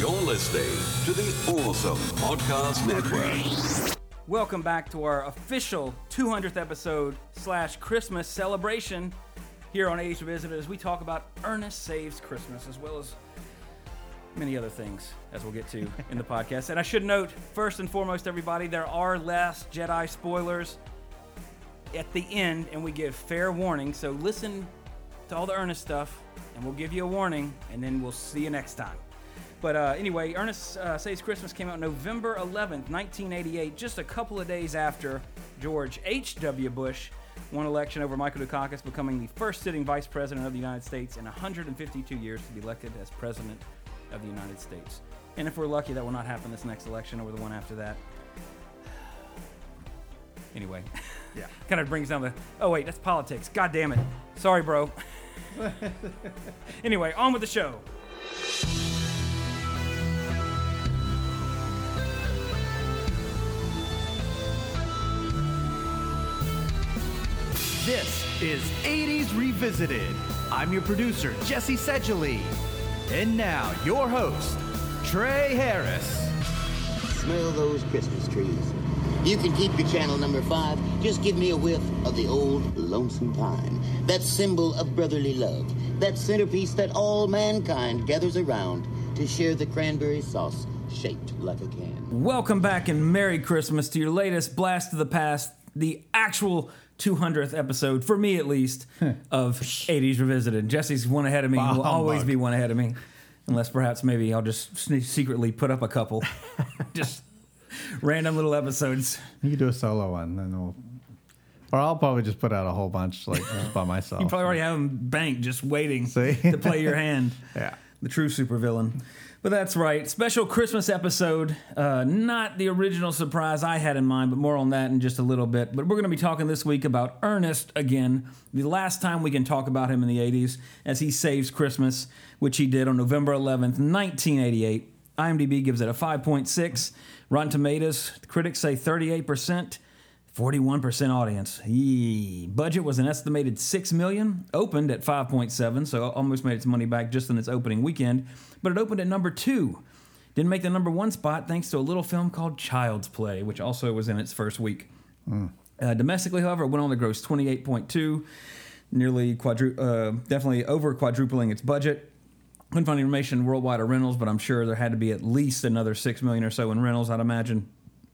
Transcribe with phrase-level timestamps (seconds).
[0.00, 0.64] You're listening
[1.04, 3.98] to the Awesome Podcast Network.
[4.26, 9.12] Welcome back to our official 200th episode slash Christmas celebration
[9.74, 13.14] here on 80s Revisited as we talk about Ernest Saves Christmas as well as
[14.36, 16.70] many other things as we'll get to in the podcast.
[16.70, 20.78] And I should note, first and foremost, everybody, there are Last Jedi spoilers
[21.94, 23.92] at the end, and we give fair warning.
[23.92, 24.66] So listen
[25.28, 26.22] to all the Ernest stuff,
[26.54, 28.96] and we'll give you a warning, and then we'll see you next time.
[29.60, 34.40] But uh, anyway, Ernest uh, Saves Christmas came out November 11th, 1988, just a couple
[34.40, 35.20] of days after
[35.60, 36.70] George H.W.
[36.70, 37.10] Bush
[37.52, 41.16] won election over Michael Dukakis, becoming the first sitting vice president of the United States
[41.16, 43.60] in 152 years to be elected as president
[44.12, 45.00] of the United States.
[45.36, 47.74] And if we're lucky, that will not happen this next election or the one after
[47.76, 47.96] that.
[50.56, 50.82] Anyway,
[51.34, 51.46] Yeah.
[51.68, 52.32] kind of brings down the.
[52.60, 53.50] Oh wait, that's politics.
[53.52, 53.98] God damn it.
[54.36, 54.90] Sorry, bro.
[56.84, 57.80] anyway, on with the show.
[67.86, 70.14] This is 80s Revisited.
[70.52, 72.38] I'm your producer, Jesse Sedgley.
[73.10, 74.58] And now, your host,
[75.06, 76.28] Trey Harris.
[77.20, 78.74] Smell those Christmas trees.
[79.24, 80.78] You can keep your Chanel number five.
[81.00, 83.80] Just give me a whiff of the old lonesome pine.
[84.06, 85.66] That symbol of brotherly love.
[86.00, 91.68] That centerpiece that all mankind gathers around to share the cranberry sauce shaped like a
[91.68, 92.22] can.
[92.22, 96.70] Welcome back and Merry Christmas to your latest Blast of the Past, the actual
[97.00, 98.86] 200th episode, for me at least,
[99.30, 100.68] of 80s Revisited.
[100.68, 101.58] Jesse's one ahead of me.
[101.58, 102.94] Bah will always be one ahead of me.
[103.48, 106.22] Unless perhaps maybe I'll just sne- secretly put up a couple.
[106.94, 107.22] just
[108.02, 109.18] random little episodes.
[109.42, 110.76] You can do a solo one, then we'll.
[111.72, 114.22] Or I'll probably just put out a whole bunch like just by myself.
[114.22, 116.34] You probably already have them banked just waiting See?
[116.42, 117.32] to play your hand.
[117.56, 117.74] Yeah.
[118.02, 119.02] The true supervillain.
[119.42, 120.08] But that's right.
[120.08, 121.56] Special Christmas episode.
[121.74, 125.18] Uh, not the original surprise I had in mind, but more on that in just
[125.18, 125.74] a little bit.
[125.74, 128.28] But we're going to be talking this week about Ernest again.
[128.52, 132.06] The last time we can talk about him in the 80s as he saves Christmas,
[132.38, 134.94] which he did on November 11th, 1988.
[135.16, 136.92] IMDb gives it a 5.6.
[137.30, 139.78] Rotten Tomatoes, critics say 38%.
[140.36, 141.60] 41% audience.
[141.66, 142.46] Yee.
[142.46, 147.10] Budget was an estimated 6 million, opened at 5.7, so almost made its money back
[147.10, 148.28] just in its opening weekend,
[148.62, 149.82] but it opened at number 2.
[150.34, 153.60] Didn't make the number 1 spot thanks to a little film called Child's Play, which
[153.60, 154.88] also was in its first week.
[155.80, 158.24] Uh, domestically, however, it went on to gross 28.2,
[158.92, 162.10] nearly quadru- uh, definitely over quadrupling its budget.
[162.70, 165.64] Couldn't find information worldwide or rentals, but I'm sure there had to be at least
[165.64, 167.10] another six million or so in rentals.
[167.10, 167.68] I'd imagine,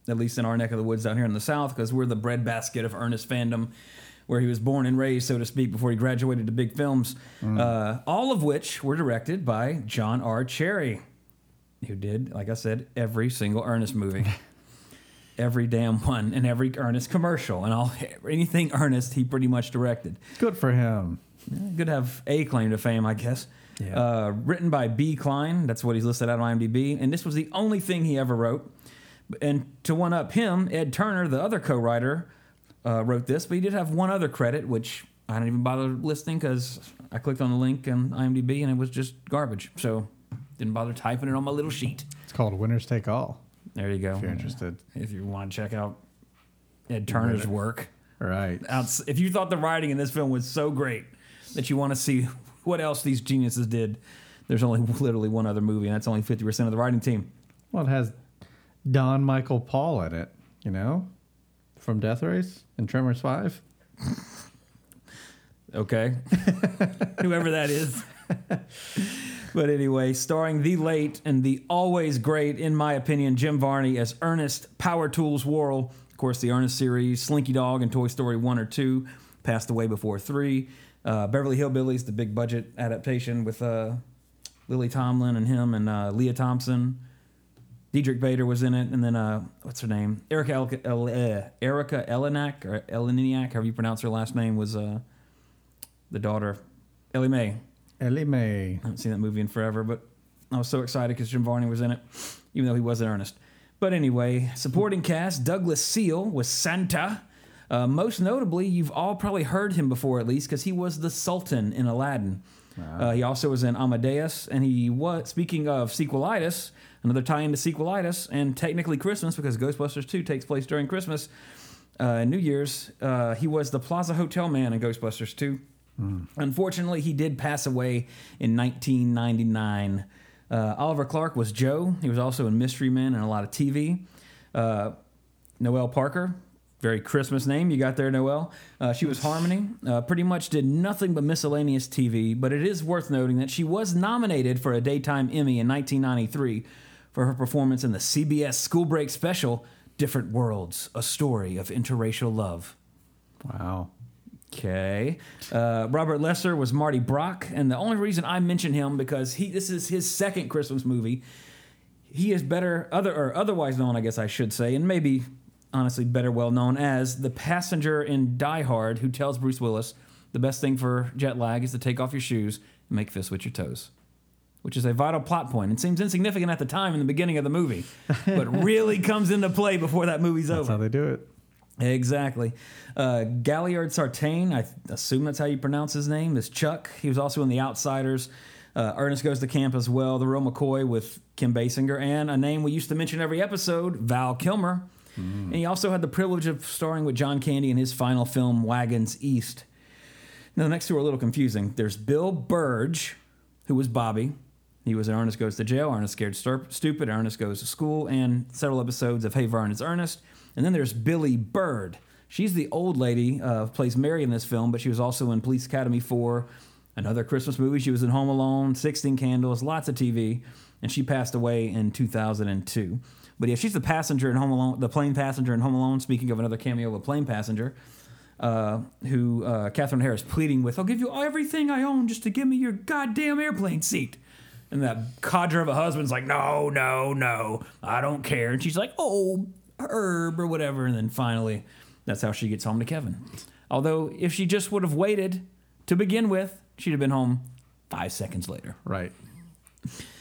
[0.09, 2.07] at least in our neck of the woods down here in the South, because we're
[2.07, 3.69] the breadbasket of Ernest fandom,
[4.27, 7.17] where he was born and raised, so to speak, before he graduated to big films.
[7.45, 10.45] Uh, all of which were directed by John R.
[10.45, 11.01] Cherry,
[11.87, 14.25] who did, like I said, every single Ernest movie.
[15.39, 17.93] Every damn one, and every Ernest commercial, and all
[18.27, 20.17] anything Ernest, he pretty much directed.
[20.39, 21.19] Good for him.
[21.77, 23.47] Good to have a claim to fame, I guess.
[23.79, 24.01] Yeah.
[24.01, 25.15] Uh, written by B.
[25.15, 25.67] Kline.
[25.67, 26.99] That's what he's listed out on IMDb.
[26.99, 28.73] And this was the only thing he ever wrote.
[29.43, 32.29] And to one up him, Ed Turner, the other co writer,
[32.87, 35.89] uh, wrote this, but he did have one other credit, which I didn't even bother
[35.89, 36.81] listing because
[37.11, 39.73] I clicked on the link on IMDb and it was just garbage.
[39.77, 40.09] So
[40.59, 42.05] didn't bother typing it on my little sheet.
[42.23, 43.41] It's called Winners Take All.
[43.75, 44.17] There you go.
[44.17, 44.77] If you're interested.
[44.95, 45.99] If you want to check out
[46.89, 47.89] Ed Turner's work.
[48.19, 48.61] Right.
[48.69, 51.05] outs- if you thought the writing in this film was so great
[51.55, 52.23] that you want to see
[52.65, 53.99] what else these geniuses did,
[54.49, 57.31] there's only literally one other movie, and that's only 50% of the writing team.
[57.73, 58.13] Well, it has
[58.91, 60.33] Don Michael Paul in it,
[60.65, 61.09] you know,
[61.87, 63.63] from Death Race and Tremors 5.
[65.73, 66.15] Okay.
[67.23, 68.03] Whoever that is.
[69.55, 74.17] but anyway, starring the late and the always great, in my opinion, Jim Varney as
[74.21, 75.93] Ernest Power Tools Worrell.
[76.11, 79.07] Of course, the Ernest series, Slinky Dog and Toy Story 1 or 2,
[79.45, 80.69] passed away before 3.
[81.05, 83.93] Uh, Beverly Hillbillies, the big budget adaptation with uh,
[84.67, 86.99] Lily Tomlin and him and uh, Lea Thompson.
[87.97, 90.21] Diedrich Bader was in it, and then uh, what's her name?
[90.31, 94.77] Erica El- El- uh, Erica Eleniak or Eleniak, however you pronounce her last name, was
[94.77, 94.99] uh,
[96.11, 96.59] the daughter,
[97.15, 97.57] Ellie Mae.
[97.99, 98.73] Ellie Mae.
[98.73, 100.03] I haven't seen that movie in forever, but
[100.53, 102.01] I was so excited because Jim Varney was in it,
[102.53, 103.35] even though he wasn't Ernest.
[103.81, 107.23] But anyway, supporting cast Douglas Seale was Santa.
[107.71, 111.09] Uh, most notably, you've all probably heard him before at least because he was the
[111.09, 112.43] Sultan in Aladdin.
[112.79, 116.73] Uh, he also was in Amadeus, and he was speaking of sequelitis,
[117.07, 121.29] another tie into sequelitis, and technically Christmas because Ghostbusters 2 takes place during Christmas.
[122.01, 125.59] Uh, New Year's, uh, he was the Plaza Hotel man in Ghostbusters 2.
[126.37, 128.07] Unfortunately, he did pass away
[128.39, 130.05] in 1999
[130.49, 131.97] Uh, Oliver Clark was Joe.
[132.03, 134.01] He was also in Mystery Men and a lot of TV.
[134.55, 134.93] Uh,
[135.59, 136.37] Noelle Parker,
[136.81, 138.53] very Christmas name you got there, Noelle.
[138.81, 139.71] Uh, she was Harmony.
[139.85, 143.65] Uh, pretty much did nothing but miscellaneous TV, but it is worth noting that she
[143.65, 146.65] was nominated for a Daytime Emmy in 1993
[147.17, 149.65] for her performance in the CBS School Break special,
[149.97, 152.77] Different Worlds A Story of Interracial Love.
[153.43, 153.89] Wow.
[154.53, 155.17] Okay.
[155.51, 159.51] Uh, Robert Lesser was Marty Brock, and the only reason I mention him because he
[159.51, 161.23] this is his second Christmas movie.
[162.05, 165.23] He is better other or otherwise known, I guess I should say, and maybe
[165.73, 169.95] honestly better well known as the passenger in Die Hard who tells Bruce Willis
[170.33, 172.61] the best thing for jet lag is to take off your shoes
[172.91, 173.91] and make fists with your toes.
[174.67, 177.39] Which is a vital plot point and seems insignificant at the time in the beginning
[177.39, 177.85] of the movie,
[178.27, 180.67] but really comes into play before that movie's That's over.
[180.67, 181.29] That's how they do it.
[181.79, 182.53] Exactly.
[182.97, 186.91] Uh, Gailard Sartain, I th- assume that's how you pronounce his name, is Chuck.
[187.01, 188.29] He was also in The Outsiders.
[188.75, 190.19] Uh, Ernest Goes to Camp as well.
[190.19, 192.01] The Real McCoy with Kim Basinger.
[192.01, 194.83] And a name we used to mention every episode, Val Kilmer.
[195.15, 198.65] And he also had the privilege of starring with John Candy in his final film,
[198.65, 199.63] Wagons East.
[200.57, 201.73] Now, the next two are a little confusing.
[201.77, 203.15] There's Bill Byrge,
[203.67, 204.33] who was Bobby.
[204.87, 208.07] He was in Ernest Goes to Jail, Ernest Scared Stur- Stupid, Ernest Goes to School,
[208.07, 210.21] and several episodes of Hey Vern, It's Ernest.
[210.55, 211.99] And then there's Billie Bird.
[212.29, 215.41] She's the old lady, uh, plays Mary in this film, but she was also in
[215.41, 216.47] Police Academy 4,
[216.95, 217.81] another Christmas movie.
[217.81, 220.43] She was in Home Alone, 16 Candles, lots of TV,
[220.81, 223.01] and she passed away in 2002.
[223.41, 225.99] But yeah, she's the passenger in Home Alone, the plane passenger in Home Alone.
[225.99, 227.75] Speaking of another cameo a plane passenger,
[228.39, 232.31] uh, who uh, Catherine Harris pleading with, "I'll give you everything I own just to
[232.31, 234.17] give me your goddamn airplane seat."
[234.71, 238.77] And that cadre of a husband's like, "No, no, no, I don't care." And she's
[238.77, 239.47] like, "Oh,
[239.79, 241.65] Herb or whatever." And then finally,
[242.05, 243.17] that's how she gets home to Kevin.
[243.71, 245.47] Although, if she just would have waited
[245.87, 247.43] to begin with, she'd have been home
[247.91, 248.77] five seconds later.
[248.85, 249.13] Right.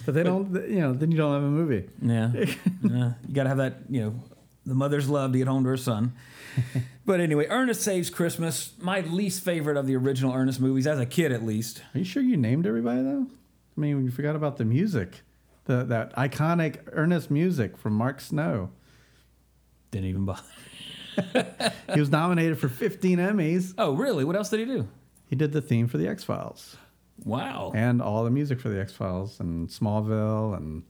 [0.05, 1.89] But they don't, you know, then you don't have a movie.
[2.01, 2.31] Yeah.
[2.83, 3.13] yeah.
[3.27, 4.15] You got to have that, you know,
[4.65, 6.13] the mother's love to get home to her son.
[7.05, 11.05] but anyway, Ernest Saves Christmas, my least favorite of the original Ernest movies, as a
[11.05, 11.81] kid at least.
[11.93, 13.27] Are you sure you named everybody though?
[13.77, 15.21] I mean, you forgot about the music,
[15.65, 18.69] the that iconic Ernest music from Mark Snow.
[19.91, 20.41] Didn't even bother.
[21.93, 23.73] He was nominated for 15 Emmys.
[23.77, 24.25] Oh, really?
[24.25, 24.85] What else did he do?
[25.27, 26.75] He did the theme for the X Files
[27.23, 27.71] Wow.
[27.73, 30.83] and all the music for the X Files and Smallville and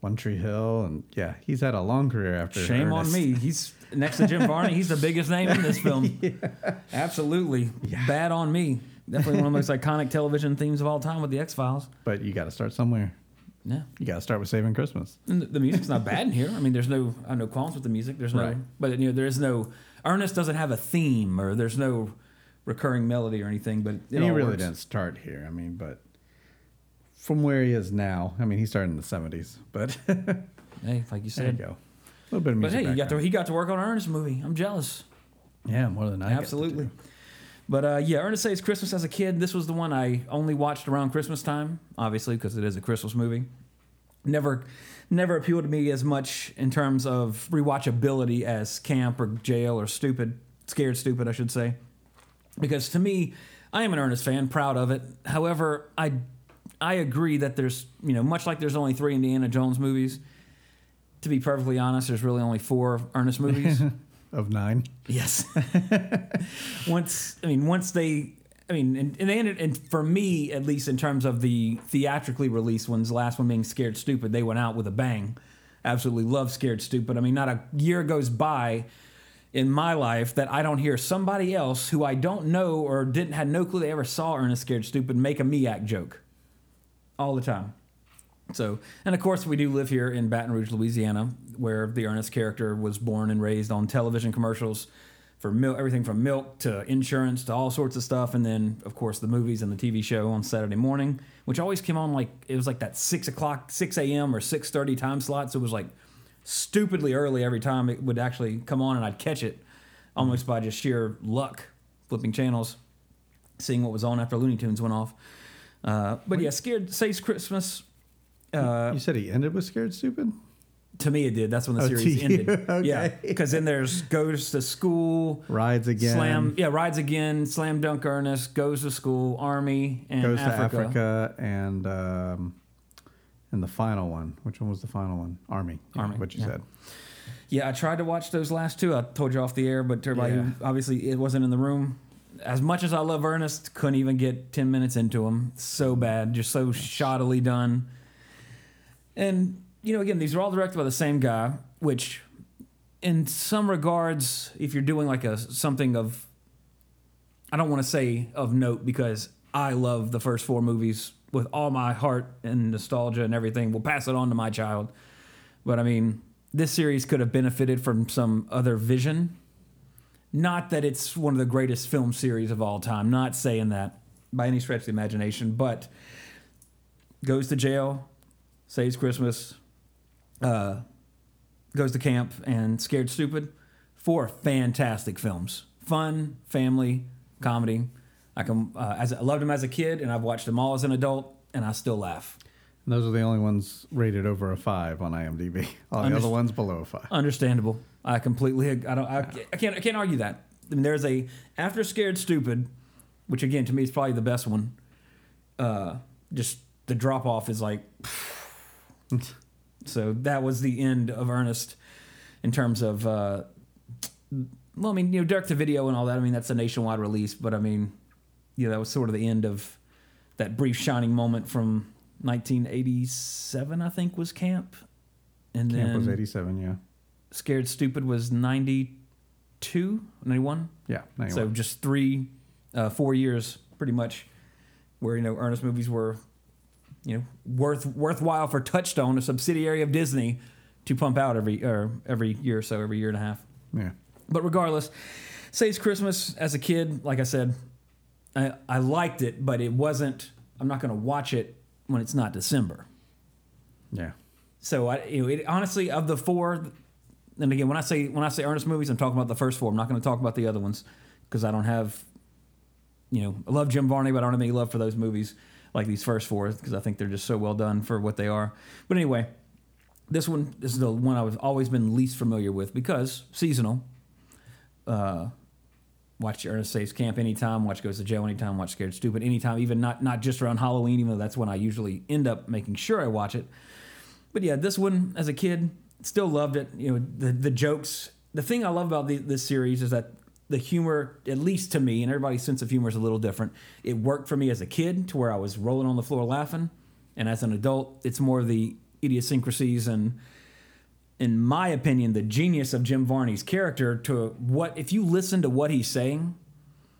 [0.00, 2.60] One Tree Hill and yeah, he's had a long career after.
[2.60, 3.32] Shame on me.
[3.32, 4.74] He's next to Jim Varney.
[4.74, 6.20] He's the biggest name in this film.
[6.92, 7.70] Absolutely.
[8.06, 8.80] Bad on me.
[9.08, 11.86] Definitely one of the most iconic television themes of all time with the X Files.
[12.04, 13.14] But you got to start somewhere.
[13.66, 13.82] Yeah.
[13.98, 15.16] You got to start with Saving Christmas.
[15.26, 16.50] And the, the music's not bad in here.
[16.54, 18.18] I mean, there's no I have no qualms with the music.
[18.18, 18.56] There's no, Right.
[18.80, 19.72] but you know, there is no.
[20.04, 22.12] Ernest doesn't have a theme, or there's no
[22.66, 23.82] recurring melody or anything.
[23.82, 24.62] But it he all really works.
[24.62, 25.44] didn't start here.
[25.46, 26.00] I mean, but
[27.14, 29.56] from where he is now, I mean, he started in the 70s.
[29.72, 29.96] But
[30.84, 31.76] Hey, like you said, there you go.
[31.76, 32.80] A little bit of music.
[32.80, 34.42] But hey, he got to he got to work on an Ernest movie.
[34.44, 35.04] I'm jealous.
[35.66, 36.90] yeah, more than I Absolutely.
[37.68, 39.40] But uh, yeah, Ernest Saves Christmas as a kid.
[39.40, 42.80] This was the one I only watched around Christmas time, obviously because it is a
[42.80, 43.44] Christmas movie.
[44.24, 44.64] Never,
[45.10, 49.86] never appealed to me as much in terms of rewatchability as Camp or Jail or
[49.86, 51.74] Stupid, Scared Stupid, I should say.
[52.58, 53.34] Because to me,
[53.72, 55.02] I am an Ernest fan, proud of it.
[55.26, 56.12] However, I,
[56.80, 60.20] I agree that there's you know much like there's only three Indiana Jones movies.
[61.22, 63.82] To be perfectly honest, there's really only four Ernest movies.
[64.34, 64.82] Of nine.
[65.06, 65.46] Yes.
[66.88, 68.32] once I mean, once they,
[68.68, 71.78] I mean, and, and they ended, and for me at least, in terms of the
[71.86, 75.38] theatrically released ones, the last one being Scared Stupid, they went out with a bang.
[75.84, 77.16] Absolutely love Scared Stupid.
[77.16, 78.86] I mean, not a year goes by
[79.52, 83.34] in my life that I don't hear somebody else who I don't know or didn't
[83.34, 86.22] had no clue they ever saw Ernest Scared Stupid make a me act joke
[87.20, 87.74] all the time.
[88.52, 92.30] So, and of course, we do live here in Baton Rouge, Louisiana, where the Ernest
[92.30, 94.86] character was born and raised on television commercials
[95.44, 98.94] for milk, everything from milk to insurance to all sorts of stuff, and then of
[98.94, 102.30] course the movies and the TV show on Saturday morning, which always came on like
[102.48, 104.34] it was like that six o'clock, six a.m.
[104.34, 105.52] or six thirty time slot.
[105.52, 105.86] So it was like
[106.44, 109.58] stupidly early every time it would actually come on, and I'd catch it
[110.16, 111.64] almost by just sheer luck,
[112.08, 112.76] flipping channels,
[113.58, 115.12] seeing what was on after Looney Tunes went off.
[115.82, 117.82] Uh, but yeah, scared saves Christmas.
[118.54, 120.32] Uh, you said he ended with Scared Stupid?
[120.98, 121.50] to me, it did.
[121.50, 122.48] That's when the Oh, series ended.
[122.68, 122.86] Okay.
[122.88, 126.14] Yeah, because then there's goes to school, Rides again.
[126.16, 130.76] slam, yeah, rides again, slam dunk Ernest, goes to school, army, and Goes Africa.
[130.76, 132.54] to Africa and um,
[133.50, 134.36] and the final one.
[134.44, 135.38] Which one was the final one?
[135.48, 135.78] Army.
[135.96, 136.46] Army, What you yeah.
[136.46, 136.62] said.
[137.48, 138.94] Yeah, I tried to watch those last two.
[138.94, 140.42] I told you off the air, but everybody Yeah.
[140.42, 141.98] who obviously it wasn't in the room.
[142.44, 145.52] As much as I love Ernest, couldn't even get ten minutes into him.
[145.56, 147.88] So bad, just so shoddily done.
[149.16, 152.22] And you know, again, these are all directed by the same guy, which,
[153.02, 156.24] in some regards, if you're doing like a something of,
[157.52, 161.46] I don't want to say of note because I love the first four movies with
[161.52, 163.72] all my heart and nostalgia and everything.
[163.72, 164.90] We'll pass it on to my child,
[165.66, 166.22] but I mean,
[166.54, 169.36] this series could have benefited from some other vision.
[170.32, 173.10] Not that it's one of the greatest film series of all time.
[173.10, 173.98] Not saying that
[174.32, 175.88] by any stretch of the imagination, but
[177.24, 178.08] goes to jail,
[178.66, 179.54] saves Christmas,
[180.42, 180.80] uh,
[181.76, 183.52] goes to camp, and Scared Stupid.
[183.94, 187.04] Four fantastic films, fun, family,
[187.40, 187.88] comedy.
[188.36, 190.74] I can, uh, as I loved them as a kid, and I've watched them all
[190.74, 192.38] as an adult, and I still laugh.
[192.84, 195.66] And those are the only ones rated over a five on IMDb.
[195.92, 197.06] All the Underst- other ones below a five.
[197.10, 197.80] Understandable.
[198.04, 198.70] I completely.
[198.70, 198.98] I don't.
[199.06, 199.74] I, I can't.
[199.74, 200.42] I can't argue that.
[200.70, 202.68] I mean, there's a after Scared Stupid,
[203.26, 204.74] which again to me is probably the best one.
[205.58, 205.96] Uh,
[206.34, 207.80] just the drop off is like.
[209.86, 211.76] so that was the end of Ernest,
[212.42, 213.06] in terms of.
[213.06, 213.44] Uh,
[214.76, 216.16] well, I mean, you know, direct to video and all that.
[216.16, 217.92] I mean, that's a nationwide release, but I mean,
[218.56, 219.78] you know, that was sort of the end of
[220.36, 221.92] that brief shining moment from
[222.22, 223.82] 1987.
[223.82, 224.74] I think was Camp,
[225.54, 226.74] and Camp then was 87, yeah.
[227.30, 230.68] Scared Stupid was 92, 91.
[230.86, 232.28] Yeah, So just three,
[232.74, 234.26] uh, four years pretty much
[235.00, 236.16] where, you know, Ernest movies were,
[237.04, 240.40] you know, worth worthwhile for Touchstone, a subsidiary of Disney,
[240.86, 243.42] to pump out every or every year or so, every year and a half.
[243.72, 243.90] yeah.
[244.28, 244.90] But regardless,
[245.50, 247.54] Saves Christmas as a kid, like I said,
[248.34, 251.56] I, I liked it, but it wasn't, I'm not going to watch it
[251.86, 252.86] when it's not December.
[253.92, 254.12] Yeah.
[254.60, 256.72] So I, you know, it, honestly, of the four,
[257.38, 259.58] and again, when I say when I say Ernest movies, I'm talking about the first
[259.58, 259.70] four.
[259.70, 260.84] I'm not going to talk about the other ones
[261.28, 262.02] because I don't have,
[263.10, 265.34] you know, I love Jim Varney, but I don't have any love for those movies
[265.74, 268.28] like these first four because I think they're just so well done for what they
[268.28, 268.54] are.
[268.88, 269.26] But anyway,
[270.10, 273.84] this one this is the one I've always been least familiar with because seasonal.
[274.86, 275.28] Uh,
[276.20, 277.64] watch Ernest Saves Camp anytime.
[277.64, 278.56] Watch Goes to Jail anytime.
[278.56, 279.58] Watch Scared Stupid anytime.
[279.58, 282.76] Even not not just around Halloween, even though that's when I usually end up making
[282.76, 283.46] sure I watch it.
[284.32, 285.70] But yeah, this one as a kid,
[286.02, 286.68] still loved it.
[286.76, 288.10] You know, the the jokes.
[288.32, 290.10] The thing I love about the, this series is that
[290.54, 293.52] the humor, at least to me, and everybody's sense of humor is a little different.
[293.82, 296.22] It worked for me as a kid to where I was rolling on the floor
[296.22, 296.70] laughing,
[297.16, 300.16] and as an adult, it's more the idiosyncrasies and,
[301.18, 303.96] in my opinion, the genius of Jim Varney's character.
[303.96, 306.36] To what if you listen to what he's saying,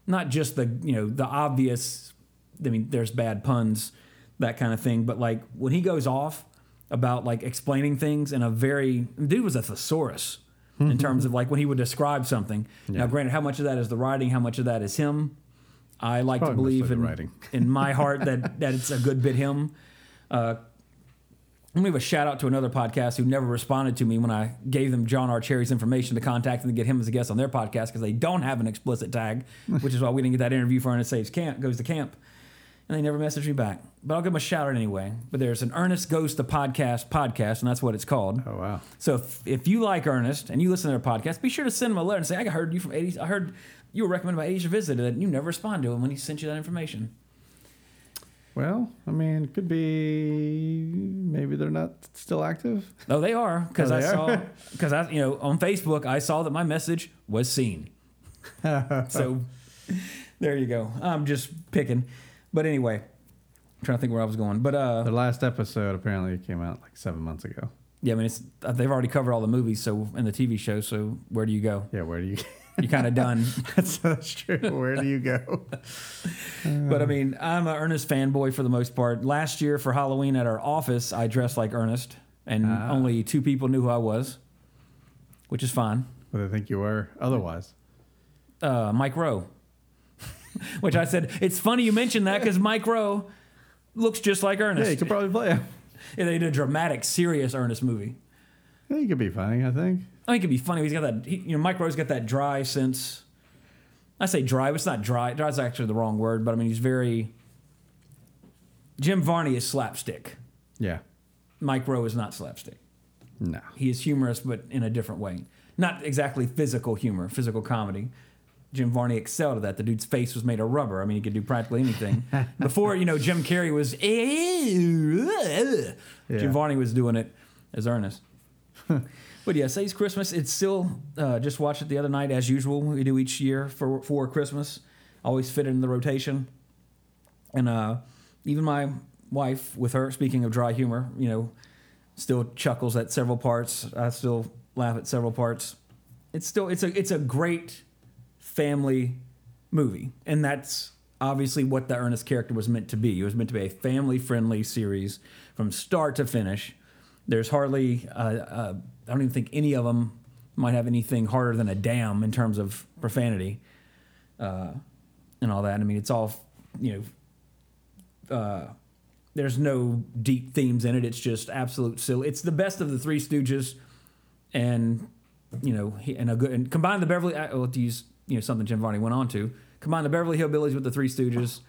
[0.04, 2.12] not just the you know the obvious.
[2.64, 3.92] I mean, there's bad puns,
[4.40, 6.44] that kind of thing, but like when he goes off
[6.90, 10.38] about like explaining things in a very dude was a thesaurus
[10.80, 12.66] in terms of like when he would describe something.
[12.88, 15.36] Now, granted, how much of that is the writing, how much of that is him?
[16.00, 19.72] I like to believe in in my heart that that it's a good bit him.
[20.30, 20.56] Uh,
[21.74, 24.30] I'm gonna give a shout out to another podcast who never responded to me when
[24.30, 25.40] I gave them John R.
[25.40, 28.00] Cherry's information to contact them to get him as a guest on their podcast because
[28.00, 29.44] they don't have an explicit tag,
[29.80, 32.16] which is why we didn't get that interview for Ernest Saves Camp Goes to Camp,
[32.88, 33.82] and they never messaged me back.
[34.02, 35.12] But I'll give them a shout out anyway.
[35.30, 38.42] But there's an Ernest Goes to Podcast podcast, and that's what it's called.
[38.46, 38.80] Oh, wow.
[38.98, 41.70] So if, if you like Ernest and you listen to their podcast, be sure to
[41.70, 43.16] send him a letter and say, I heard you from 80s.
[43.18, 43.54] I heard
[43.92, 46.42] you were recommended by 80s Revisited and you never respond to him when he sent
[46.42, 47.14] you that information.
[48.54, 52.88] Well, I mean, it could be maybe they're not still active.
[53.08, 56.44] Oh, they are because Oh, I saw because I you know on Facebook I saw
[56.44, 57.90] that my message was seen.
[59.08, 59.40] so
[60.38, 60.92] there you go.
[61.02, 62.04] I'm just picking,
[62.54, 64.60] but anyway, I'm trying to think where I was going.
[64.60, 67.68] But uh, The last episode apparently came out like seven months ago.
[68.00, 70.58] yeah, I mean it's uh, they've already covered all the movies, so and the TV
[70.58, 70.80] show.
[70.80, 71.86] So where do you go?
[71.92, 72.36] Yeah, where do you?
[72.80, 73.44] You're kind of done.
[73.76, 74.58] that's, that's true.
[74.58, 75.66] Where do you go?
[76.64, 79.24] But I mean, I'm an Ernest fanboy for the most part.
[79.24, 83.68] Last year for Halloween at our office, I dressed like Ernest, and only two people
[83.68, 84.38] knew who I was,
[85.50, 86.06] which is fine.
[86.32, 87.74] Do they think you were otherwise?
[88.62, 89.46] Uh, Mike Rowe,
[90.80, 93.30] which I said it's funny you mentioned that because Mike Rowe
[93.94, 94.86] looks just like Ernest.
[94.86, 95.66] Yeah, you could probably play him.
[96.18, 98.16] Yeah, they did a dramatic, serious Ernest movie.
[98.88, 100.02] He could be funny, I think.
[100.28, 100.82] I think it'd be funny.
[100.82, 101.24] He's got that.
[101.24, 103.22] He, you know, Mike Rowe's got that dry sense.
[104.20, 105.32] I say dry, but it's not dry.
[105.32, 107.32] Dry's actually the wrong word, but I mean he's very.
[109.00, 110.36] Jim Varney is slapstick.
[110.78, 110.98] Yeah.
[111.60, 112.78] Mike Rowe is not slapstick.
[113.40, 113.60] No.
[113.74, 115.46] He is humorous, but in a different way.
[115.76, 118.10] Not exactly physical humor, physical comedy.
[118.74, 119.76] Jim Varney excelled at that.
[119.76, 121.00] The dude's face was made of rubber.
[121.00, 122.24] I mean, he could do practically anything.
[122.58, 123.94] Before, you know, Jim Carrey was.
[126.28, 127.32] Jim Varney was doing it
[127.72, 128.20] as earnest.
[128.88, 130.32] but yeah, Saves Christmas.
[130.32, 132.82] It's still uh, just watched it the other night as usual.
[132.82, 134.80] We do each year for for Christmas.
[135.24, 136.48] Always fit it in the rotation.
[137.54, 137.98] And uh,
[138.44, 138.90] even my
[139.30, 141.52] wife, with her speaking of dry humor, you know,
[142.16, 143.88] still chuckles at several parts.
[143.94, 145.76] I still laugh at several parts.
[146.32, 147.82] It's still it's a it's a great
[148.44, 149.16] family
[149.70, 153.18] movie, and that's obviously what the Ernest character was meant to be.
[153.18, 155.18] It was meant to be a family friendly series
[155.54, 156.76] from start to finish.
[157.26, 158.74] There's hardly uh, uh,
[159.08, 160.12] I don't even think any of them
[160.56, 163.60] might have anything harder than a damn in terms of profanity
[164.38, 164.72] uh,
[165.40, 165.80] and all that.
[165.80, 166.32] I mean, it's all
[166.78, 167.04] you
[168.28, 168.36] know.
[168.36, 168.66] Uh,
[169.34, 171.04] there's no deep themes in it.
[171.04, 172.28] It's just absolute silly.
[172.28, 173.74] It's the best of the Three Stooges,
[174.52, 175.08] and
[175.62, 177.34] you know, he, and a good and combine the Beverly.
[177.34, 180.38] uh, Well, to use you know something Jim Varney went on to combine the Beverly
[180.38, 181.60] Hillbillies with the Three Stooges,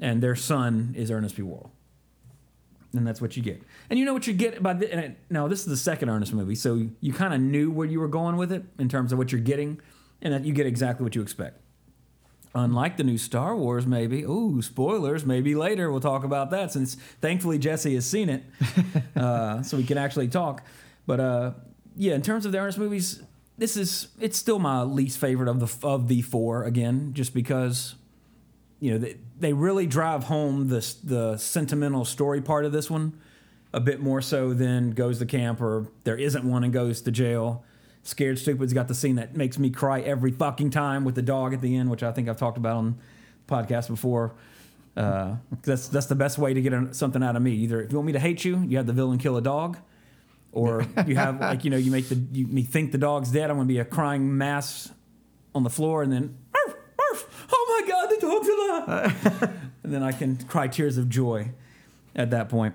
[0.00, 1.42] and their son is Ernest P.
[1.42, 1.72] Worrell.
[2.92, 3.62] And that's what you get.
[3.90, 6.08] And you know what you get by the, and it, now this is the second
[6.08, 9.12] Ernest movie, so you kind of knew where you were going with it in terms
[9.12, 9.80] of what you're getting,
[10.22, 11.60] and that you get exactly what you expect.
[12.54, 14.22] Unlike the new Star Wars, maybe.
[14.22, 15.26] Ooh, spoilers.
[15.26, 18.44] Maybe later we'll talk about that since thankfully Jesse has seen it,
[19.16, 20.62] uh, so we can actually talk.
[21.06, 21.50] But uh,
[21.96, 23.22] yeah, in terms of the Ernest movies,
[23.58, 26.64] this is it's still my least favorite of the of the four.
[26.64, 27.94] Again, just because
[28.80, 33.18] you know they, they really drive home the the sentimental story part of this one
[33.72, 37.10] a bit more so than goes to camp or there isn't one and goes to
[37.10, 37.64] jail.
[38.02, 41.52] Scared Stupid's got the scene that makes me cry every fucking time with the dog
[41.52, 42.98] at the end, which I think I've talked about on
[43.48, 44.34] podcast before.
[44.96, 47.52] Uh, that's that's the best way to get something out of me.
[47.52, 49.76] Either if you want me to hate you, you have the villain kill a dog,
[50.56, 53.50] or you have like you know you make the you me think the dog's dead.
[53.50, 54.90] I'm gonna be a crying mass
[55.54, 60.02] on the floor, and then "Arf, arf, oh my god, the dog's alive, and then
[60.02, 61.50] I can cry tears of joy
[62.14, 62.74] at that point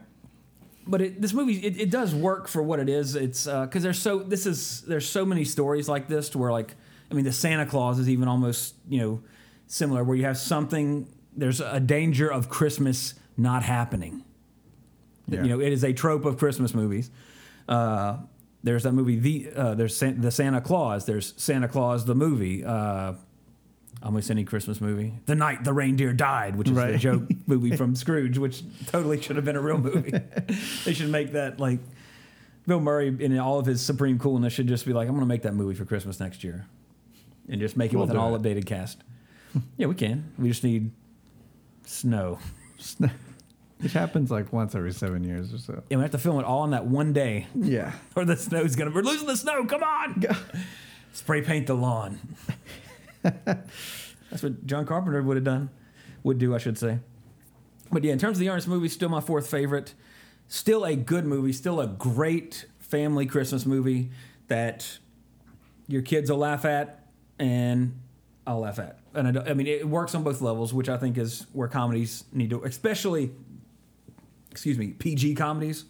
[0.88, 3.16] but it, this movie it, it does work for what it is.
[3.16, 6.52] It's uh, because there's so this is there's so many stories like this to where
[6.52, 6.76] like
[7.10, 9.24] I mean the Santa Claus is even almost you know
[9.68, 14.24] similar where you have something there's a danger of Christmas not happening.
[15.28, 15.44] Yeah.
[15.44, 17.10] You know it is a trope of Christmas movies.
[17.68, 18.18] Uh,
[18.64, 21.06] there's that movie the uh, there's San, the Santa Claus.
[21.06, 22.64] There's Santa Claus the movie.
[22.64, 23.14] Uh,
[24.04, 25.14] almost any Christmas movie.
[25.26, 29.36] The night the reindeer died, which is the joke movie from Scrooge, which totally should
[29.36, 30.12] have been a real movie.
[30.86, 31.80] they should make that like
[32.68, 35.28] Bill Murray in all of his supreme coolness should just be like, I'm going to
[35.28, 36.66] make that movie for Christmas next year,
[37.50, 39.04] and just make it We'll with an all updated cast.
[39.78, 40.32] yeah, we can.
[40.38, 40.92] We just need
[41.86, 42.40] snow.
[43.82, 45.82] Which happens like once every seven years or so.
[45.90, 47.92] And we have to film it all on that one day, Yeah.
[48.16, 48.92] or the snow's gonna.
[48.92, 49.66] We're losing the snow.
[49.66, 50.24] Come on,
[51.14, 52.20] spray paint the lawn.
[53.24, 55.70] That's what John Carpenter would have done,
[56.24, 57.00] would do, I should say.
[57.92, 59.94] But yeah, in terms of the Ernest movie, still my fourth favorite.
[60.48, 61.54] Still a good movie.
[61.54, 64.12] Still a great family Christmas movie
[64.48, 64.98] that
[65.88, 67.06] your kids will laugh at,
[67.40, 68.00] and
[68.48, 69.00] I'll laugh at.
[69.14, 71.68] And I, don't- I mean, it works on both levels, which I think is where
[71.68, 73.32] comedies need to, especially,
[74.52, 75.86] excuse me, PG comedies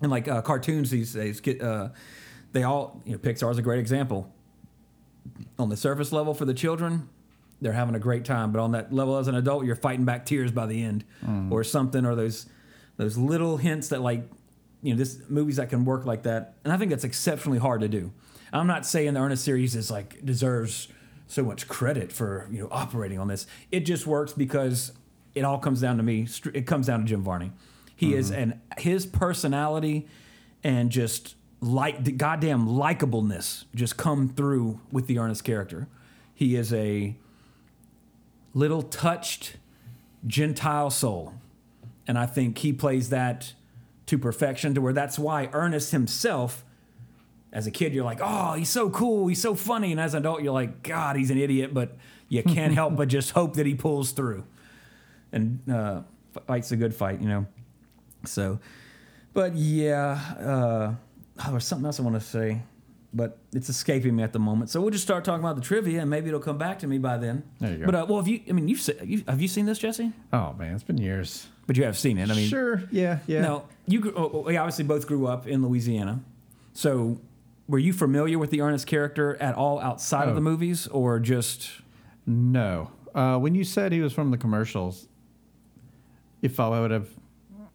[0.00, 1.40] and like uh, cartoons these days.
[1.40, 1.90] Get uh,
[2.52, 4.32] they all you know Pixar's a great example.
[5.58, 7.08] On the surface level for the children,
[7.60, 10.24] they're having a great time, but on that level as an adult, you're fighting back
[10.24, 11.04] tears by the end,
[11.50, 12.46] or something, or those
[12.96, 14.28] those little hints that like
[14.82, 17.80] you know this movies that can work like that, and I think that's exceptionally hard
[17.80, 18.12] to do.
[18.52, 20.88] I'm not saying the Ernest series is like deserves
[21.26, 23.46] so much credit for you know operating on this.
[23.72, 24.92] It just works because
[25.36, 26.26] it all comes down to me.
[26.54, 27.52] It comes down to Jim Varney.
[27.94, 28.40] He is mm-hmm.
[28.40, 30.08] and his personality
[30.64, 35.88] and just like the goddamn likableness just come through with the Ernest character.
[36.34, 37.16] He is a
[38.54, 39.56] little touched
[40.26, 41.34] Gentile soul.
[42.08, 43.52] And I think he plays that
[44.06, 46.64] to perfection to where that's why Ernest himself,
[47.52, 49.90] as a kid, you're like, oh, he's so cool, he's so funny.
[49.90, 51.96] And as an adult, you're like, God, he's an idiot, but
[52.28, 54.44] you can't help but just hope that he pulls through
[55.36, 56.02] and uh,
[56.46, 57.46] fights a good fight, you know.
[58.24, 58.58] So,
[59.32, 60.94] but yeah, uh,
[61.46, 62.62] oh, there's something else I want to say,
[63.14, 64.70] but it's escaping me at the moment.
[64.70, 66.98] So we'll just start talking about the trivia, and maybe it'll come back to me
[66.98, 67.44] by then.
[67.60, 67.86] There you go.
[67.86, 68.40] But uh, well, have you?
[68.48, 70.12] I mean, you've, se- you have you seen this, Jesse?
[70.32, 71.46] Oh man, it's been years.
[71.66, 72.30] But you have seen it.
[72.30, 72.82] I mean, sure.
[72.92, 73.18] Yeah.
[73.26, 73.40] Yeah.
[73.42, 76.20] now you grew, oh, we obviously both grew up in Louisiana,
[76.74, 77.20] so
[77.68, 80.34] were you familiar with the Ernest character at all outside of Oh.
[80.36, 81.70] the movies, or just?
[82.26, 82.90] No.
[83.14, 85.08] Uh, when you said he was from the commercials,
[86.42, 87.08] if I would have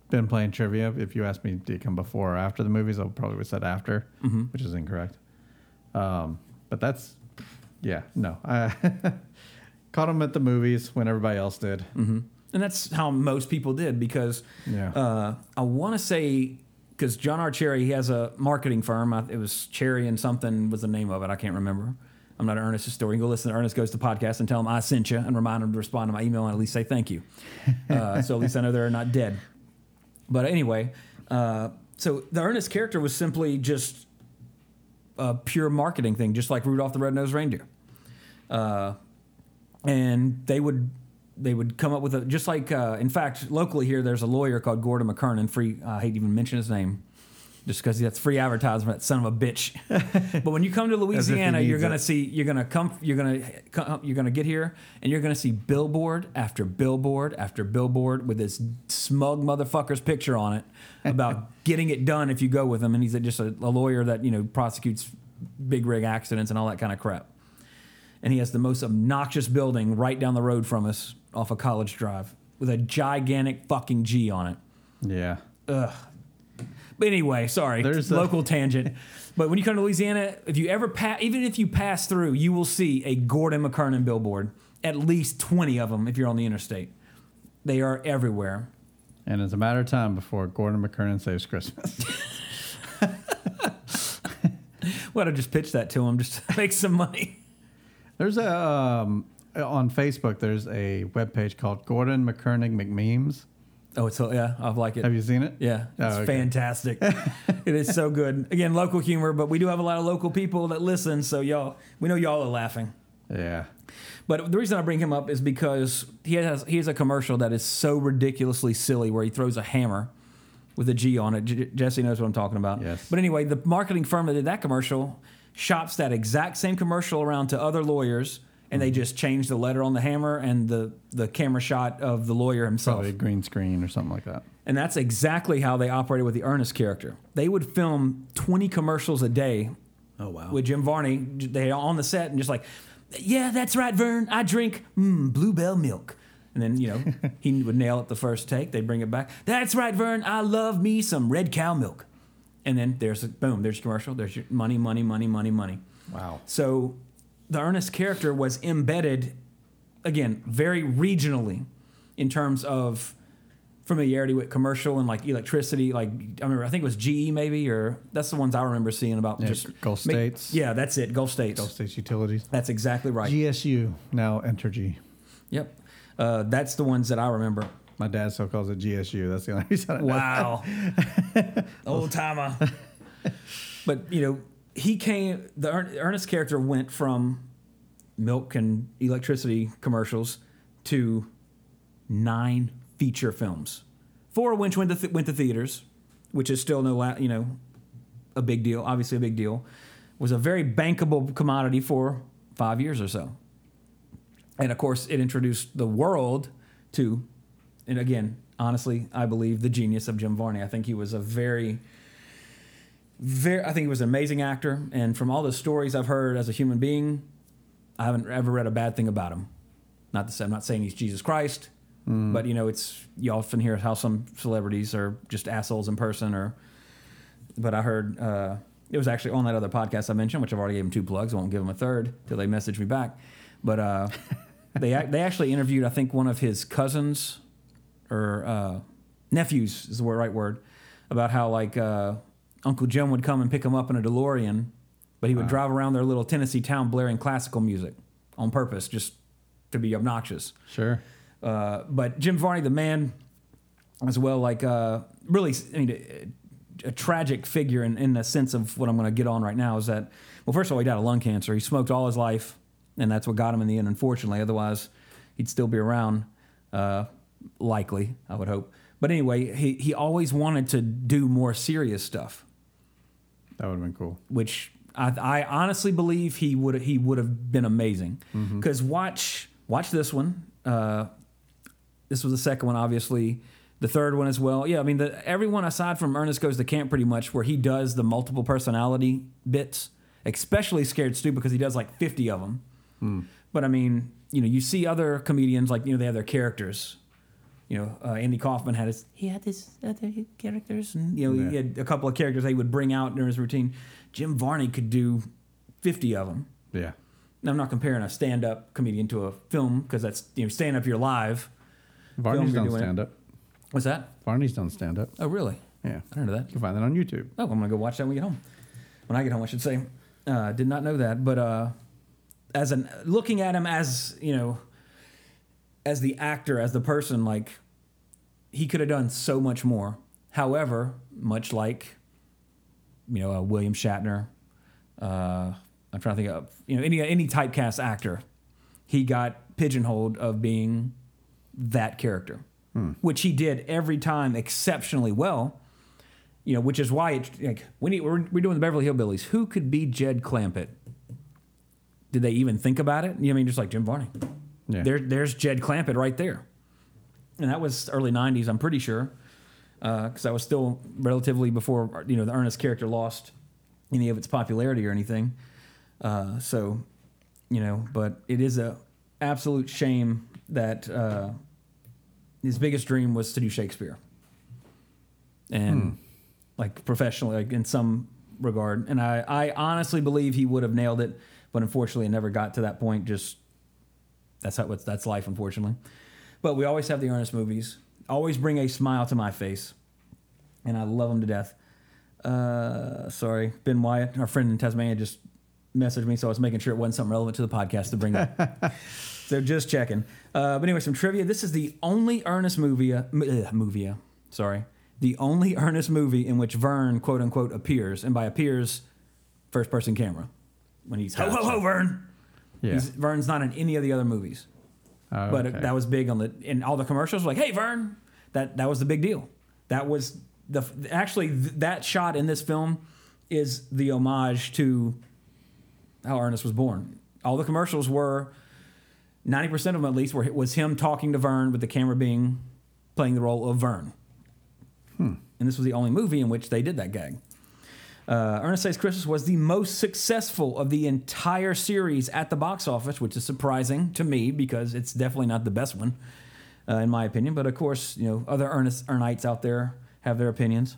[0.09, 3.03] been playing trivia, if you asked me did come before or after the movies, I
[3.03, 4.07] would probably would have said after,
[4.51, 5.17] which is incorrect.
[5.93, 7.15] Um, but that's,
[7.81, 8.37] yeah, no.
[8.45, 8.73] I
[9.91, 11.85] caught him at the movies when everybody else did.
[11.95, 14.89] And that's how most people did because Yeah.
[14.91, 16.57] uh, I want to say
[16.89, 17.49] because John R.
[17.49, 19.13] Cherry he has a marketing firm.
[19.13, 21.29] I, it was Cherry and something was the name of it.
[21.29, 21.95] I can't remember.
[22.41, 23.21] I'm not an Ernest historian.
[23.21, 25.61] Go listen to Ernest Goes to Podcast and tell him I sent you and remind
[25.61, 27.21] him to respond to my email and at least say thank you.
[27.87, 29.37] Uh, so at least I know they're not dead.
[30.27, 30.93] But anyway,
[31.29, 34.07] uh, so the Ernest character was simply just
[35.19, 37.67] a pure marketing thing, just like Rudolph the Red-Nosed Reindeer.
[38.49, 38.93] Uh,
[39.83, 40.89] and they would
[41.37, 44.27] they would come up with a just like uh, in fact locally here there's a
[44.27, 45.47] lawyer called Gordon McKernan.
[45.49, 47.03] Free I hate to even mention his name.
[47.67, 49.75] Just because that's free advertisement, son of a bitch.
[50.43, 51.99] but when you come to Louisiana, you're gonna it.
[51.99, 53.39] see, you're gonna come, you're gonna,
[53.71, 58.39] come, you're gonna get here, and you're gonna see billboard after billboard after billboard with
[58.39, 60.65] this smug motherfucker's picture on it
[61.05, 62.95] about getting it done if you go with him.
[62.95, 65.11] And he's just a, a lawyer that you know prosecutes
[65.67, 67.27] big rig accidents and all that kind of crap.
[68.23, 71.57] And he has the most obnoxious building right down the road from us off of
[71.57, 74.57] College Drive with a gigantic fucking G on it.
[75.01, 75.37] Yeah.
[75.65, 75.93] But
[77.07, 78.95] anyway, sorry, There's a- local tangent.
[79.37, 82.33] But when you come to Louisiana, if you ever pass, even if you pass through,
[82.33, 84.51] you will see a Gordon McKernan billboard.
[84.83, 86.89] At least twenty of them if you're on the interstate.
[87.63, 88.69] They are everywhere.
[89.25, 92.03] And it's a matter of time before Gordon McKernan saves Christmas.
[95.13, 97.37] Well, I just pitch that to him just to make some money.
[98.17, 100.39] There's a um, on Facebook.
[100.39, 103.45] There's a webpage called Gordon McKernan McMemes.
[103.97, 105.03] Oh, it's so yeah, I've like it.
[105.03, 105.55] Have you seen it?
[105.59, 106.25] Yeah, Oh, it's okay.
[106.25, 106.97] fantastic.
[107.65, 108.47] it is so good.
[108.51, 111.41] Again, local humor, but we do have a lot of local people that listen, so
[111.41, 112.93] y'all, we know y'all are laughing.
[113.29, 113.65] Yeah.
[114.27, 117.37] But the reason I bring him up is because he has he has a commercial
[117.39, 120.09] that is so ridiculously silly where he throws a hammer
[120.77, 121.43] with a G on it.
[121.43, 122.81] J- Jesse knows what I'm talking about.
[122.81, 123.05] Yes.
[123.09, 125.19] But anyway, the marketing firm that did that commercial
[125.53, 128.39] shops that exact same commercial around to other lawyers,
[128.71, 132.25] and they just changed the letter on the hammer and the the camera shot of
[132.25, 132.95] the lawyer himself.
[132.95, 134.43] Probably a green screen or something like that.
[134.65, 137.17] And that's exactly how they operated with the Ernest character.
[137.35, 139.71] They would film 20 commercials a day.
[140.19, 140.51] Oh, wow.
[140.51, 142.63] With Jim Varney, they on the set and just like,
[143.17, 144.29] yeah, that's right, Vern.
[144.29, 146.15] I drink mm, Bluebell milk.
[146.53, 148.71] And then, you know, he would nail it the first take.
[148.71, 149.31] They'd bring it back.
[149.45, 150.23] That's right, Vern.
[150.23, 152.05] I love me some red cow milk.
[152.63, 154.13] And then there's a boom, there's your commercial.
[154.13, 155.79] There's your money, money, money, money, money.
[156.13, 156.41] Wow.
[156.45, 156.95] So
[157.51, 159.35] the Ernest character was embedded,
[160.05, 161.65] again, very regionally
[162.15, 163.13] in terms of
[163.83, 165.91] familiarity with commercial and like electricity.
[165.91, 168.89] Like I remember, I think it was GE maybe, or that's the ones I remember
[168.89, 170.53] seeing about Yeah, just Gulf ma- States.
[170.53, 171.11] Yeah, that's it.
[171.11, 171.59] Gulf States.
[171.59, 172.45] Gulf States Utilities.
[172.49, 173.29] That's exactly right.
[173.29, 174.95] GSU, now Entergy.
[175.49, 175.77] Yep.
[176.17, 177.67] Uh, that's the ones that I remember.
[177.97, 179.29] My dad still calls it GSU.
[179.29, 180.05] That's the only reason I know.
[180.05, 180.63] Wow.
[181.85, 182.55] Old timer.
[183.85, 184.39] but, you know,
[184.75, 187.41] he came, the Ernest character went from
[188.17, 190.37] milk and electricity commercials
[190.85, 191.27] to
[192.07, 193.83] nine feature films.
[194.31, 195.83] Four of which went to, th- went to theaters,
[196.31, 197.57] which is still no, la- you know,
[198.35, 199.65] a big deal, obviously a big deal.
[200.19, 202.21] Was a very bankable commodity for
[202.55, 203.35] five years or so.
[204.59, 206.49] And of course, it introduced the world
[206.91, 207.23] to,
[207.87, 210.61] and again, honestly, I believe the genius of Jim Varney.
[210.61, 211.79] I think he was a very,
[213.21, 214.81] very, I think he was an amazing actor.
[214.91, 217.21] And from all the stories I've heard as a human being,
[217.97, 219.47] I haven't ever read a bad thing about him.
[220.11, 221.69] Not to say, I'm not saying he's Jesus Christ,
[222.33, 226.33] but you know, it's you often hear how some celebrities are just assholes in person.
[226.33, 226.55] Or,
[227.57, 228.55] but I heard uh,
[228.89, 231.03] it was actually on that other podcast I mentioned, which I've already gave him two
[231.03, 231.33] plugs.
[231.33, 233.17] I won't give him a third till they message me back.
[233.63, 234.07] But uh,
[234.73, 237.39] they they actually interviewed, I think, one of his cousins
[238.09, 238.79] or uh,
[239.29, 240.61] nephews is the right word
[241.09, 242.15] about how like uh,
[242.63, 244.65] Uncle Jim would come and pick him up in a DeLorean,
[245.19, 247.93] but he would drive around their little Tennessee town blaring classical music
[248.37, 249.13] on purpose, just
[249.71, 250.53] to be obnoxious.
[250.69, 251.01] Sure.
[251.41, 253.13] Uh, but Jim Varney, the man,
[254.07, 258.53] as well, like uh, really, I mean, a, a tragic figure in, in the sense
[258.53, 260.11] of what I'm going to get on right now is that,
[260.45, 261.53] well, first of all, he died of lung cancer.
[261.53, 262.57] He smoked all his life,
[262.97, 264.41] and that's what got him in the end, unfortunately.
[264.41, 264.89] Otherwise,
[265.35, 266.25] he'd still be around,
[266.73, 267.05] uh,
[267.59, 268.71] likely, I would hope.
[268.99, 272.45] But anyway, he, he always wanted to do more serious stuff
[273.57, 274.19] That would have been cool.
[274.29, 275.09] which I,
[275.39, 278.21] I honestly believe he would he would have been amazing.
[278.33, 280.43] Because watch watch this one.
[280.65, 281.05] Uh,
[282.09, 283.39] this was the second one, obviously.
[283.79, 284.67] The third one as well.
[284.67, 287.57] Yeah, I mean, the, everyone aside from Ernest Goes to Camp, pretty much, where he
[287.57, 289.89] does the multiple personality bits,
[290.25, 292.61] especially Scared Stu, because he does like 50 of them.
[293.53, 296.21] But I mean, you know, you see other comedians, like, you know, they have their
[296.21, 296.97] characters.
[297.71, 300.93] You know, uh, Andy Kaufman had his, he had his other characters.
[300.93, 303.39] And, you know, he had a couple of characters they would bring out during his
[303.39, 303.73] routine.
[304.11, 305.23] Jim Varney could do
[305.81, 306.47] 50 of them.
[306.73, 306.91] Yeah.
[307.41, 310.75] Now, I'm not comparing a stand-up comedian to a film because that's you know stand
[310.75, 311.49] up you're live.
[312.17, 313.13] Varney's done doing stand up.
[313.71, 314.09] What's that?
[314.25, 315.09] Varney's done stand up.
[315.17, 315.57] Oh, really?
[315.85, 316.01] Yeah.
[316.11, 316.47] I didn't know that.
[316.47, 317.29] You can find that on YouTube.
[317.39, 318.41] Oh, I'm gonna go watch that when we get home.
[319.07, 319.79] When I get home, I should say.
[320.27, 321.69] Uh, did not know that, but uh,
[322.53, 324.59] as an looking at him as you know,
[325.85, 327.59] as the actor, as the person, like
[328.51, 329.97] he could have done so much more.
[330.31, 331.97] However, much like
[333.11, 334.27] you know uh, William Shatner,
[335.01, 335.53] uh,
[335.91, 338.21] I'm trying to think of you know any any typecast actor,
[338.85, 340.93] he got pigeonholed of being
[341.53, 342.45] that character,
[343.01, 345.59] which he did every time exceptionally well.
[346.43, 349.25] You know, which is why it, like we need, we're, we're doing the Beverly Hillbillies.
[349.25, 350.69] Who could be Jed Clampett?
[352.11, 353.15] Did they even think about it?
[353.19, 354.07] You know, I mean, just like Jim Varney.
[354.71, 354.83] Yeah.
[354.83, 356.45] There, there's Jed Clampett right there,
[357.39, 358.47] and that was early '90s.
[358.47, 359.11] I'm pretty sure,
[359.79, 363.31] because that was still relatively before you know the Ernest character lost
[363.91, 365.33] any of its popularity or anything.
[365.99, 366.81] Uh, so,
[367.49, 368.77] you know, but it is a
[369.19, 371.29] absolute shame that uh,
[372.41, 373.97] his biggest dream was to do Shakespeare,
[375.51, 375.97] and
[376.57, 378.07] like professionally, like in some
[378.39, 378.87] regard.
[378.89, 381.19] And I, I honestly believe he would have nailed it,
[381.51, 383.05] but unfortunately, it never got to that point.
[383.05, 383.37] Just
[384.41, 385.75] that's how that's life, unfortunately.
[386.41, 387.77] But we always have the earnest movies.
[388.09, 389.73] Always bring a smile to my face,
[390.65, 391.53] and I love them to death.
[392.25, 395.19] Uh, sorry, Ben Wyatt, our friend in Tasmania, just
[395.75, 397.97] messaged me, so I was making sure it wasn't something relevant to the podcast to
[397.97, 398.73] bring up.
[399.27, 400.03] so just checking.
[400.33, 401.23] Uh, but anyway, some trivia.
[401.23, 403.95] This is the only Ernest movie, uh, movie, uh,
[404.29, 404.65] sorry,
[404.99, 408.81] the only Ernest movie in which Vern quote unquote appears, and by appears,
[409.51, 410.29] first person camera
[410.87, 412.07] when he's ho ho ho Vern.
[412.61, 412.73] Yeah.
[412.73, 414.47] He's, Vern's not in any of the other movies,
[415.11, 415.59] Oh, but okay.
[415.59, 417.23] that was big on the in all the commercials.
[417.23, 417.97] Were like, hey Vern,
[418.33, 419.27] that that was the big deal.
[419.69, 420.17] That was
[420.49, 422.79] the actually th- that shot in this film
[423.29, 424.93] is the homage to
[426.05, 426.99] how Ernest was born.
[427.25, 428.31] All the commercials were
[429.25, 431.95] ninety percent of them at least were was him talking to Vern with the camera
[431.95, 432.39] being
[432.95, 433.93] playing the role of Vern.
[434.97, 435.13] Hmm.
[435.39, 437.17] And this was the only movie in which they did that gag.
[438.11, 442.67] Uh, Ernest Saves Christmas was the most successful of the entire series at the box
[442.67, 445.95] office, which is surprising to me because it's definitely not the best one,
[446.67, 447.33] uh, in my opinion.
[447.33, 450.75] But of course, you know, other Ernest Ernites out there have their opinions.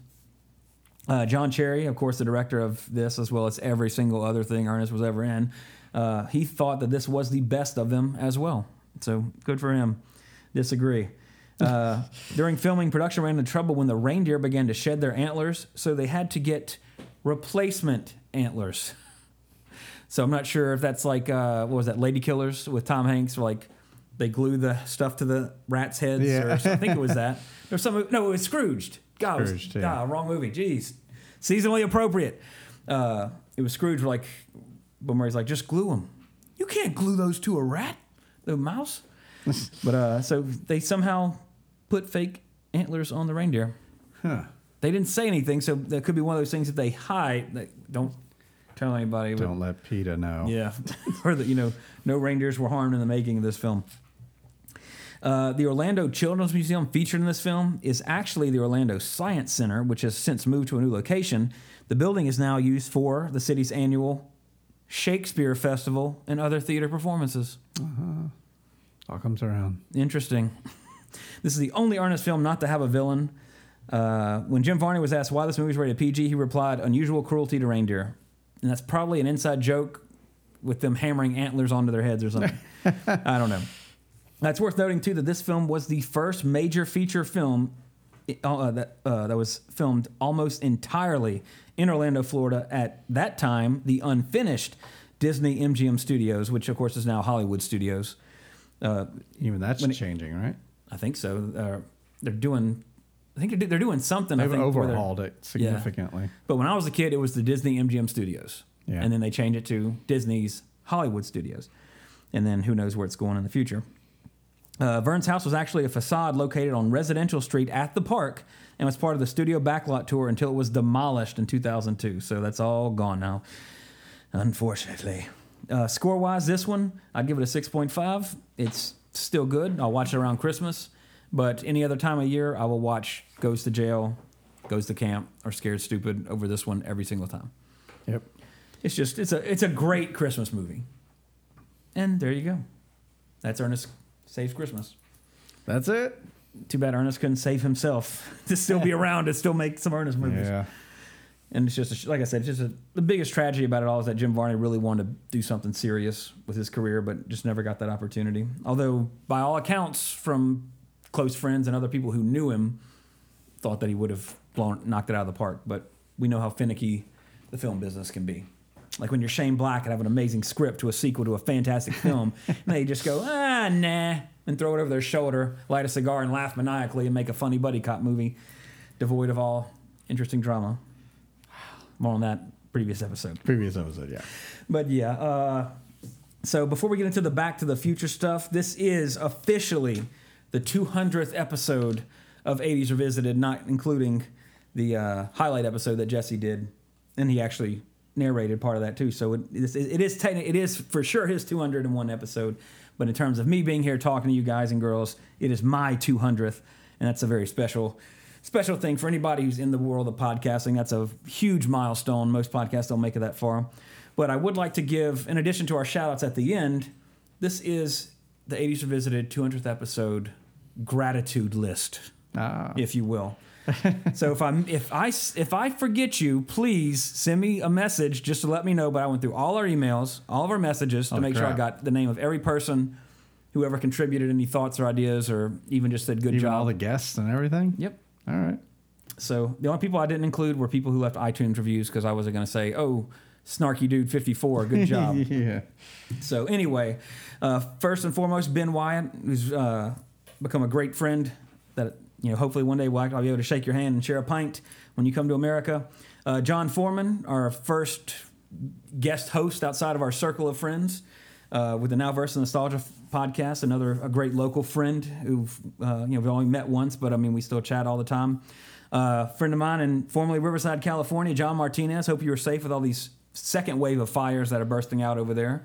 [1.07, 4.43] Uh, John Cherry, of course, the director of this, as well as every single other
[4.43, 5.51] thing Ernest was ever in,
[5.95, 8.67] uh, he thought that this was the best of them as well.
[9.01, 10.03] So good for him.
[10.53, 11.09] Disagree.
[11.59, 12.03] Uh,
[12.35, 15.95] during filming, production ran into trouble when the reindeer began to shed their antlers, so
[15.95, 16.77] they had to get
[17.23, 18.93] replacement antlers.
[20.07, 23.07] So I'm not sure if that's like uh, what was that, Lady Killers with Tom
[23.07, 23.67] Hanks, where like
[24.17, 26.43] they glue the stuff to the rats' heads, Yeah.
[26.43, 26.71] or something.
[26.71, 27.39] I think it was that.
[27.71, 28.99] Or some no, it was Scrooged.
[29.17, 29.81] God, it was, yeah.
[29.81, 30.51] God, wrong movie.
[30.51, 30.93] Jeez,
[31.41, 32.39] seasonally appropriate.
[32.87, 34.01] Uh, it was Scrooge.
[34.01, 34.25] where, Like,
[35.03, 36.09] Bill Murray's like, just glue them.
[36.57, 37.97] You can't glue those to a rat,
[38.43, 39.01] the mouse.
[39.83, 41.37] but uh, so they somehow
[41.89, 42.43] put fake
[42.75, 43.75] antlers on the reindeer.
[44.21, 44.43] Huh.
[44.83, 47.53] They didn't say anything, so that could be one of those things that they hide.
[47.53, 48.11] That don't
[48.75, 49.33] tell anybody.
[49.33, 50.45] but- Don't let PETA know.
[50.49, 50.73] yeah,
[51.23, 51.71] or that you know,
[52.03, 53.85] no reindeers were harmed in the making of this film.
[55.21, 59.81] Uh, the Orlando Children's Museum featured in this film is actually the Orlando Science Center,
[59.83, 61.53] which has since moved to a new location.
[61.87, 64.29] The building is now used for the city's annual
[64.87, 67.57] Shakespeare Festival and other theater performances.
[69.07, 69.81] All comes around.
[69.95, 70.51] Interesting.
[71.43, 73.29] This is the only Ernest film not to have a villain.
[73.93, 77.21] Uh, when Jim Varney was asked why this movie was rated PG, he replied, "Unusual
[77.21, 78.15] cruelty to reindeer,"
[78.61, 80.05] and that's probably an inside joke
[80.63, 82.57] with them hammering antlers onto their heads or something.
[83.07, 83.61] I don't know.
[84.41, 87.73] Now, it's worth noting too that this film was the first major feature film
[88.43, 91.43] uh, that uh, that was filmed almost entirely
[91.77, 92.67] in Orlando, Florida.
[92.71, 94.75] At that time, the unfinished
[95.19, 98.15] Disney MGM Studios, which of course is now Hollywood Studios.
[98.81, 99.05] Uh,
[99.39, 100.55] Even that's it- changing, right?
[100.91, 101.51] I think so.
[101.55, 101.87] Uh,
[102.23, 102.83] they're doing.
[103.35, 104.37] I think they're they're doing something.
[104.37, 106.29] They've think overhauled it significantly.
[106.47, 109.01] But when I was a kid, it was the Disney MGM Studios, Yeah.
[109.03, 111.69] and then they changed it to Disney's Hollywood Studios,
[112.31, 113.83] and then who knows where it's going in the future.
[114.79, 118.43] Uh, Vern's house was actually a facade located on Residential Street at the park,
[118.79, 122.19] and was part of the studio backlot tour until it was demolished in 2002.
[122.19, 123.43] So that's all gone now,
[124.31, 125.27] unfortunately.
[125.69, 128.35] Uh, score wise, this one I'd give it a 6.5.
[128.57, 129.79] It's still good.
[129.79, 130.89] I'll watch it around Christmas,
[131.33, 134.15] but any other time of year, I will watch Goes to Jail,
[134.67, 137.51] Goes to Camp, or Scared Stupid over this one every single time.
[138.07, 138.21] Yep.
[138.83, 140.83] It's just it's a it's a great Christmas movie.
[141.95, 142.59] And there you go.
[143.41, 143.87] That's Ernest
[144.25, 144.95] Saves Christmas.
[145.65, 146.21] That's it.
[146.69, 150.17] Too bad Ernest couldn't save himself to still be around to still make some Ernest
[150.17, 150.47] movies.
[150.47, 150.65] Yeah.
[151.51, 153.89] And it's just a, like I said, it's just a, the biggest tragedy about it
[153.89, 157.29] all is that Jim Varney really wanted to do something serious with his career, but
[157.29, 158.47] just never got that opportunity.
[158.65, 160.71] Although, by all accounts, from
[161.13, 162.81] close friends and other people who knew him,
[163.59, 165.61] thought that he would have blown knocked it out of the park.
[165.65, 167.05] But we know how finicky
[167.51, 168.45] the film business can be.
[168.99, 171.39] Like when you're Shane Black and have an amazing script to a sequel to a
[171.39, 175.85] fantastic film, and they just go ah nah and throw it over their shoulder, light
[175.85, 178.35] a cigar, and laugh maniacally and make a funny buddy cop movie.
[178.99, 179.71] devoid of all
[180.09, 180.77] interesting drama.
[181.97, 183.41] More on that previous episode.
[183.43, 184.21] Previous episode, yeah.
[184.69, 185.69] But yeah, uh,
[186.43, 190.03] so before we get into the Back to the Future stuff, this is officially
[190.53, 192.03] the 200th episode
[192.45, 194.23] of 80s Revisited, not including
[194.75, 196.71] the uh, highlight episode that Jesse did,
[197.17, 197.81] and he actually
[198.15, 199.09] narrated part of that too.
[199.09, 202.55] So it, it is, it is it is for sure his 201 episode.
[202.99, 205.63] But in terms of me being here talking to you guys and girls, it is
[205.63, 206.61] my 200th,
[206.99, 207.99] and that's a very special
[208.43, 210.75] special thing for anybody who's in the world of podcasting.
[210.75, 212.29] That's a huge milestone.
[212.29, 213.69] Most podcasts don't make it that far.
[214.15, 216.91] But I would like to give, in addition to our shout outs at the end,
[217.39, 218.11] this is
[218.45, 220.31] the 80s Revisited 200th episode
[220.83, 221.99] gratitude list,
[222.35, 222.73] Ah.
[222.77, 223.37] if you will.
[224.13, 228.41] so if I'm if I if I forget you, please send me a message just
[228.41, 228.91] to let me know.
[228.91, 231.45] But I went through all our emails, all of our messages to Oh, make sure
[231.45, 232.97] I got the name of every person
[233.53, 236.53] who ever contributed any thoughts or ideas or even just said good Even job.
[236.53, 237.75] all the guests and everything?
[237.77, 237.97] yep.
[238.27, 238.59] All right.
[239.17, 242.11] So the only people I didn't include were people who left iTunes reviews because I
[242.11, 243.07] wasn't going to say, "Oh,
[243.45, 245.61] snarky dude 54, good job." yeah.
[246.19, 246.97] so anyway,
[247.41, 249.93] uh, first and foremost, Ben Wyatt, who's uh,
[250.43, 251.31] become a great friend
[251.75, 254.17] that you know hopefully one day I'll be able to shake your hand and share
[254.17, 254.61] a pint
[254.95, 255.87] when you come to America.
[256.25, 258.15] Uh, John Foreman, our first
[258.99, 261.01] guest host outside of our circle of friends.
[261.51, 265.47] Uh, with the Now Versus Nostalgia podcast, another a great local friend who
[265.79, 268.03] uh, you know we've only met once, but I mean we still chat all the
[268.03, 268.41] time.
[268.91, 272.07] Uh, friend of mine in formerly Riverside, California, John Martinez.
[272.07, 275.17] Hope you are safe with all these second wave of fires that are bursting out
[275.19, 275.63] over there.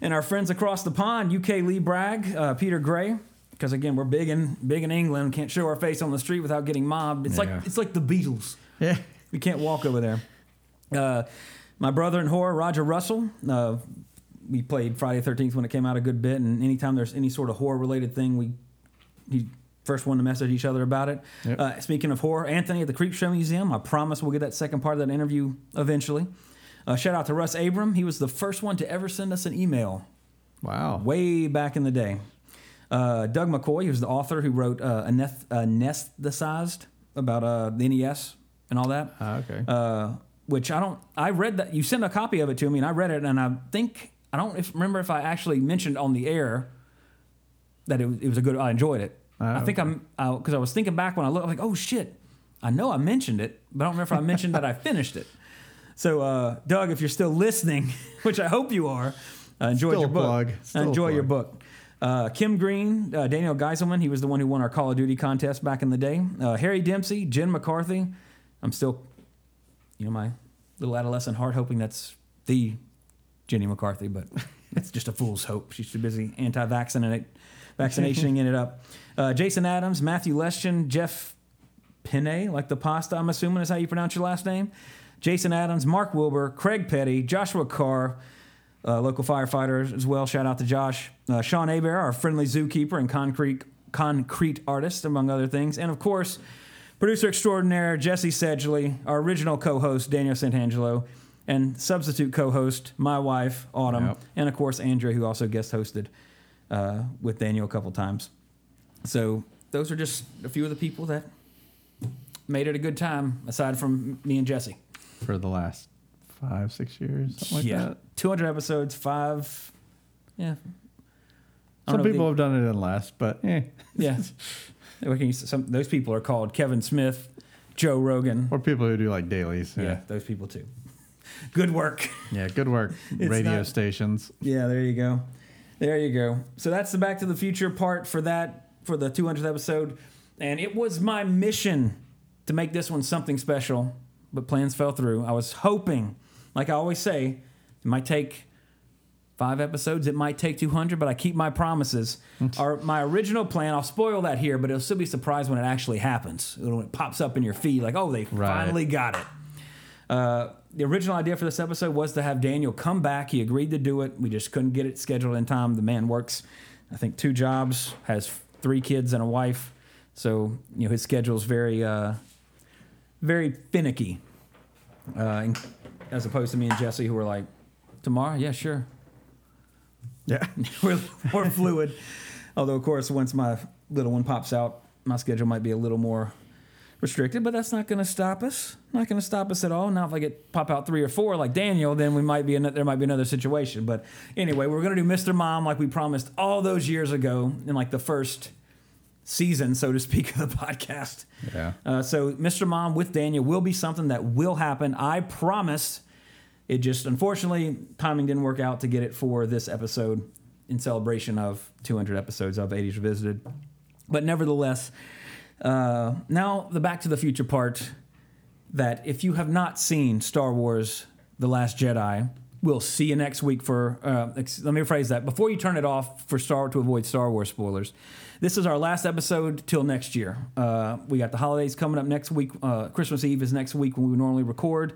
[0.00, 3.16] And our friends across the pond, UK Lee Bragg, uh, Peter Gray.
[3.56, 5.32] Because again, we're big in big in England.
[5.32, 7.26] Can't show our face on the street without getting mobbed.
[7.26, 7.44] It's Yeah.
[7.54, 8.56] like it's like the Beatles.
[8.80, 8.96] Yeah.
[9.32, 10.20] We can't walk over there.
[10.92, 11.22] Uh,
[11.78, 13.30] my brother in horror, Roger Russell.
[13.48, 13.76] Uh,
[14.48, 17.14] we played Friday the 13th when it came out a good bit, and anytime there's
[17.14, 18.52] any sort of horror related thing, we
[19.30, 19.46] he
[19.84, 21.20] first one to message each other about it.
[21.44, 21.60] Yep.
[21.60, 23.72] Uh, speaking of horror, Anthony at the Creep Show Museum.
[23.72, 26.26] I promise we'll get that second part of that interview eventually.
[26.86, 27.94] Uh, shout out to Russ Abram.
[27.94, 30.06] He was the first one to ever send us an email
[30.62, 30.98] Wow.
[30.98, 32.18] way back in the day.
[32.90, 38.36] Uh, Doug McCoy, who's the author who wrote uh, Aneth- Anesthetized about uh, the NES
[38.70, 39.14] and all that.
[39.20, 39.64] Ah, okay.
[39.66, 40.12] Uh,
[40.46, 40.98] which I don't.
[41.16, 43.24] I read that you sent a copy of it to me, and I read it,
[43.24, 46.70] and I think I don't if, remember if I actually mentioned on the air
[47.88, 48.56] that it was, it was a good.
[48.56, 49.18] I enjoyed it.
[49.40, 51.66] Ah, I think I'm because I was thinking back when I looked, I was like,
[51.66, 52.14] oh shit,
[52.62, 55.16] I know I mentioned it, but I don't remember if I mentioned that I finished
[55.16, 55.26] it.
[55.96, 59.14] So, uh, Doug, if you're still listening, which I hope you are,
[59.60, 60.24] uh, enjoy your book.
[60.24, 60.52] plug.
[60.62, 61.62] Still a enjoy your book.
[62.00, 64.96] Uh, Kim Green, uh, Daniel Geiselman, he was the one who won our Call of
[64.96, 66.22] Duty contest back in the day.
[66.40, 68.06] Uh, Harry Dempsey, Jen McCarthy.
[68.62, 69.02] I'm still,
[69.98, 70.32] you know, my
[70.78, 72.14] little adolescent heart hoping that's
[72.46, 72.74] the
[73.46, 74.24] Jenny McCarthy, but
[74.76, 75.72] it's just a fool's hope.
[75.72, 77.24] She's too busy anti-vaccinating,
[77.78, 78.84] vaccinating it up.
[79.16, 81.34] Uh, Jason Adams, Matthew Leschen, Jeff
[82.04, 84.70] Pinay, like the pasta, I'm assuming is how you pronounce your last name.
[85.20, 88.18] Jason Adams, Mark Wilbur, Craig Petty, Joshua Carr,
[88.86, 90.26] uh, local firefighter as well.
[90.26, 91.10] Shout out to Josh.
[91.28, 95.78] Uh, Sean Aber, our friendly zookeeper and concrete concrete artist, among other things.
[95.78, 96.38] And of course,
[96.98, 101.04] producer extraordinaire Jesse Sedgley, our original co-host Daniel Santangelo,
[101.48, 104.18] and substitute co-host my wife Autumn, Yep.
[104.36, 106.06] and of course Andrea, who also guest hosted
[106.70, 108.30] uh, with Daniel a couple times.
[109.04, 111.22] So those are just a few of the people that
[112.48, 114.76] made it a good time, aside from me and Jesse.
[115.24, 115.88] For the last
[116.40, 118.16] five, six years, something like yeah, that.
[118.16, 119.72] 200 episodes, five.
[120.36, 120.56] Yeah.
[121.88, 123.62] Some people they- have done it in less, but eh.
[123.96, 124.18] Yeah.
[125.32, 127.28] Some, those people are called Kevin Smith,
[127.76, 128.48] Joe Rogan.
[128.50, 129.74] Or people who do like dailies.
[129.76, 130.00] Yeah, Yeah.
[130.06, 130.66] those people too.
[131.52, 132.08] Good work.
[132.32, 132.48] Yeah.
[132.48, 134.30] Good work, radio not- stations.
[134.40, 135.20] Yeah, there you go.
[135.78, 136.40] There you go.
[136.56, 139.98] So that's the Back to the Future part for that for the 200th episode,
[140.38, 141.96] and it was my mission
[142.46, 143.94] to make this one something special,
[144.32, 145.24] but plans fell through.
[145.24, 146.14] I was hoping,
[146.56, 148.44] like I always say, it might take
[149.36, 152.18] five episodes, it might take 200, but I keep my promises.
[152.58, 155.64] Our my original plan, I'll spoil that here, but it'll still be surprised when it
[155.64, 156.56] actually happens.
[156.58, 158.48] When it pops up in your feed, like, oh, they Right.
[158.48, 159.26] finally got it.
[160.08, 163.30] Uh, the original idea for this episode was to have Daniel come back.
[163.30, 164.18] He agreed to do it.
[164.20, 165.74] We just couldn't get it scheduled in time.
[165.74, 166.42] The man works,
[166.92, 168.30] I think, two jobs, has
[168.62, 169.72] three kids and a wife.
[170.14, 172.14] So you know his schedule's very, uh,
[173.20, 174.18] very finicky,
[175.16, 175.48] uh,
[176.10, 177.44] as opposed to me and Jesse, who were like,
[178.02, 178.86] tomorrow, yeah, sure.
[180.26, 180.46] Yeah.
[180.82, 181.00] we're,
[181.32, 181.94] we're fluid.
[182.56, 183.58] Although, of course, once my
[183.90, 186.32] little one pops out, my schedule might be a little more
[187.00, 188.76] restricted, but that's not going to stop us.
[188.92, 189.90] Not going to stop us at all.
[189.90, 192.54] Now, if I get pop out three or four like Daniel, then we might be
[192.54, 193.84] in, there might be another situation.
[193.84, 194.04] But
[194.36, 195.34] anyway, we're going to do Mr.
[195.34, 198.50] Mom like we promised all those years ago in like the first
[199.26, 201.26] season, so to speak, of the podcast.
[201.54, 201.72] Yeah.
[201.84, 202.66] Uh, so, Mr.
[202.66, 204.94] Mom with Daniel will be something that will happen.
[204.94, 206.00] I promise.
[206.68, 210.28] It just, unfortunately, timing didn't work out to get it for this episode
[210.68, 213.40] in celebration of 200 episodes of 80s Revisited.
[214.08, 214.90] But nevertheless,
[215.62, 217.90] uh, now the Back to the Future part
[218.72, 221.06] that if you have not seen Star Wars
[221.38, 222.30] The Last Jedi,
[222.62, 223.98] we'll see you next week for.
[224.02, 225.24] Uh, ex- let me rephrase that.
[225.24, 227.92] Before you turn it off for Star to avoid Star Wars spoilers,
[228.40, 230.36] this is our last episode till next year.
[230.56, 232.50] Uh, we got the holidays coming up next week.
[232.62, 234.94] Uh, Christmas Eve is next week when we normally record.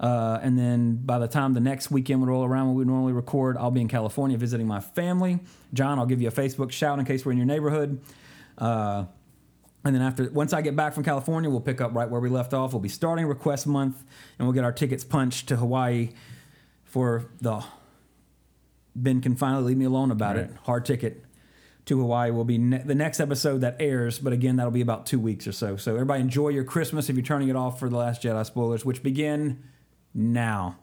[0.00, 3.12] Uh, and then by the time the next weekend would roll around when we normally
[3.12, 5.40] record, I'll be in California visiting my family.
[5.74, 8.00] John, I'll give you a Facebook shout in case we're in your neighborhood.
[8.56, 9.04] Uh,
[9.84, 12.28] and then after, once I get back from California, we'll pick up right where we
[12.28, 12.72] left off.
[12.72, 14.02] We'll be starting request month,
[14.38, 16.10] and we'll get our tickets punched to Hawaii
[16.84, 17.64] for the.
[18.94, 20.50] Ben can finally leave me alone about it.
[20.64, 21.24] Hard ticket
[21.88, 25.04] to Hawaii will be ne- the next episode that airs, but again, that'll be about
[25.06, 25.76] two weeks or so.
[25.76, 28.84] So everybody enjoy your Christmas if you're turning it off for the Last Jedi spoilers,
[28.84, 29.62] which begin
[30.14, 30.78] now.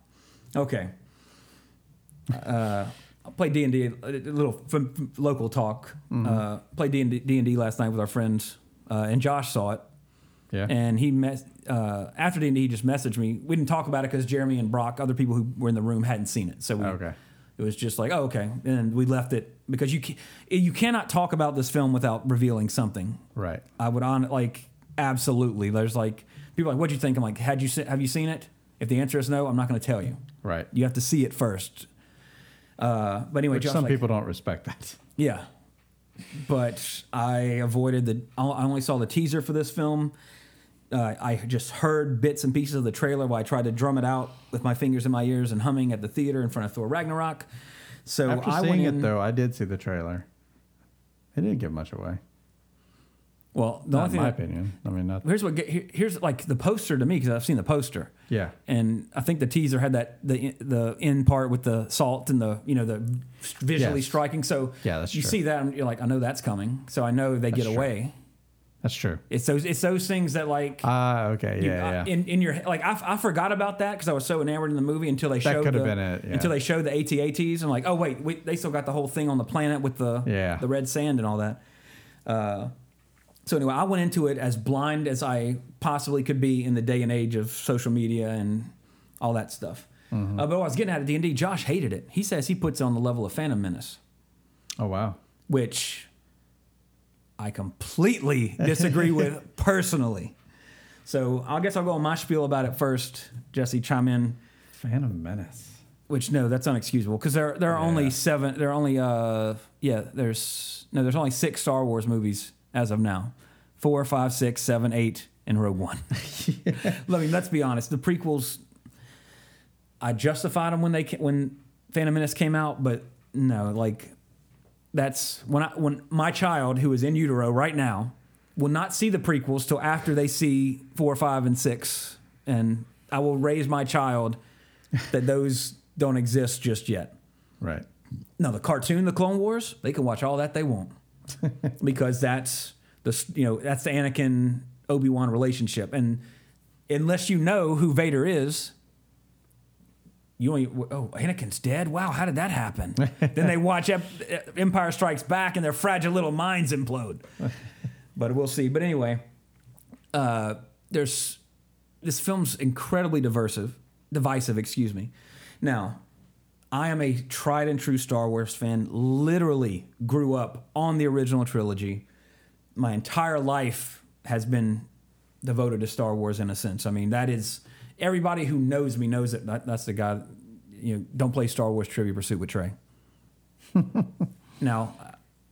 [0.56, 0.90] Okay.
[2.34, 2.86] Uh,
[3.26, 3.86] I played D and D.
[4.04, 4.82] A little f-
[5.18, 5.96] local talk.
[6.12, 7.12] Uh, played D and
[7.46, 8.58] D last night with our friends,
[8.90, 9.82] uh, and Josh saw it.
[10.52, 10.68] Yeah.
[10.70, 13.40] And he mes- uh, after D and D, he just messaged me.
[13.44, 15.82] We didn't talk about it because Jeremy and Brock, other people who were in the
[15.82, 16.64] room, hadn't seen it.
[16.64, 17.14] So we, Okay.
[17.58, 20.18] It was just like, oh, okay, and we left it because you ca-
[20.50, 23.18] you cannot talk about this film without revealing something.
[23.34, 23.62] right.
[23.80, 25.70] I would on like absolutely.
[25.70, 26.26] There's like
[26.56, 27.18] people are like, what'd you think?
[27.18, 28.50] I'm like, had you se- have you seen it?
[28.80, 30.18] If the answer is no, I'm not going to tell you.
[30.44, 30.68] Right.
[30.74, 31.88] You have to see it first.
[32.78, 34.96] Uh, but anyway, Josh, some like- people don't respect that.
[35.16, 35.46] yeah.
[36.48, 38.22] But I avoided the.
[38.38, 40.14] I only saw the teaser for this film.
[40.96, 43.98] Uh, I just heard bits and pieces of the trailer while I tried to drum
[43.98, 46.68] it out with my fingers in my ears and humming at the theater in front
[46.68, 47.46] of Thor Ragnarok.
[48.06, 50.26] So After I seeing went it though, I did see the trailer.
[51.36, 52.20] It didn't give much away.
[53.54, 54.74] Well, the Not only in my that- opinion.
[54.86, 55.24] I mean, not.
[55.24, 55.58] here's what.
[55.58, 58.12] here- Here's like the poster to me because I've seen the poster.
[58.30, 58.50] Yeah.
[58.68, 62.42] And I think the teaser had that the the end part with the salt and
[62.42, 63.02] the you know the
[63.60, 64.08] visually Yes.
[64.08, 64.44] striking.
[64.44, 65.30] So Yeah, that's you true.
[65.30, 66.86] see that and you're like, I know that's coming.
[66.90, 67.74] So I know they get true.
[67.76, 68.14] away.
[68.86, 69.18] That's true.
[69.32, 71.60] It's those it's those things that like Ah, okay.
[71.60, 72.06] you- Yeah, I- yeah.
[72.06, 74.76] in in your like I, I forgot about that because I was so enamored in
[74.76, 76.34] the movie until they That showed could have the, been it, yeah.
[76.34, 77.64] until they showed the ATATs.
[77.64, 79.98] I'm like, oh wait, wait, they still got the whole thing on the planet with
[79.98, 80.58] the Yeah.
[80.58, 81.64] the red sand and all that.
[82.28, 82.68] Uh,
[83.46, 86.82] so anyway, I went into it as blind as I possibly could be in the
[86.84, 88.66] day and age of social media and
[89.20, 89.88] all that stuff.
[90.14, 90.40] Mm-hmm.
[90.40, 92.08] Uh, but what I was getting at at D and D, Josh hated it.
[92.12, 93.98] He says he puts it on the level of Phantom Menace,
[94.78, 95.16] oh wow.
[95.48, 96.08] which
[97.38, 100.36] I completely disagree with personally.
[101.04, 103.30] So I guess I'll go on my spiel about it first.
[103.52, 104.38] Jesse, chime in.
[104.72, 105.72] Phantom Menace.
[106.08, 108.58] Which no, that's unexcusable because there there are only seven.
[108.58, 110.04] There are only uh yeah.
[110.14, 111.02] There's no.
[111.02, 113.34] There's only six Star Wars movies as of now.
[113.78, 116.00] Four, five, six, seven, eight, and Rogue One.
[116.86, 117.90] I mean, let's be honest.
[117.90, 118.60] The prequels,
[120.00, 121.58] I justified them when they when
[121.92, 124.08] Phantom Menace came out, but no, like
[124.96, 128.14] that's when I when my child who is in utero right now
[128.56, 132.18] will not see the prequels till after they see four, five, and six,
[132.48, 134.38] and I will raise my child
[135.12, 137.14] that those don't exist just yet.
[137.60, 137.84] Right.
[138.40, 140.92] No, the cartoon, the Clone Wars, they can watch all that they want
[141.84, 142.74] because that's
[143.04, 146.22] the you know that's the Anakin Obi Wan relationship, and
[146.90, 148.72] unless you know who Vader is.
[150.38, 151.88] You only oh Anakin's dead.
[151.88, 152.94] Wow, how did that happen?
[153.20, 157.22] then they watch Ep- Empire Strikes Back and their fragile little minds implode.
[158.18, 158.68] but we'll see.
[158.68, 159.20] But anyway,
[160.14, 160.56] uh,
[160.92, 161.40] there's
[162.02, 163.78] this film's incredibly divisive,
[164.12, 165.12] divisive, excuse me.
[165.62, 166.02] Now,
[166.72, 168.88] I am a tried and true Star Wars fan.
[168.92, 172.08] Literally grew up on the original trilogy.
[172.76, 174.86] My entire life has been
[175.44, 176.86] devoted to Star Wars in a sense.
[176.86, 177.62] I mean, that is
[178.00, 179.46] everybody who knows me knows it.
[179.46, 180.22] That, that's the guy.
[180.72, 182.74] You know, don't play Star Wars Trivia Pursuit with Trey.
[184.62, 184.94] now,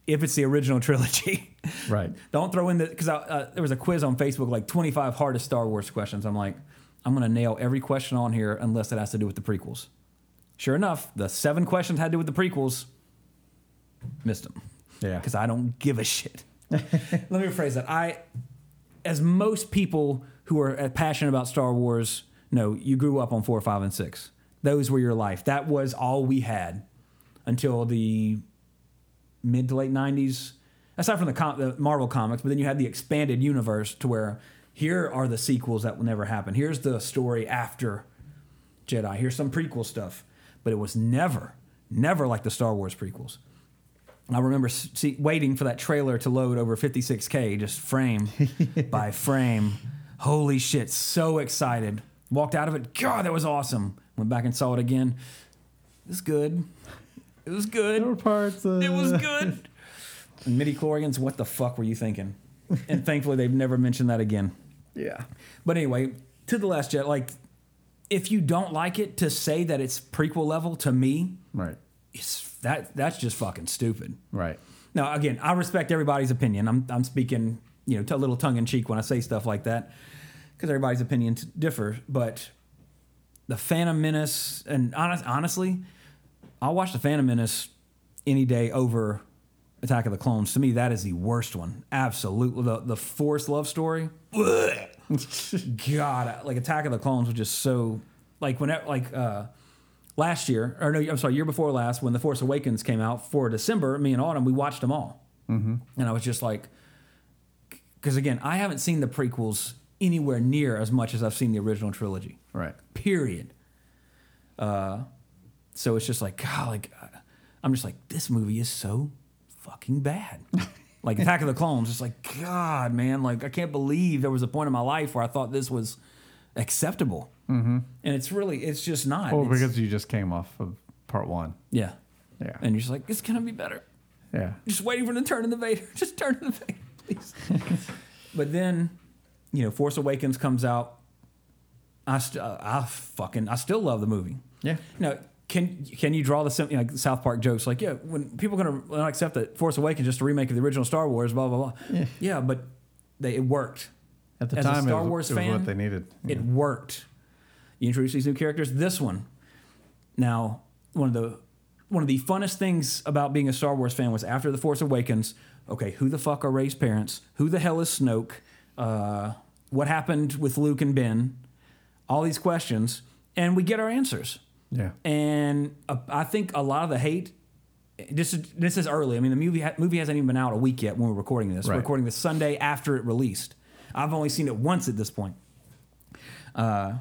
[0.07, 1.55] if it's the original trilogy,
[1.89, 2.11] Right.
[2.31, 5.45] don't throw in the because uh, there was a quiz on Facebook like 25 hardest
[5.45, 6.25] Star Wars questions.
[6.25, 6.55] I'm like,
[7.05, 9.87] I'm gonna nail every question on here unless it has to do with the prequels.
[10.57, 12.85] Sure enough, the seven questions had to do with the prequels.
[14.25, 14.61] Missed them
[15.01, 15.17] Yeah.
[15.17, 16.43] because I don't give a shit.
[16.69, 16.91] Let
[17.31, 17.89] me rephrase that.
[17.89, 18.19] I,
[19.05, 22.23] as most people who are uh, passionate about Star Wars
[22.53, 24.31] know, you grew up on four, five, and six.
[24.61, 25.43] Those were your life.
[25.45, 26.85] That was all we had
[27.45, 28.39] until the
[29.43, 30.53] mid to late '90s.
[30.95, 34.07] Aside from the, com- the Marvel comics, but then you had the expanded universe to
[34.07, 34.39] where
[34.73, 36.53] here are the sequels that will never happen.
[36.53, 38.05] Here's the story after
[38.87, 39.15] Jedi.
[39.15, 40.23] Here's some prequel stuff,
[40.63, 41.55] but it was never,
[41.89, 43.37] never like the Star Wars prequels.
[44.31, 48.29] I remember see, waiting for that trailer to load over 56K, just frame
[48.89, 49.73] by frame.
[50.19, 52.01] Holy shit, so excited.
[52.32, 53.97] Walked out of it, God, that was awesome.
[54.17, 55.15] Went back and saw it again.
[56.05, 56.63] It was good.
[57.45, 58.01] It was good.
[58.01, 58.65] There were parts.
[58.65, 59.67] Uh, It was good.
[60.45, 62.36] And midi chlorians, what the fuck were you thinking?
[62.89, 64.51] And thankfully, they've never mentioned that again.
[64.95, 65.24] Yeah.
[65.65, 66.11] But anyway,
[66.47, 67.30] to the Last Jet, like,
[68.09, 71.78] if you don't like it, to say that it's prequel level to me, Right.
[72.13, 74.17] it's that that's just fucking stupid.
[74.32, 74.59] Right.
[74.95, 76.67] Now, again, I respect everybody's opinion.
[76.67, 79.63] I'm I'm speaking, you know, a little tongue in cheek when I say stuff like
[79.63, 79.91] that,
[80.64, 81.99] because everybody's opinions differ.
[82.07, 82.49] But
[83.49, 85.80] the Phantom Menace, and honest, honestly,
[86.61, 87.68] I'll watch the Phantom Menace
[88.26, 89.20] any day over
[89.82, 90.53] Attack of the Clones.
[90.53, 91.84] To me, that is the worst one.
[91.91, 94.09] Absolutely, the the forced love story.
[95.86, 97.99] God, like Attack of the Clones was just so
[98.39, 99.47] like when like uh
[100.16, 103.30] last year or no, I'm sorry, year before last when the Force Awakens came out
[103.30, 105.76] for December, me and Autumn we watched them all, mm-hmm.
[105.97, 106.70] and I was just like,
[107.95, 111.59] because again, I haven't seen the prequels anywhere near as much as I've seen the
[111.59, 112.39] original trilogy.
[112.53, 112.75] Right.
[112.93, 113.53] Period.
[114.57, 115.03] Uh,
[115.73, 116.91] so it's just like God, like
[117.63, 119.11] I'm just like this movie is so
[119.57, 120.41] fucking bad.
[121.03, 124.43] like Attack of the Clones, it's like God, man, like I can't believe there was
[124.43, 125.97] a point in my life where I thought this was
[126.55, 127.79] acceptable, mm-hmm.
[128.03, 129.31] and it's really, it's just not.
[129.33, 130.75] Well, It's- because you just came off of
[131.07, 131.55] part one.
[131.71, 131.93] yeah,
[132.39, 132.57] Yeah.
[132.61, 133.83] and you're just like it's gonna be better.
[134.33, 134.53] Yeah.
[134.67, 135.83] Just waiting for them to turn into Vader.
[135.95, 137.33] Just turn into Vader, please.
[138.35, 138.89] but then,
[139.53, 140.99] you know, Force Awakens comes out.
[142.05, 144.37] I st- uh, I fucking I still love the movie.
[144.61, 144.75] Yeah.
[144.99, 148.35] Now, can can you draw the sim- you know, South Park jokes like yeah when
[148.37, 151.07] people are gonna not accept that Force Awakens just a remake of the original Star
[151.07, 152.05] Wars blah blah blah Yeah.
[152.19, 152.63] yeah but
[153.19, 153.89] they it worked
[154.41, 156.07] At the As a Star it was, Wars it was fan, what they needed.
[156.27, 157.05] it worked.
[157.79, 158.73] You introduce these new characters.
[158.73, 159.25] This one,
[160.17, 160.61] now
[160.93, 161.39] one of the
[161.89, 164.81] one of the funnest things about being a Star Wars fan was after the Force
[164.81, 165.35] Awakens.
[165.69, 167.21] Okay, who the fuck are Rey's parents?
[167.35, 168.31] Who the hell is Snoke?
[168.77, 169.33] Uh,
[169.74, 171.36] what happened with Luke and Ben?
[172.07, 173.01] All these questions,
[173.36, 174.39] and we get our answers.
[174.71, 174.91] Yeah.
[175.03, 177.32] And uh, I think a lot of the hate.
[178.11, 179.17] This is this is early.
[179.17, 181.15] I mean, the movie ha- movie hasn't even been out a week yet when we're
[181.15, 181.67] recording this.
[181.67, 183.55] We're recording this Sunday after it released.
[183.95, 185.36] I've only seen it once at this point.
[186.55, 186.93] Uh,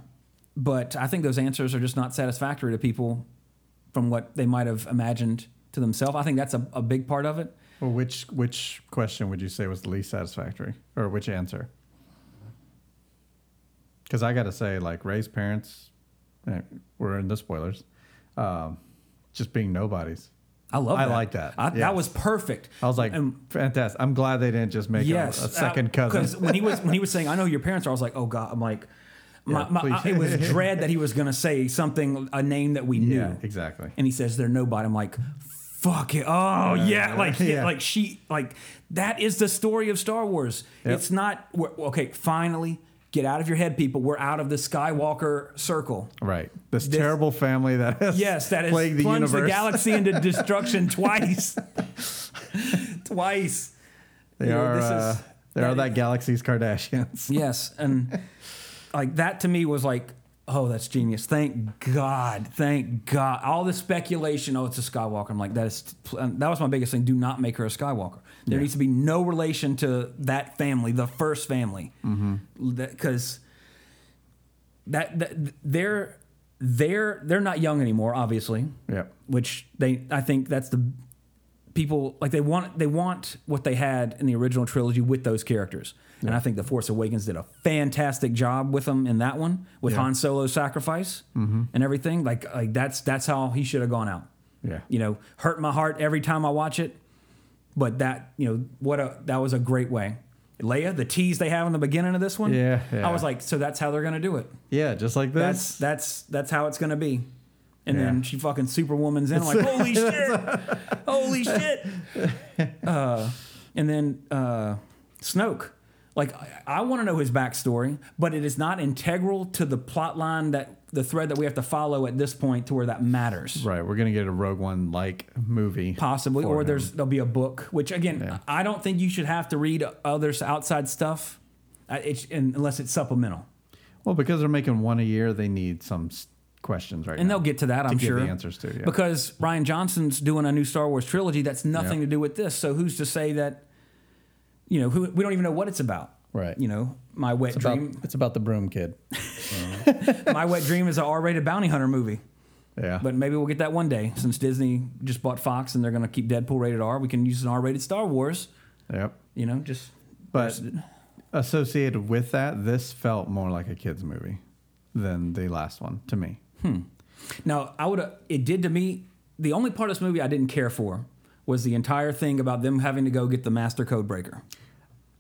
[0.56, 3.26] but I think those answers are just not satisfactory to people
[3.92, 6.14] from what they might have imagined to themselves.
[6.14, 7.54] I think that's a, a big part of it.
[7.80, 11.70] Well, which which question would you say was the least satisfactory, or which answer?
[14.12, 15.88] Because I got to say, like Rey's parents,
[16.46, 16.60] eh,
[16.98, 17.82] we're in the spoilers,
[18.36, 18.76] um,
[19.32, 20.28] just being nobodies.
[20.70, 20.98] I love.
[20.98, 21.04] That.
[21.04, 21.14] I that.
[21.14, 21.54] like that.
[21.56, 21.76] I, Yes.
[21.76, 22.68] That was perfect.
[22.82, 23.98] I was like, And- fantastic.
[23.98, 26.20] I'm glad they didn't just make a, a second cousin.
[26.20, 28.02] Because when he was when he was saying, "I know your parents are," I was
[28.02, 28.86] like, "Oh God!" I'm like,
[29.46, 29.80] my, Yeah, my.
[30.04, 32.98] I- it was dread that he was going to say something, a name that we
[32.98, 33.16] knew.
[33.18, 33.92] yeah, exactly.
[33.96, 34.84] And he says they're nobody.
[34.84, 36.24] I'm like, fuck it.
[36.28, 37.46] Oh yeah, like yeah.
[37.46, 37.64] yeah.
[37.64, 38.56] like she like
[38.90, 40.64] that is the story of Star Wars.
[40.84, 40.94] Yep.
[40.96, 41.48] It's not
[41.78, 42.08] okay.
[42.08, 42.78] Finally,
[43.12, 44.00] get out of your head, people.
[44.00, 46.08] We're out of the Skywalker circle.
[46.20, 46.50] Right.
[46.70, 49.30] This, This- terrible family that has Yes, that has plagued the universe.
[49.30, 51.56] the galaxy into destruction twice.
[53.04, 53.72] twice.
[54.38, 54.74] They You know, are.
[54.76, 55.16] this is- uh,
[55.54, 57.28] they are that galaxy's Kardashians.
[57.30, 58.18] Yes, and
[58.94, 60.08] like that to me was like,
[60.48, 61.26] oh, that's genius.
[61.26, 63.40] Thank God, thank God.
[63.44, 65.28] All the speculation, oh, it's a Skywalker.
[65.30, 67.04] I'm like, that is that was my biggest thing.
[67.04, 68.20] Do not make her a Skywalker.
[68.46, 72.36] There needs to be no relation to that family, the first family, mm-hmm.
[72.70, 73.40] because
[74.86, 75.32] that, that
[75.62, 76.18] they're
[76.58, 78.66] they're they're not young anymore, obviously.
[78.88, 79.12] Yep.
[79.26, 80.92] Which they, I think that's the
[81.74, 85.44] people like they want they want what they had in the original trilogy with those
[85.44, 85.94] characters.
[86.20, 89.66] And I think The Force Awakens did a fantastic job with them in that one,
[89.80, 90.02] with Yeah.
[90.02, 91.64] Han Solo's sacrifice mm-hmm.
[91.74, 92.22] and everything.
[92.22, 94.28] Like, like that's that's how he should have gone out.
[94.62, 94.80] Yeah.
[94.88, 96.96] You know, hurt my heart every time I watch it.
[97.76, 100.16] But that, you know, what a that was a great way.
[100.60, 102.52] Leia, the tease they have in the beginning of this one.
[102.54, 103.08] Yeah, yeah.
[103.08, 104.46] I was like, so that's how they're gonna do it.
[104.70, 105.78] Yeah, just like That's this.
[105.78, 107.22] that's that's how it's gonna be.
[107.84, 108.04] And Yeah.
[108.04, 109.42] then she fucking superwoman's in.
[109.42, 110.40] I'm like, holy shit,
[111.06, 111.86] holy shit.
[112.86, 113.28] Uh,
[113.74, 114.76] and then uh,
[115.20, 115.70] Snoke.
[116.14, 116.34] Like,
[116.66, 120.50] I, want to know his backstory, but it is not integral to the plot line
[120.50, 123.64] that the thread that we have to follow at this point to where that matters.
[123.64, 123.80] right.
[123.86, 126.66] We're gonna get a Rogue One like movie, Possibly, or him.
[126.66, 127.68] there's there'll be a book.
[127.70, 128.38] Which again, Yeah.
[128.46, 131.40] I don't think you should have to read others outside stuff,
[131.88, 133.46] it's, unless it's supplemental.
[134.04, 135.32] well because they're making one a year.
[135.32, 136.10] They need some
[136.60, 138.20] questions right And now they'll get to that, I'm sure.
[138.20, 138.68] the answers to.
[138.68, 138.84] Yeah.
[138.84, 142.04] Because Rian Johnson's doing a new Star Wars trilogy that's nothing Yeah.
[142.04, 142.54] to do with this.
[142.54, 143.64] So who's to say that,
[144.68, 146.14] you know, who, we don't even know what it's about.
[146.32, 146.58] Right.
[146.58, 148.00] You know, My Wet About, Dream.
[148.02, 148.94] it's about the broom kid.
[150.32, 152.20] My Wet Dream is an R-rated bounty hunter movie.
[152.80, 153.00] Yeah.
[153.02, 156.02] But maybe we'll get that one day since Disney just bought Fox and they're going
[156.02, 156.98] to keep Deadpool rated R.
[156.98, 158.48] We can use an R-rated Star Wars.
[158.90, 159.12] Yep.
[159.34, 159.90] You know, just
[160.32, 160.58] But
[161.34, 164.38] associated with that, this felt more like a kids movie
[164.94, 166.40] than the last one to me.
[166.62, 166.80] Hmm.
[167.44, 168.02] Now, I would.
[168.28, 169.04] It did to me.
[169.38, 171.04] The only part of this movie I didn't care for
[171.46, 174.42] was the entire thing about them having to go get the master code breaker.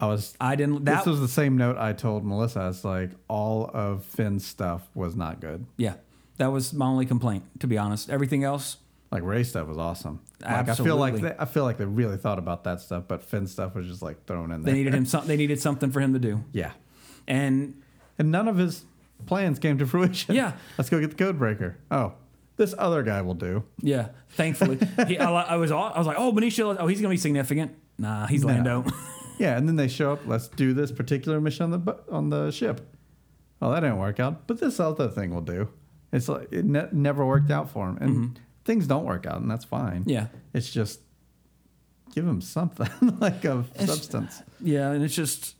[0.00, 0.34] I was.
[0.40, 0.84] I didn't.
[0.84, 2.68] That this was the same note I told Melissa.
[2.68, 5.66] It's like all of Finn's stuff was not good.
[5.76, 5.94] yeah.
[6.38, 8.08] That was my only complaint, to be honest.
[8.10, 8.78] Everything else,
[9.12, 10.20] Like Rey stuff was awesome.
[10.40, 13.22] Like I feel like they, I feel like they really thought about that stuff, but
[13.22, 14.72] Finn stuff was just like thrown in there.
[14.72, 15.04] they needed him.
[15.04, 16.72] Some, they needed something for him to do, yeah,
[17.28, 17.80] and
[18.18, 18.84] and none of his
[19.26, 20.34] plans came to fruition.
[20.34, 20.54] Yeah.
[20.78, 21.76] let's go get the code breaker.
[21.92, 22.14] Oh,
[22.62, 23.64] this other guy will do.
[23.80, 25.70] yeah, thankfully, he, I, I was.
[25.72, 26.76] I was like, oh, Benicio.
[26.78, 27.72] Oh, he's gonna be significant.
[27.98, 28.84] Nah, he's Lando.
[29.38, 30.20] Yeah, and then they show up.
[30.26, 32.80] Let's do this particular mission on the on the ship.
[33.58, 35.68] Well, that didn't work out, but this other thing will do.
[36.12, 39.50] It's like it ne- never worked out for him, and things don't work out, and
[39.50, 40.02] that's fine.
[40.02, 40.10] Mm-hmm.
[40.10, 40.26] Yeah.
[40.52, 41.00] it's just
[42.14, 42.88] give him something
[43.20, 44.42] like of substance.
[44.60, 45.56] Yeah, and it's just,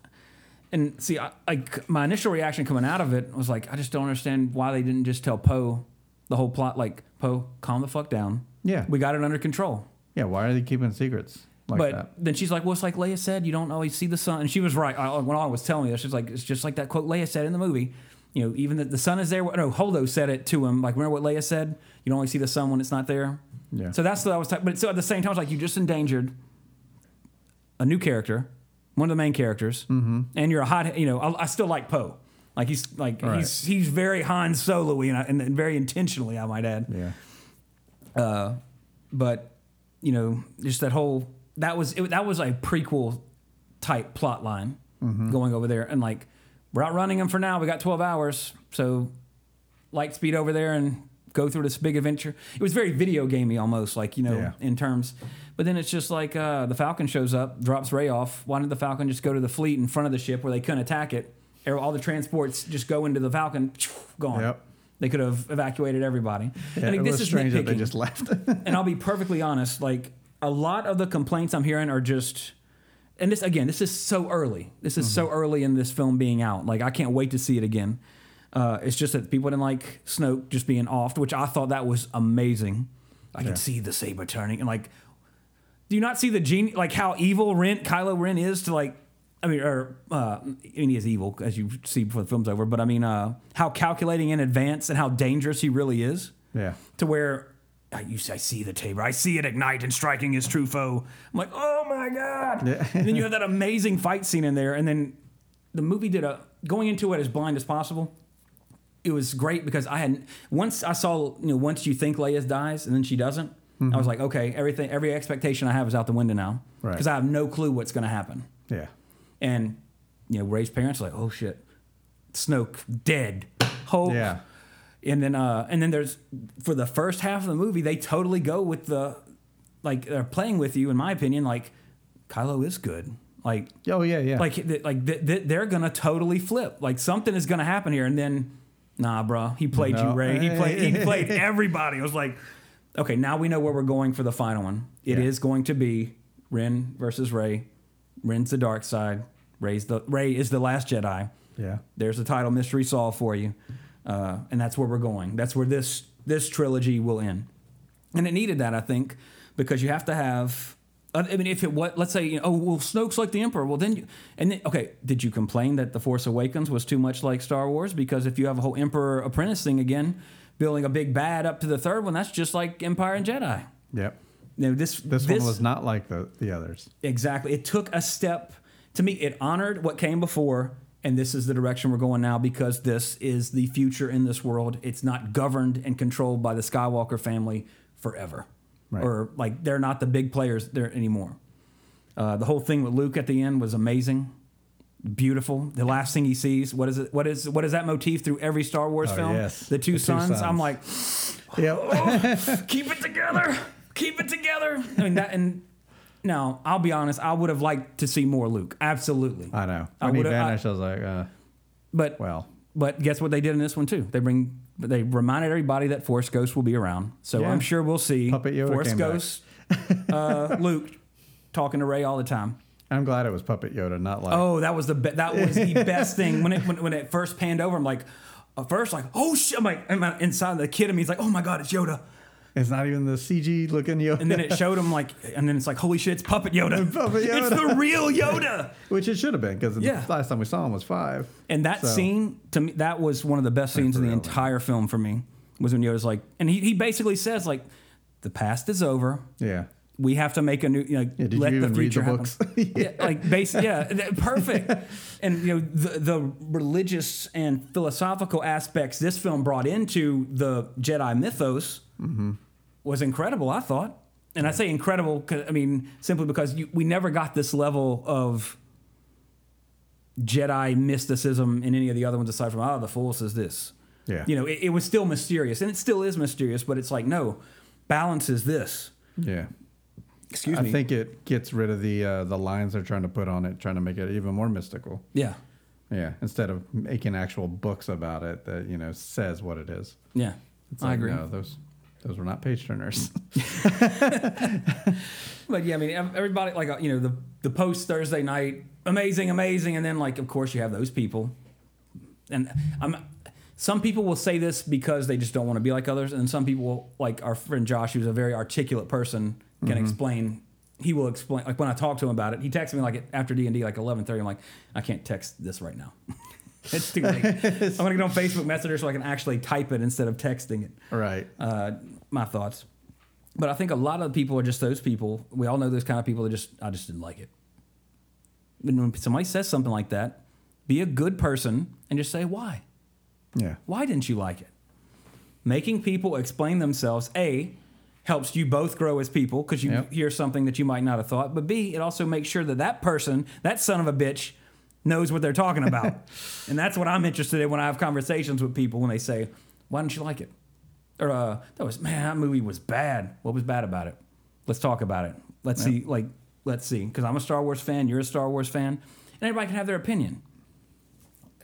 [0.71, 3.91] and see, I, I, my initial reaction coming out of it was like, I just
[3.91, 5.87] don't understand why they didn't just tell Poe
[6.33, 6.77] the whole plot.
[6.79, 8.45] Like, Poe, calm the fuck down.
[8.65, 8.87] Yeah.
[8.89, 9.87] we got it under control.
[10.17, 12.13] Yeah, why are they keeping secrets like but that?
[12.19, 14.41] then she's like, well, it's like Leia said, you don't always see the sun.
[14.41, 14.99] And she was right.
[14.99, 17.27] I, when I was telling me this, she's like, it's just like that quote Leia
[17.29, 17.93] said in the movie.
[18.35, 19.43] You know, even that the sun is there.
[19.45, 20.81] No, Holdo said it to him.
[20.83, 21.77] Like, remember what Leia said?
[22.05, 23.39] You don't only see the sun when it's not there.
[23.71, 23.91] Yeah.
[23.93, 24.49] So that's what I was.
[24.49, 26.33] talking but so at the same time, it's like you just endangered
[27.79, 28.49] a new character,
[28.95, 30.21] one of the main characters, Mm-hmm.
[30.37, 30.99] and you're a hot.
[30.99, 32.17] You know, I, I still like Poe.
[32.57, 33.39] Like he's like Right.
[33.39, 36.87] he's he's very Han Solo-y and, and, and very intentionally, I might add.
[36.89, 37.13] Yeah,
[38.15, 38.55] Uh,
[39.13, 39.57] but
[40.03, 43.21] you know, just that whole that was it, that was a prequel
[43.81, 44.77] type plot line
[45.33, 46.27] going over there, and like
[46.73, 47.59] we're outrunning them for now.
[47.59, 49.11] We got twelve hours, so
[49.91, 52.35] light speed over there and go through this big adventure.
[52.55, 54.53] It was very video gamey almost, like you know, Yeah.
[54.61, 55.15] in terms.
[55.57, 58.43] But then it's just like uh, the Falcon shows up, drops Rey off.
[58.47, 60.51] Why did the Falcon just go to the fleet in front of the ship where
[60.53, 61.35] they couldn't attack it?
[61.67, 63.73] All the transports just go into the Falcon,
[64.19, 64.41] gone.
[64.41, 64.61] Yep.
[65.01, 66.51] They could have evacuated everybody.
[66.77, 68.29] yeah and it this is strange that they nitpicking just left.
[68.47, 72.53] and I'll be perfectly honest, like a lot of the complaints I'm hearing are just
[73.19, 74.73] and this again, this is so early.
[74.81, 76.67] This is so early in this film being out.
[76.67, 77.99] Like I can't wait to see it again.
[78.53, 81.87] Uh, it's just that people didn't like Snoke just being offed, which I thought that
[81.87, 82.89] was amazing.
[83.35, 83.49] I Yeah.
[83.49, 84.89] could see the saber turning and like
[85.89, 88.95] do you not see the genie like how evil Ren Kylo Ren is to like
[89.43, 90.45] I mean or uh, I
[90.77, 93.35] mean he is evil as you see before the film's over, but I mean uh,
[93.55, 97.49] how calculating in advance and how dangerous he really is yeah, to where
[97.93, 101.05] I, you, I see the tabor, I see it ignite and striking his true foe.
[101.33, 102.67] I'm like, oh my god!
[102.67, 102.87] Yeah.
[102.95, 105.15] and then you have that amazing fight scene in there, and then
[105.75, 108.15] the movie did a going into it as blind as possible.
[109.05, 112.47] It was great because I had once I saw you know once you think Leia
[112.47, 113.53] dies and then she doesn't.
[113.93, 116.93] I was like, okay, everything, every expectation I have is out the window now Right.
[116.93, 118.45] because I have no clue what's going to happen.
[118.69, 118.87] yeah,
[119.43, 119.77] And
[120.31, 121.63] you know, Rey's parents are like, oh shit,
[122.33, 123.47] Snoke dead.
[123.93, 124.41] Oh, yeah.
[125.03, 126.17] and then uh and then there's
[126.63, 129.19] for the first half of the movie they totally go with the
[129.83, 131.73] like they're playing with you in my opinion like
[132.31, 133.15] Kylo is good.
[133.45, 134.39] Like Oh yeah, yeah.
[134.39, 136.79] like th- like th- th- they're gonna totally flip.
[136.81, 138.07] Like something is gonna happen here.
[138.07, 138.57] And then
[138.97, 140.39] nah bro he played you Rey.
[140.39, 141.99] He played he played everybody.
[141.99, 142.39] I was like
[142.97, 144.87] okay now we know where we're going for the final one.
[145.05, 145.43] It is Yeah.
[145.43, 146.15] going to be
[146.51, 147.65] Ren versus Rey
[148.23, 149.25] Ren's the dark side
[149.63, 153.55] Rey's the Rey is the last Jedi yeah, there's the title mystery solved for you
[154.07, 157.47] uh, and that's where we're going that's where this this trilogy will end
[158.15, 159.17] and it needed that i think
[159.57, 160.77] because you have to have
[161.15, 163.67] i mean if it what let's say you know, oh well snoke's like the emperor
[163.67, 164.07] well then you
[164.39, 167.69] and then okay did you complain that the force awakens was too much like star
[167.69, 170.21] wars because if you have a whole emperor apprentice thing again
[170.59, 173.65] building a big bad up to the third one that's just like empire and jedi
[173.93, 174.17] yep.
[174.57, 176.89] you know, this This, one was not like the the others.
[177.03, 177.53] Exactly.
[177.53, 178.53] It took a step.
[178.95, 180.73] To me, it honored what came before,
[181.03, 184.45] and this is the direction we're going now because this is the future in this
[184.45, 184.77] world.
[184.83, 187.67] It's not governed and controlled by the Skywalker family
[187.97, 188.47] forever,
[188.91, 189.03] Right.
[189.05, 191.37] or like they're not the big players there anymore.
[192.17, 194.31] Uh, the whole thing with Luke at the end was amazing,
[195.15, 195.71] beautiful.
[195.75, 197.15] The last thing he sees, what is it?
[197.15, 199.33] What is what is that motif through every Star Wars Oh, film?
[199.35, 199.61] yes.
[199.69, 200.31] The two The two sons.
[200.43, 201.39] I'm sons.
[201.49, 202.69] like, Yep.
[202.69, 203.57] keep it together.
[203.95, 204.83] Keep it together.
[204.99, 205.63] I mean that and
[206.25, 208.77] now I'll be honest, I would have liked to see more Luke.
[208.81, 209.51] Absolutely.
[209.53, 209.89] I know.
[210.01, 211.25] I When he would've- I- vanished, I, was like, uh,
[211.93, 214.07] But well, but guess what they did in this one too?
[214.11, 217.13] They bring they reminded everybody that Force Ghost will be around.
[217.23, 217.51] So Yeah.
[217.53, 218.93] I'm sure we'll see Puppet Yoda Force.
[218.95, 219.43] Ghost
[220.13, 220.91] uh, Luke
[221.53, 222.59] talking to Rey all the time.
[222.91, 225.55] I'm glad it was Puppet Yoda, not like Oh, that was the be- that was
[225.55, 227.77] the best thing when it when, when it first panned over.
[227.77, 228.01] I'm like,
[228.57, 231.21] at first like, oh shit, I'm like, I'm inside the kid in me, he's like,
[231.21, 232.01] oh my god, it's Yoda.
[232.55, 234.21] It's not even the CG looking Yoda.
[234.21, 236.93] And then it showed him like, and then it's like, holy shit, it's puppet Yoda.
[236.93, 238.73] Puppet It's the real Yoda.
[238.91, 240.01] Which it should have been because Yeah.
[240.01, 241.27] the last time we saw him was five.
[241.49, 244.13] And that So- scene to me, that was one of the best scenes in the
[244.13, 245.23] entire film for me.
[245.61, 247.65] Was when Yoda's like, and he, he basically says like,
[248.21, 249.21] the past is over.
[249.39, 249.65] Yeah.
[249.99, 251.93] We have to make a new, you know, Yeah, did let you the even read
[251.95, 252.17] future the happen.
[252.19, 252.39] books?
[252.77, 252.91] yeah.
[252.99, 253.85] like basic, yeah,
[254.17, 254.71] perfect.
[255.23, 261.19] and you know, the the religious and philosophical aspects this film brought into the Jedi
[261.19, 262.33] mythos Mm-hmm.
[262.85, 263.49] was incredible.
[263.49, 263.97] I thought,
[264.35, 268.57] and I say incredible, I mean simply because you, we never got this level of
[270.21, 273.73] Jedi mysticism in any of the other ones aside from oh the Force is this.
[274.07, 274.25] Yeah.
[274.27, 277.07] You know, it, it was still mysterious, and it still is mysterious, but it's like
[277.07, 277.39] no,
[277.89, 278.91] balance is this.
[279.17, 279.47] Yeah.
[280.31, 280.69] Excuse I me.
[280.71, 283.45] I think it gets rid of the uh, the lines they're trying to put on
[283.45, 285.03] it, trying to make it even more mystical.
[285.13, 285.35] yeah,
[285.91, 286.13] Yeah.
[286.23, 289.97] Instead of making actual books about it that, you know, says what it is.
[290.15, 290.33] yeah,
[290.73, 291.13] It's I like, agree.
[291.13, 291.57] No, those
[292.03, 293.11] those were not page turners.
[295.53, 299.29] But yeah, I mean, everybody like uh, you know the the post Thursday night, amazing,
[299.29, 301.37] amazing, and then like of course you have those people,
[302.31, 302.51] and
[302.81, 302.97] I'm.
[303.55, 306.29] Some people will say this because they just don't want to be like others, and
[306.29, 310.43] some people will, like our friend Josh, who's a very articulate person, can explain.
[310.81, 311.45] He will explain.
[311.45, 313.55] Like when I talk to him about it, he texts me like after D and
[313.55, 314.19] D, like eleven thirty.
[314.19, 314.41] I'm like,
[314.75, 315.93] I can't text this right now.
[316.65, 317.25] it's too late.
[317.25, 320.65] I'm gonna get on Facebook Messenger so I can actually type it instead of texting
[320.65, 321.29] it right.
[321.39, 321.73] uh,
[322.13, 322.65] my thoughts.
[323.35, 325.27] But I think a lot of people are just those people.
[325.31, 327.31] We all know those kind of people that just I just didn't like it.
[328.67, 330.21] And when somebody says something like that,
[330.67, 332.63] be a good person and just say why.
[333.35, 333.57] Yeah.
[333.67, 334.49] Why didn't you like it?
[335.45, 337.55] Making people explain themselves, A,
[338.05, 339.93] helps you both grow as people because you Yep.
[339.93, 341.35] hear something that you might not have thought.
[341.35, 344.33] But B, it also makes sure that that person, that son of a bitch,
[344.85, 345.95] knows what they're talking about.
[346.49, 349.29] and that's what I'm interested in when I have conversations with people when they say,
[349.69, 350.31] why didn't you like it?
[351.01, 353.17] Or, uh, that was, man, that movie was bad.
[353.23, 353.97] What was bad about it?
[354.47, 355.15] Let's talk about it.
[355.45, 356.07] Let's see, like,
[356.45, 356.85] let's see.
[356.85, 359.67] Because I'm a Star Wars fan, you're a Star Wars fan, and everybody can have
[359.67, 360.23] their opinion.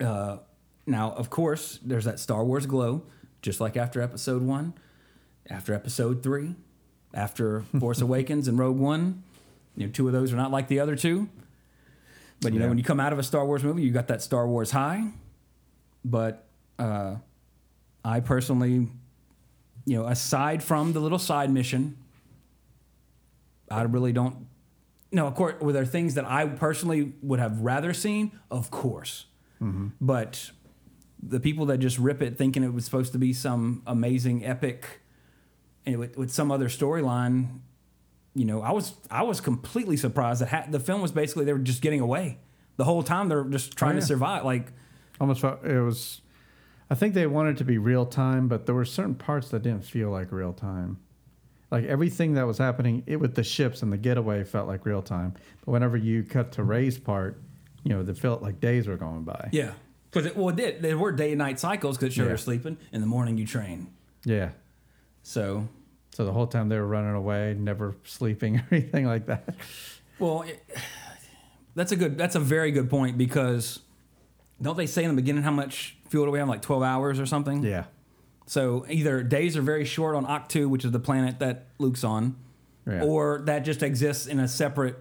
[0.01, 0.39] Uh,
[0.87, 3.03] now, of course, there's that Star Wars glow,
[3.43, 4.75] just like after Episode One,
[5.51, 6.55] after Episode Three,
[7.13, 9.23] after Force Awakens and Rogue One.
[9.77, 11.29] You know, two of those are not like the other two.
[12.41, 14.23] But you know, when you come out of a Star Wars movie, you got that
[14.23, 15.11] Star Wars high.
[16.05, 16.47] But
[16.79, 17.17] uh,
[18.05, 18.89] I personally,
[19.85, 21.97] you know, aside from the little side mission,
[23.71, 24.47] I really don't.
[25.11, 28.39] No, of course, were there things that I personally would have rather seen?
[28.51, 29.27] Of course.
[29.63, 29.89] Mm-hmm.
[30.01, 30.51] But
[31.23, 35.01] the people that just rip it thinking it was supposed to be some amazing epic
[35.87, 37.61] and with, with some other storyline,
[38.35, 41.53] you know, I was I was completely surprised that ha- the film was basically they
[41.53, 42.39] were just getting away
[42.77, 43.29] the whole time.
[43.29, 44.07] They're just trying oh, to yeah.
[44.07, 44.45] survive.
[44.45, 44.73] Like,
[45.21, 46.21] Almost it was.
[46.91, 49.63] I think they wanted it to be real time, but there were certain parts that
[49.63, 50.99] didn't feel like real time.
[51.71, 55.03] Like everything that was happening it, with the ships and the getaway felt like real
[55.03, 55.35] time.
[55.65, 57.39] But whenever you cut to Rey's part,
[57.85, 59.51] you know, it felt like days were going by.
[59.53, 59.73] yeah,
[60.11, 60.81] because it, well, it did.
[60.83, 62.29] There were day and night cycles because sure Yeah.
[62.29, 62.79] they're sleeping.
[62.93, 63.89] In the morning, you train.
[64.25, 64.51] Yeah.
[65.23, 65.69] So,
[66.15, 69.55] So the whole time they were running away, never sleeping or anything like that.
[70.19, 70.67] well, it,
[71.75, 72.17] that's a good.
[72.17, 73.81] That's a very good point because
[74.61, 76.49] don't they say in the beginning how much fuel do we have?
[76.49, 77.63] Like twelve hours or something.
[77.63, 77.85] Yeah.
[78.47, 82.35] So either days are very short on Ahch-To, which is the planet that Luke's on,
[82.87, 83.03] Yeah.
[83.03, 84.97] or that just exists in a separate.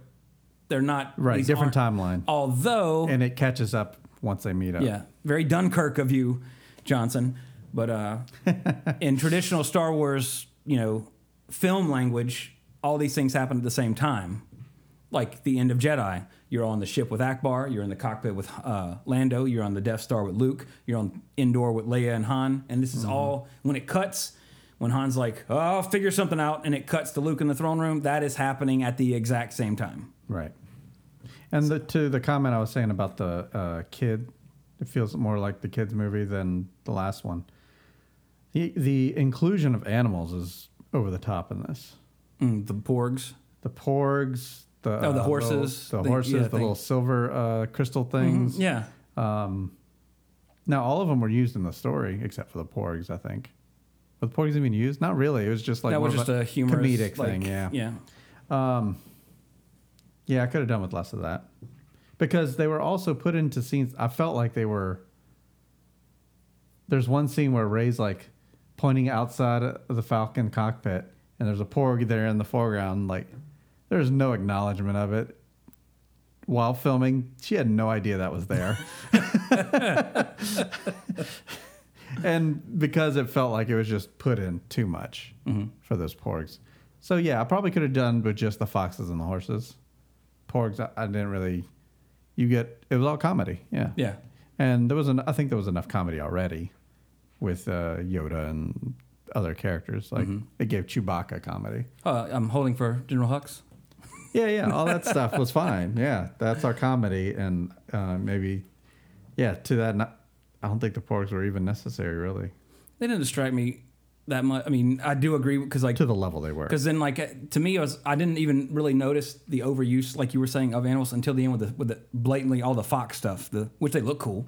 [0.68, 2.24] They're not Right, different timeline.
[2.28, 4.82] Although, And it catches up once they meet up.
[4.84, 6.41] yeah, very Dunkirk of you,
[6.84, 7.36] Johnson.
[7.74, 8.18] But uh,
[8.99, 11.08] in traditional Star Wars, you know,
[11.49, 12.53] film language,
[12.84, 14.41] all these things happen at the same time.
[15.10, 18.36] Like the end of Jedi, you're on the ship with Ackbar, you're in the cockpit
[18.36, 22.14] with uh, Lando, you're on the Death Star with Luke, you're on Endor with Leia
[22.14, 24.34] and Han, and this is all when it cuts.
[24.80, 27.55] When Han's like, "Oh, I'll figure something out," and it cuts to Luke in the
[27.55, 30.14] throne room, that is happening at the exact same time.
[30.28, 30.51] Right.
[31.51, 34.30] And the, to the comment I was saying about the uh, kid,
[34.80, 37.45] it feels more like the kids movie than the last one.
[38.51, 41.95] The the inclusion of animals is over the top in this.
[42.41, 43.34] Mm, the Porgs.
[43.62, 46.60] The porgs, the Oh, the uh, horses, the, the- horses, yeah, the thing.
[46.60, 48.58] little silver uh, crystal things.
[48.58, 48.84] Yeah.
[50.70, 53.52] Now all of them were used in the story except for the porgs, I think.
[54.20, 55.00] Were the porgs even used?
[55.00, 55.46] Not really.
[55.46, 57.42] It was just like that was just a humorous comedic like, thing.
[57.44, 57.70] Yeah.
[57.72, 58.94] Yeah.
[60.26, 61.46] Yeah, I could have done with less of that.
[62.18, 65.00] Because they were also put into scenes I felt like they were
[66.88, 68.30] There's one scene where Rey's like
[68.76, 71.06] pointing outside of the Falcon cockpit
[71.40, 73.28] and there's a porg there in the foreground like
[73.90, 75.36] there's no acknowledgement of it.
[76.46, 78.78] While filming, she had no idea that was there.
[82.24, 85.34] and because it felt like it was just put in too much
[85.82, 86.60] for those porgs.
[87.00, 89.76] So yeah, I probably could have done with just the foxes and the horses.
[90.50, 91.66] Porgs, I, I didn't really.
[92.36, 94.16] You get it was all comedy, yeah, Yeah.
[94.60, 95.22] and there was an.
[95.22, 96.72] I think there was enough comedy already
[97.40, 98.94] with uh, Yoda and
[99.36, 100.12] other characters.
[100.12, 100.28] Like
[100.60, 101.86] it gave Chewbacca comedy.
[102.06, 103.62] Uh, I'm holding for General Hux.
[104.38, 105.98] Yeah, yeah, all that stuff was fine.
[105.98, 108.64] Yeah, that's our comedy, and uh, maybe,
[109.36, 109.96] yeah, to that.
[109.96, 110.20] Not,
[110.62, 112.52] I don't think the porgs were even necessary, really,
[113.00, 113.84] They didn't distract me
[114.28, 114.64] that much.
[114.66, 116.66] I mean, I do agree because like to the level they were.
[116.66, 120.16] Because then, like uh, to me, it was I didn't even really notice the overuse,
[120.16, 122.74] like you were saying, of animals until the end with the with the blatantly all
[122.74, 124.46] the fox stuff, the which they look cool.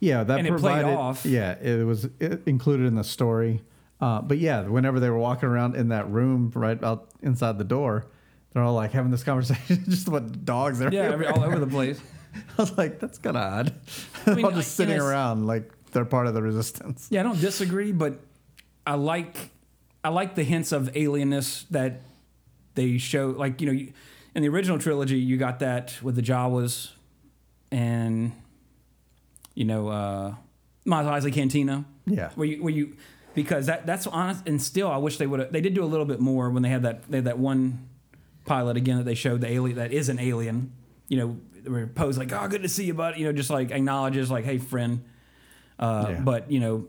[0.00, 0.96] Yeah, that and it played provided.
[0.96, 1.24] off.
[1.24, 3.62] Yeah, it was it included in the story.
[4.00, 7.64] Uh, but yeah, whenever they were walking around in that room right out inside the
[7.64, 8.06] door,
[8.52, 10.80] they're all like having this conversation just about dogs.
[10.80, 12.00] Yeah, every, all over the place.
[12.58, 13.74] I was like, that's kind of odd.
[14.36, 17.08] mean, all just sitting in a s- around like they're part of the resistance.
[17.10, 18.20] Yeah, I don't disagree, but
[18.86, 19.50] I like
[20.04, 22.00] I like the hints of alienness that
[22.74, 23.28] they show.
[23.36, 23.92] Like you know, you,
[24.34, 26.90] in the original trilogy, you got that with the Jawas,
[27.72, 28.32] and
[29.54, 30.34] you know, uh,
[30.84, 31.84] Mos Eisley Cantina.
[32.06, 32.30] Yeah.
[32.34, 32.96] where you where you
[33.34, 34.46] because that that's honest.
[34.46, 35.52] And still, I wish they would have.
[35.52, 37.88] They did do a little bit more when they had that they had that one
[38.50, 40.72] pilot again that they showed the alien that is an alien.
[41.08, 41.28] You know,
[41.70, 44.44] where posed like, "Oh, good to see you, bud." You know, just like acknowledges like,
[44.44, 45.04] "Hey, friend."
[45.78, 46.20] Uh, Yeah.
[46.20, 46.88] But you know,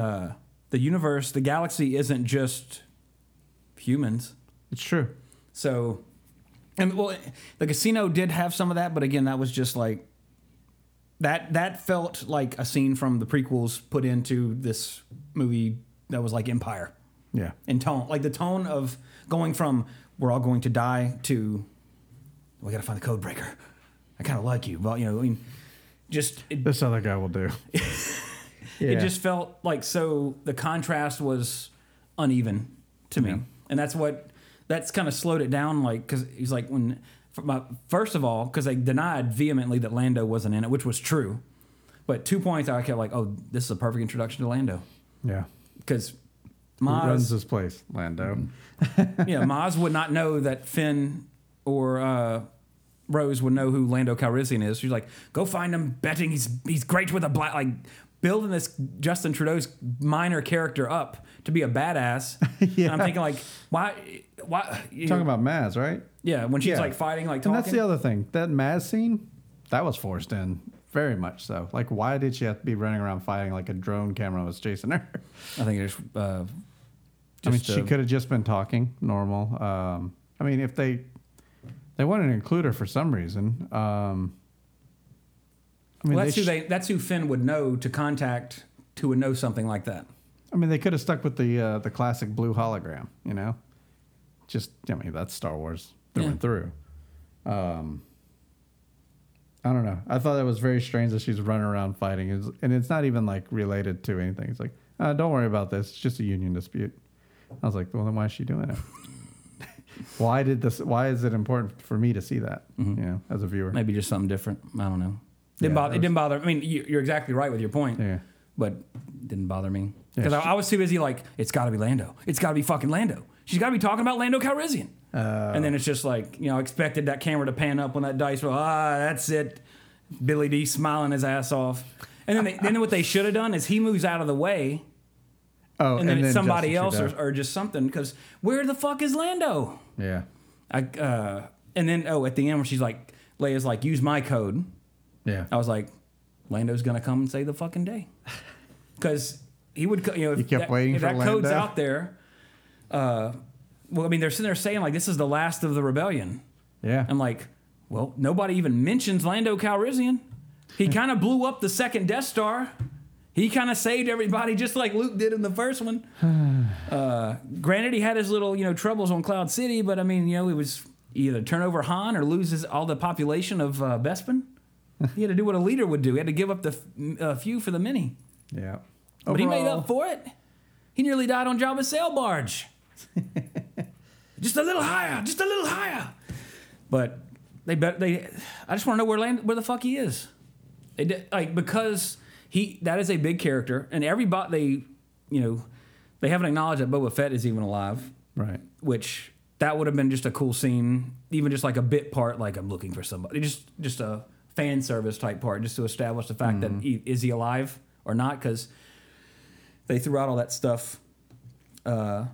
[0.00, 0.32] uh,
[0.70, 2.82] the universe, the galaxy, isn't just
[3.76, 4.34] humans.
[4.70, 5.08] It's true.
[5.52, 6.04] So,
[6.76, 7.16] and well,
[7.58, 10.06] the casino did have some of that, but again, that was just like
[11.20, 11.52] that.
[11.54, 15.02] That felt like a scene from the prequels put into this
[15.34, 15.78] movie
[16.10, 16.92] that was like Empire
[17.32, 17.52] Yeah.
[17.66, 18.96] in tone, like the tone of
[19.28, 19.86] going from
[20.18, 21.64] "we're all going to die" to
[22.60, 23.46] "we got to find the code breaker."
[24.20, 25.38] I kind of like you, but you know, I mean,
[26.10, 27.50] just it, This other guy will do.
[28.80, 28.90] yeah.
[28.90, 31.70] it just felt like so the contrast was
[32.18, 32.68] uneven
[33.10, 33.38] to me Yeah.
[33.70, 34.30] and that's what
[34.66, 37.00] that's kind of slowed it down like because he's like when
[37.40, 40.98] my, first of all because they denied vehemently that lando wasn't in it which was
[40.98, 41.40] true
[42.06, 44.82] but two points i kept like oh this is a perfect introduction to lando
[45.24, 45.44] yeah.
[45.78, 46.12] because
[46.78, 47.82] Who runs Maz, this place?
[47.92, 48.46] Lando.
[49.26, 51.26] yeah, Maz would not know that Finn
[51.64, 52.42] or uh,
[53.08, 54.78] Rose would know who Lando Calrissian is.
[54.78, 57.68] She's like, go find him, betting he's he's great with a black like
[58.20, 59.68] building this Justin Trudeau's
[60.00, 62.36] minor character up to be a badass.
[62.78, 63.36] And I'm thinking like,
[63.70, 63.94] why
[64.44, 66.02] why you Talking know, about Maz, right?
[66.22, 66.80] yeah when she's Yeah.
[66.80, 68.26] like fighting like And that's the other thing.
[68.32, 69.28] That Maz scene,
[69.70, 70.60] that was forced in.
[70.90, 71.68] Very much so.
[71.72, 74.58] Like, why did she have to be running around fighting like a drone camera was
[74.58, 75.06] chasing her?
[75.58, 76.44] I think it's uh,
[77.46, 79.62] I mean, she could have just been talking normal.
[79.62, 81.00] Um, I mean, if they
[81.96, 84.34] they wanted to include her for some reason, um,
[86.04, 88.64] I mean, well, that's they who sh- they that's who Finn would know to contact
[88.96, 90.06] to would know something like that.
[90.52, 93.08] I mean, they could have stuck with the uh, the classic blue hologram.
[93.24, 93.54] You know,
[94.46, 96.30] just I mean, that's Star Wars through Yeah.
[96.30, 96.72] and through.
[97.46, 98.02] Um,
[99.64, 100.00] I don't know.
[100.06, 102.30] I thought that was very strange that she's running around fighting,
[102.62, 104.48] and it's not even like related to anything.
[104.50, 105.88] It's like, uh, don't worry about this.
[105.90, 106.96] It's just a union dispute.
[107.62, 108.76] I was like, well, then why is she doing it?
[110.18, 110.80] why did this?
[110.80, 112.64] Why is it important for me to see that?
[112.78, 113.72] You know, as a viewer.
[113.72, 114.60] Maybe just something different.
[114.78, 115.18] I don't know.
[115.58, 115.94] Didn't Yeah, bother.
[115.94, 116.40] It was- didn't bother.
[116.40, 117.98] I mean, you, you're exactly right with your point.
[117.98, 118.18] Yeah.
[118.56, 118.74] But
[119.26, 120.98] didn't bother me Yeah, because I, I was too busy.
[120.98, 122.16] Like, it's got to be Lando.
[122.26, 123.24] It's got to be fucking Lando.
[123.44, 124.88] She's got to be talking about Lando Calrissian.
[125.14, 128.02] Uh, and then it's just like you know, expected that camera to pan up when
[128.02, 128.52] that dice roll.
[128.54, 129.60] Ah, that's it.
[130.24, 131.84] Billy Dee smiling his ass off.
[132.26, 134.34] And then, they, then what they should have done is he moves out of the
[134.34, 134.82] way,
[135.80, 137.86] Oh, and then it's somebody Justin else or, or just something.
[137.86, 139.78] Because where the fuck is Lando?
[139.96, 140.22] yeah,
[140.70, 144.20] I, uh, and then oh, at the end when she's like, Leia's like, use my
[144.20, 144.64] code.
[145.24, 145.46] yeah.
[145.52, 145.88] I was like,
[146.50, 148.08] Lando's gonna come and save the fucking day,
[148.96, 149.40] because
[149.74, 150.04] he would.
[150.16, 151.58] You know, if You kept that, waiting if for that code's Lando?
[151.58, 152.16] out there.
[152.90, 153.32] Uh,
[153.90, 156.42] well, I mean, they're sitting there saying like, this is the last of the rebellion.
[156.82, 157.06] yeah.
[157.08, 157.46] I'm like,
[157.88, 160.20] well, nobody even mentions Lando Calrissian.
[160.76, 162.72] He kind of blew up the second Death Star.
[163.38, 166.04] He kind of saved everybody just like Luke did in the first one.
[166.90, 170.26] uh, granted, he had his little you know troubles on Cloud City, but I mean,
[170.26, 170.84] you know, he was
[171.14, 174.42] either turn over Han or lose his, all the population of uh, Bespin.
[175.14, 176.14] He had to do what a leader would do.
[176.14, 178.16] He had to give up the f- uh, few for the many.
[178.52, 178.78] yeah.
[179.24, 180.26] But he made up for it.
[180.92, 182.66] He nearly died on Jabba's sail barge.
[184.40, 186.08] just a little higher, just a little higher.
[186.90, 187.20] But
[187.66, 188.26] they bet they.
[188.66, 190.26] I just want to know where land, where the fuck he is.
[190.96, 192.16] They did, like because
[192.48, 194.84] he that is a big character, and everybody they
[195.34, 195.64] you know
[196.20, 198.60] they haven't acknowledged that Boba Fett is even alive, Right.
[198.80, 202.38] which that would have been just a cool scene, even just like a bit part,
[202.38, 204.24] like I'm looking for somebody, just just a
[204.56, 208.14] fan service type part, just to establish the fact that he, is he alive or
[208.14, 208.68] not, because
[209.86, 210.98] they threw out all that stuff
[211.86, 212.24] uh,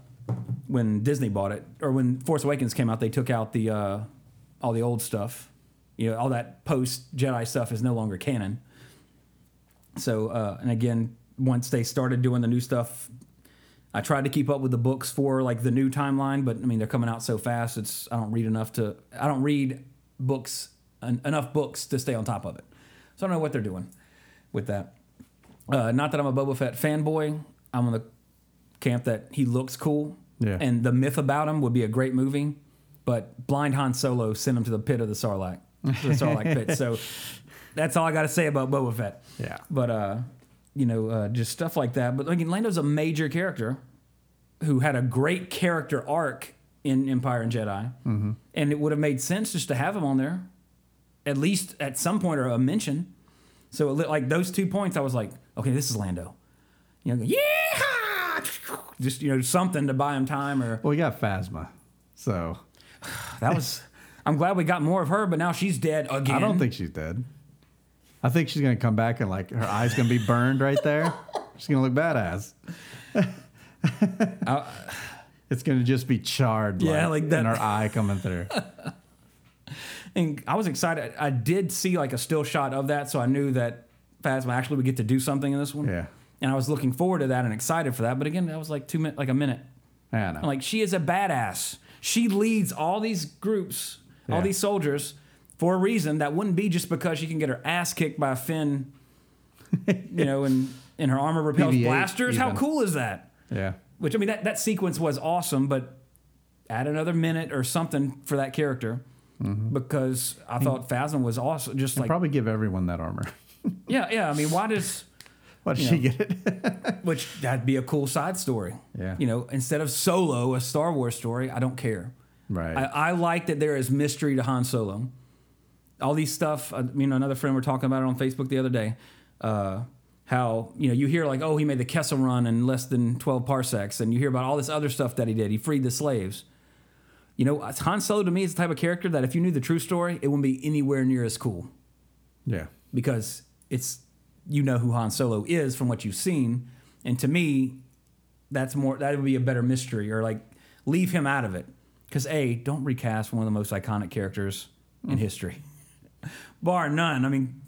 [0.66, 3.00] when Disney bought it, or when Force Awakens came out.
[3.00, 4.00] They took out the uh,
[4.62, 5.50] all the old stuff.
[5.96, 8.60] You know, all that post Jedi stuff is no longer canon.
[9.96, 13.08] So, uh, and again, once they started doing the new stuff,
[13.92, 16.60] I tried to keep up with the books for like the new timeline, but I
[16.66, 17.78] mean they're coming out so fast.
[17.78, 19.84] It's I don't read enough to I don't read
[20.18, 20.70] books
[21.02, 22.64] en- enough books to stay on top of it.
[23.16, 23.88] So I don't know what they're doing
[24.52, 24.94] with that.
[25.68, 27.40] Uh, not that I'm a Boba Fett fanboy.
[27.72, 28.02] I'm on the
[28.80, 30.58] camp that he looks cool, Yeah.
[30.60, 32.56] and the myth about him would be a great movie.
[33.04, 36.70] But Blind Han Solo sent him to the pit of the Sarlacc, the Sarlacc pit.
[36.78, 36.98] So
[37.74, 39.24] that's all I got to say about Boba Fett.
[39.38, 39.58] Yeah.
[39.70, 40.18] But uh,
[40.74, 42.16] you know, uh, just stuff like that.
[42.16, 43.78] But again, Lando's a major character
[44.64, 48.32] who had a great character arc in Empire and Jedi, mm-hmm.
[48.54, 50.42] and it would have made sense just to have him on there,
[51.24, 53.12] at least at some point or a mention.
[53.70, 56.34] So it, li- like those two points, I was like, okay, this is Lando.
[57.02, 58.40] You know, yeah,
[59.00, 61.68] just you know something to buy him time or Well, we got Phasma,
[62.14, 62.58] so
[63.40, 63.82] that was.
[64.26, 66.36] I'm glad we got more of her, but now she's dead again.
[66.36, 67.24] I don't think she's dead.
[68.24, 71.12] I think she's gonna come back and like her eyes gonna be burned right there.
[71.58, 72.54] She's gonna look badass.
[75.50, 76.80] it's gonna just be charred.
[76.80, 77.40] Yeah, like that.
[77.40, 78.46] And her eye coming through.
[80.16, 81.12] And I was excited.
[81.18, 83.88] I did see like a still shot of that, so I knew that
[84.22, 85.88] Phasma actually would get to do something in this one.
[85.88, 86.06] Yeah.
[86.40, 88.18] And I was looking forward to that and excited for that.
[88.18, 89.58] But again, that was like two minutes, like a minute.
[90.12, 90.40] I know.
[90.44, 91.78] Like, she is a badass.
[92.00, 93.98] She leads all these groups,
[94.30, 95.14] all these soldiers,
[95.64, 98.34] for a reason that wouldn't be just because she can get her ass kicked by
[98.34, 98.92] Finn,
[99.86, 102.36] you know, and and her armor repels BB-8 blasters.
[102.36, 103.30] How cool is that?
[103.50, 103.72] yeah.
[103.96, 105.96] Which I mean, that that sequence was awesome, but
[106.68, 109.06] add another minute or something for that character.
[109.42, 109.72] Mm-hmm.
[109.72, 111.78] Because I thought Phasma was awesome.
[111.78, 113.24] Just like, Probably give everyone that armor.
[113.88, 114.28] yeah, yeah.
[114.30, 115.04] I mean, why does
[115.62, 116.10] Why did she know.
[116.10, 116.94] get it?
[117.04, 118.74] which that'd be a cool side story.
[118.98, 119.16] Yeah.
[119.18, 122.12] You know, instead of Solo, a Star Wars story, I don't care.
[122.50, 122.76] right.
[122.76, 125.08] I, I like that there is mystery to Han Solo.
[126.04, 126.72] All these stuff.
[126.94, 127.16] you know.
[127.16, 128.96] another friend we're talking about it on Facebook the other day.
[129.40, 129.82] Uh,
[130.26, 133.18] how you know you hear like, oh, he made the Kessel Run in less than
[133.18, 135.50] twelve parsecs, and you hear about all this other stuff that he did.
[135.50, 136.44] He freed the slaves.
[137.36, 139.50] You know, Han Solo to me is the type of character that if you knew
[139.50, 141.68] the true story, it wouldn't be anywhere near as cool
[142.46, 142.66] yeah.
[142.92, 143.98] because it's
[144.48, 146.70] you know who Han Solo is from what you've seen,
[147.04, 147.74] and to me,
[148.50, 150.40] that's more that would be a better mystery or like
[150.86, 151.66] leave him out of it
[152.06, 154.68] because a don't recast one of the most iconic characters
[155.06, 155.62] in history,
[156.62, 157.24] bar none.
[157.24, 157.60] I mean.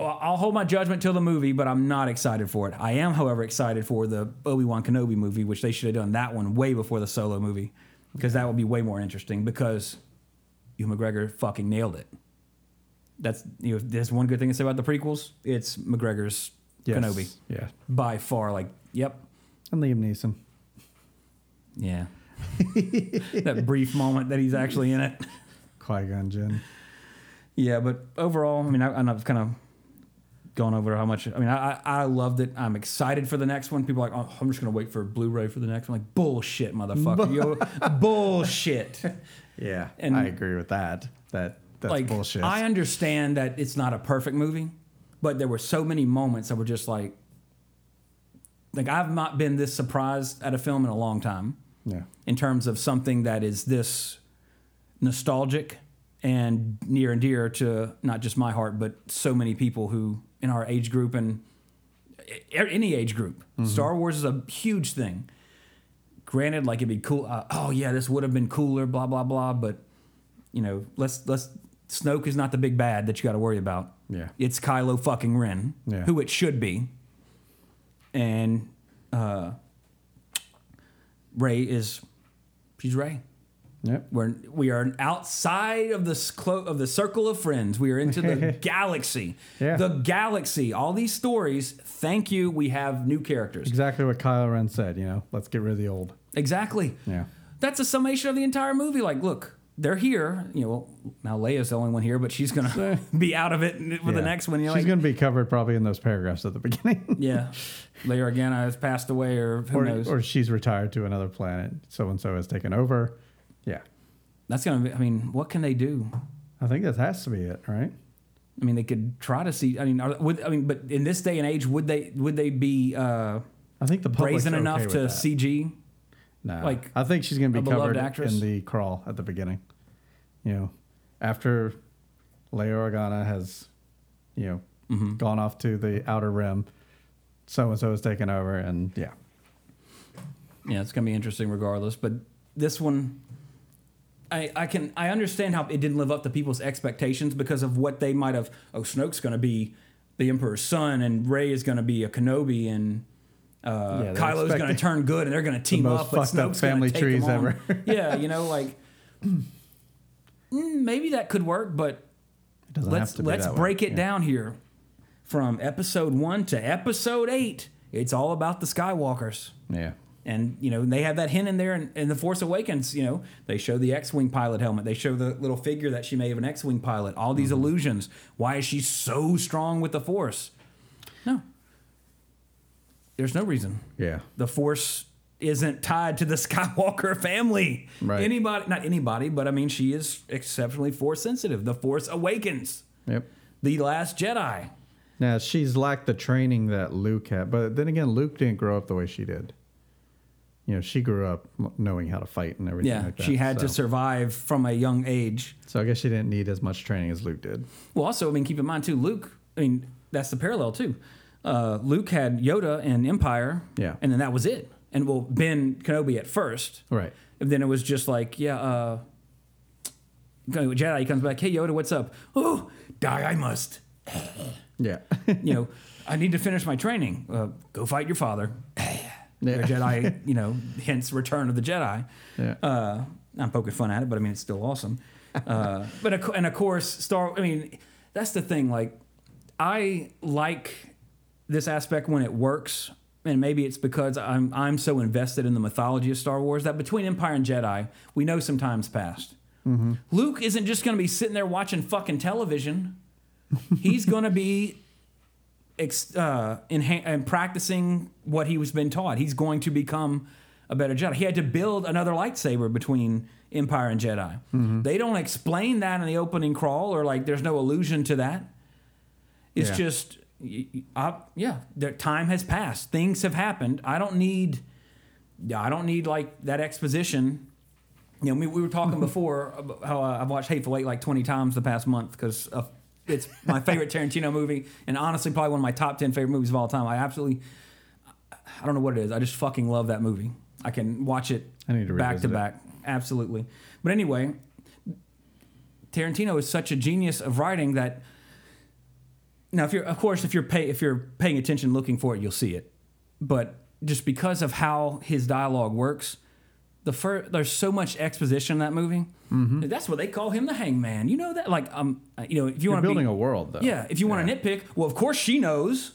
[0.00, 2.74] I'll I'll hold my judgment till the movie, but I'm not excited for it.
[2.78, 6.12] I am, however, excited for the Obi Wan Kenobi movie, which they should have done
[6.12, 7.72] that one way before the Solo movie,
[8.14, 9.44] because that would be way more interesting.
[9.44, 9.96] Because
[10.76, 12.06] Ewan McGregor fucking nailed it
[13.20, 15.30] that's you know, there's one good thing to say about the prequels.
[15.42, 16.52] It's McGregor's
[16.84, 16.98] Yes.
[16.98, 17.66] Kenobi Yeah.
[17.88, 18.52] by far.
[18.52, 19.18] Like, yep,
[19.72, 20.34] And Liam Neeson.
[21.76, 22.06] yeah.
[22.74, 25.20] that brief moment that he's actually in it.
[25.80, 26.60] Qui Gon Jinn.
[27.58, 29.48] Yeah, but overall, I mean, I, I've kind of
[30.54, 31.26] gone over how much.
[31.26, 32.52] I mean, I, I loved it.
[32.56, 33.84] I'm excited for the next one.
[33.84, 35.98] People are like, oh, I'm just gonna wait for a Blu-ray for the next one.
[35.98, 37.34] Like, bullshit, motherfucker.
[37.82, 39.02] Yo, bullshit.
[39.56, 39.88] Yeah.
[39.98, 41.08] And- I agree with that.
[41.32, 42.44] That that's like bullshit.
[42.44, 44.70] I understand that it's not a perfect movie,
[45.20, 47.12] but there were so many moments that were just like
[48.72, 52.02] like I've not been this surprised at a film in a long time yeah.
[52.24, 54.18] in terms of something that is this
[55.00, 55.78] nostalgic
[56.22, 60.50] and near and dear to not just my heart but so many people who in
[60.50, 61.40] our age group and
[62.52, 63.42] any age group.
[63.64, 65.28] Star Wars is a huge thing.
[66.26, 67.24] Granted, like it'd be cool.
[67.26, 68.84] Uh, oh yeah, this would have been cooler.
[68.84, 69.52] Blah blah blah.
[69.54, 69.78] But
[70.52, 71.48] you know, let's let's.
[71.88, 73.94] Snoke is not the big bad that you got to worry about.
[74.10, 74.28] Yeah.
[74.38, 76.02] it's Kylo fucking Ren, Yeah.
[76.04, 76.88] who it should be,
[78.12, 78.68] and
[79.10, 79.52] uh,
[81.36, 82.00] Rey is
[82.78, 83.20] she's Rey.
[83.84, 84.08] Yep.
[84.10, 87.78] We're we are outside of the clo- of the circle of friends.
[87.78, 89.36] We are into the galaxy.
[89.60, 89.76] Yeah.
[89.76, 90.72] The galaxy.
[90.72, 91.72] All these stories.
[91.72, 92.50] Thank you.
[92.50, 93.68] We have new characters.
[93.68, 96.12] Exactly what Kylo Ren said, you know, let's get rid of the old.
[96.34, 96.96] Exactly.
[97.06, 97.24] Yeah.
[97.60, 99.00] That's a summation of the entire movie.
[99.00, 100.50] Like, look, they're here.
[100.54, 100.88] You know, well,
[101.22, 104.22] now Leia's the only one here, but she's gonna be out of it for the
[104.22, 104.60] next one.
[104.60, 107.16] You're She's like, going to be covered probably in those paragraphs at the beginning.
[107.20, 107.52] yeah,
[108.04, 110.08] Leia again has passed away, or who or, knows?
[110.08, 111.72] or she's retired to another planet.
[111.88, 113.16] So and so has taken over.
[113.68, 113.80] Yeah.
[114.48, 114.92] That's gonna be.
[114.92, 116.10] I mean, what can they do?
[116.60, 117.92] I think that has to be it, right?
[118.60, 119.78] I mean, they could try to see.
[119.78, 122.34] I mean, are, would I mean, but in this day and age, would they would
[122.36, 123.40] they be uh,
[123.80, 125.10] I think the brazen okay enough to that.
[125.10, 125.70] CG?
[126.44, 126.60] No.
[126.64, 128.32] like, I think she's going to be covered actress?
[128.32, 129.60] in the crawl at the beginning.
[130.44, 130.70] You know,
[131.20, 131.74] after
[132.52, 133.68] Leia Organa has,
[134.34, 134.60] you know,
[134.90, 135.16] Mm-hmm.
[135.16, 136.64] gone off to the outer rim,
[137.46, 139.10] so and so is taken over, and yeah,
[140.66, 141.94] Yeah, it's gonna be interesting regardless.
[141.94, 142.12] But
[142.56, 143.20] this one,
[144.30, 147.78] I I can I understand how it didn't live up to people's expectations because of
[147.78, 148.50] what they might have.
[148.74, 149.74] Oh, Snoke's gonna be
[150.18, 153.04] the Emperor's son, and Rey is gonna be a Kenobi, and
[153.64, 156.10] uh, Yeah, Kylo's gonna turn good, and they're gonna team most up.
[156.10, 157.46] But fucked up Snoke's family take trees them on.
[157.68, 157.82] ever.
[157.86, 158.76] yeah, you know, like
[159.24, 159.42] mm,
[160.52, 162.04] maybe that could work, but
[162.68, 163.56] it doesn't let's have to let's that way.
[163.58, 163.96] break it Yeah.
[163.96, 164.54] down here
[165.24, 167.68] from episode one to episode eight.
[167.92, 169.50] It's all about the Skywalkers.
[169.70, 169.92] Yeah,
[170.28, 172.94] And you know they have that hint in there and in the Force Awakens.
[172.94, 174.84] You know they show the X-wing pilot helmet.
[174.84, 177.16] They show the little figure that she made of an X-wing pilot.
[177.16, 177.64] All these Mm-hmm.
[177.64, 178.08] illusions.
[178.36, 180.50] Why is she so strong with the Force?
[181.24, 181.40] No,
[183.16, 183.80] there's no reason.
[183.96, 185.06] yeah, The Force
[185.40, 187.88] isn't tied to the Skywalker family.
[188.02, 188.22] Right.
[188.22, 191.64] Anybody, not anybody, but I mean she is exceptionally Force sensitive.
[191.64, 192.82] The Force Awakens.
[193.06, 193.26] yep.
[193.62, 194.70] The Last Jedi.
[195.18, 198.86] Now she's lacked the training that Luke had, but then again, Luke didn't grow up
[198.86, 199.52] the way she did.
[200.68, 201.48] You know, she grew up
[201.78, 203.22] knowing how to fight and everything Yeah, like that.
[203.22, 205.56] she had to survive from a young age.
[205.66, 207.64] So I guess she didn't need as much training as Luke did.
[207.94, 209.32] Well, also, I mean, keep in mind too, Luke.
[209.56, 210.94] I mean, that's the parallel too.
[211.42, 213.96] Uh, Luke had Yoda and Empire, Yeah.
[214.02, 214.70] and then that was it.
[214.92, 217.14] And well, Ben Kenobi at first, Right.
[217.40, 218.98] and then it was just like, yeah, uh,
[220.50, 222.12] Jedi comes back, hey Yoda, what's up?
[222.36, 223.80] Oh, die I must.
[224.80, 224.98] Yeah.
[225.42, 225.68] You know,
[226.06, 227.26] I need to finish my training.
[227.28, 228.52] Uh, go fight your father.
[229.40, 229.62] Yeah.
[229.62, 232.04] Jedi, you know, hence Return of the Jedi.
[232.36, 232.54] yeah.
[232.62, 233.04] Uh,
[233.38, 234.98] I'm poking fun at it, but I mean it's still awesome.
[235.34, 237.38] Uh, but of, and of course, Star.
[237.38, 237.78] I mean,
[238.14, 238.68] that's the thing.
[238.70, 238.98] Like,
[239.60, 240.74] I like
[241.48, 242.90] this aspect when it works,
[243.24, 246.76] and maybe it's because I'm I'm so invested in the mythology of Star Wars that
[246.76, 249.34] between Empire and Jedi, we know some times passed.
[250.10, 252.96] Luke isn't just going to be sitting there watching fucking television.
[253.78, 254.78] He's going to be
[255.78, 259.18] ex, uh, and practicing what he was been taught.
[259.18, 260.26] He's going to become
[260.68, 261.14] a better Jedi.
[261.14, 264.82] He had to build another lightsaber between Empire and Jedi.
[264.82, 268.44] They don't explain that in the opening crawl, or like there's no allusion to that.
[269.54, 269.76] It's Yeah.
[269.76, 270.18] just,
[270.94, 272.90] uh, yeah, the time has passed.
[272.92, 273.80] Things have happened.
[273.84, 274.60] I don't need,
[275.44, 277.46] yeah, I don't need like that exposition.
[278.22, 281.00] You know, we, we were talking before about how uh, I've watched Hateful Eight like
[281.00, 282.48] 20 times the past month because
[283.08, 286.50] it's my favorite Tarantino movie, and honestly, probably one of my top 10 favorite movies
[286.50, 286.86] of all time.
[286.86, 287.40] I absolutely,
[288.32, 289.12] I don't know what it is.
[289.12, 290.32] I just fucking love that movie.
[290.64, 292.34] I can watch it I need to back to revisit it.
[292.34, 292.60] back.
[292.84, 293.46] Absolutely.
[293.82, 294.34] But anyway,
[295.92, 298.02] Tarantino is such a genius of writing that
[299.52, 302.22] now if you're of course if you're pay, if you're paying attention looking for it
[302.22, 302.72] you'll see it.
[303.20, 303.54] But
[303.84, 306.16] just because of how his dialogue works,
[306.84, 309.06] the fir- there's so much exposition in that movie.
[309.32, 309.60] Mm-hmm.
[309.68, 311.08] That's what they call him the hangman.
[311.08, 313.14] You know that like um uh, you know if you want to building be, a
[313.14, 313.60] world, though.
[313.60, 315.92] Yeah, if you want to nitpick, well of course she knows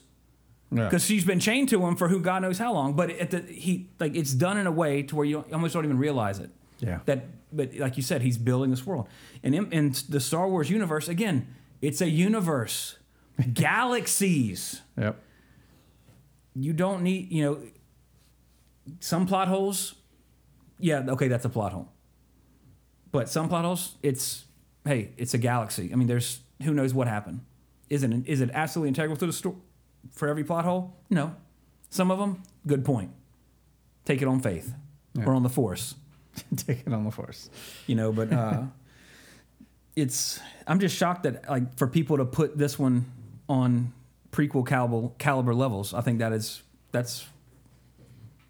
[0.71, 0.85] Yeah.
[0.85, 2.93] because she's been chained to him for who God knows how long.
[2.95, 5.85] But at the, he like it's done in a way to where you almost don't
[5.85, 6.49] even realize it.
[6.79, 6.99] Yeah.
[7.05, 9.07] That, but like you said, he's building this world,
[9.43, 11.47] and in, in the Star Wars universe, again,
[11.81, 12.97] it's a universe,
[13.53, 14.81] galaxies.
[14.97, 15.15] Yep.
[16.55, 17.59] You don't need, you know,
[18.99, 19.95] some plot holes.
[20.79, 21.87] Yeah, okay, that's a plot hole.
[23.13, 24.43] But some plot holes, it's
[24.85, 25.91] hey, it's a galaxy.
[25.93, 27.39] I mean, there's who knows what happened.
[27.89, 29.55] Is it is it absolutely integral to the story
[30.11, 30.93] for every plot hole?
[31.09, 31.35] No.
[31.89, 33.11] Some of them, good point.
[34.03, 34.73] Take it on faith
[35.13, 35.25] Yeah.
[35.25, 35.93] or on the force,
[36.57, 37.49] Take it on the force.
[37.87, 38.11] you know.
[38.11, 38.63] But uh,
[39.95, 43.05] it's I'm just shocked that like for people to put this one
[43.47, 43.93] on
[44.31, 45.93] prequel caliber caliber levels.
[45.93, 47.27] I think that is that's.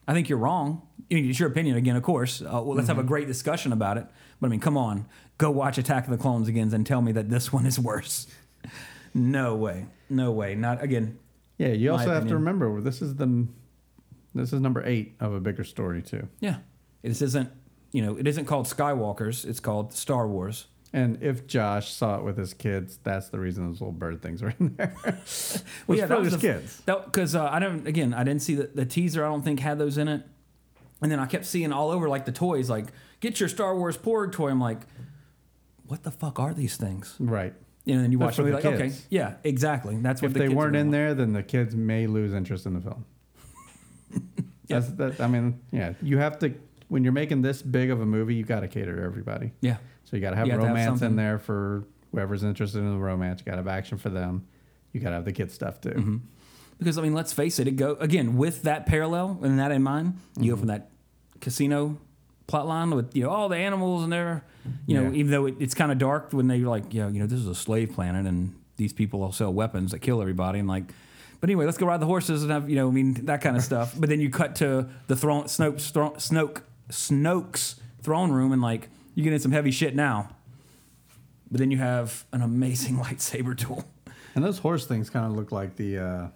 [0.08, 0.82] I think you're wrong.
[1.12, 2.42] I mean, it's your opinion again, of course.
[2.42, 4.06] Uh, well, let's have a great discussion about it.
[4.44, 5.06] But I mean, come on,
[5.38, 8.28] go watch Attack of the Clones again and tell me that this one is worse.
[9.14, 10.54] No way, no way.
[10.54, 11.18] Not again.
[11.58, 13.48] Yeah, you also have to remember this is the
[14.36, 16.28] this is number eight of a bigger story too.
[16.42, 16.58] Yeah,
[17.04, 17.52] this isn't.
[17.94, 19.46] You know, it isn't called Skywalkers.
[19.46, 20.66] It's called Star Wars.
[20.92, 24.44] And if Josh saw it with his kids, that's the reason those little bird things
[24.44, 24.94] are in there.
[25.06, 26.82] was Well, yeah, that was his kids.
[26.86, 27.88] Because uh, I don't.
[27.88, 29.24] Again, I didn't see the, the teaser.
[29.24, 30.24] I don't think had those in it.
[31.02, 32.88] And then I kept seeing all over like the toys, like
[33.24, 34.50] get your Star Wars Porg toy.
[34.50, 34.82] I'm like,
[35.88, 37.16] what the fuck are these things?
[37.20, 37.54] Right.
[37.86, 39.06] You know, and then you watch it, the like, okay, kids.
[39.10, 39.96] yeah, exactly.
[39.98, 42.66] That's what If the they kids weren't in there, then the kids may lose interest
[42.66, 43.06] in the film.
[44.68, 46.54] That's, that, I mean, yeah, you have to
[46.88, 49.52] when you're making this big of a movie, you got to cater to everybody.
[49.62, 49.78] Yeah.
[50.06, 52.98] So you got to have You have romance in there for whoever's interested in the
[52.98, 53.40] romance.
[53.40, 54.46] You got to have action for them.
[54.92, 55.90] You got to have the kid stuff too.
[55.90, 56.18] Mm-hmm.
[56.78, 57.68] Because I mean, let's face it.
[57.68, 60.20] It go again with that parallel and that in mind.
[60.38, 60.54] You Mm-hmm.
[60.54, 60.92] open that
[61.42, 61.98] casino
[62.48, 64.44] plot line with you know all the animals and they're
[64.86, 65.16] you know Yeah.
[65.20, 67.48] even though it, it's kind of dark when they're like yeah you know this is
[67.48, 70.86] a slave planet and these people all sell weapons that kill everybody and like
[71.40, 73.56] But anyway, let's go ride the horses and have you know, I mean that kind
[73.58, 73.94] of stuff.
[73.98, 78.88] But then you cut to the throne, Snoke's, thro- Snoke, Snoke's throne room, and like
[79.16, 80.30] you get in some heavy shit now.
[81.52, 83.84] But then you have an amazing lightsaber duel.
[84.36, 86.28] And those horse things kind of look like the uh,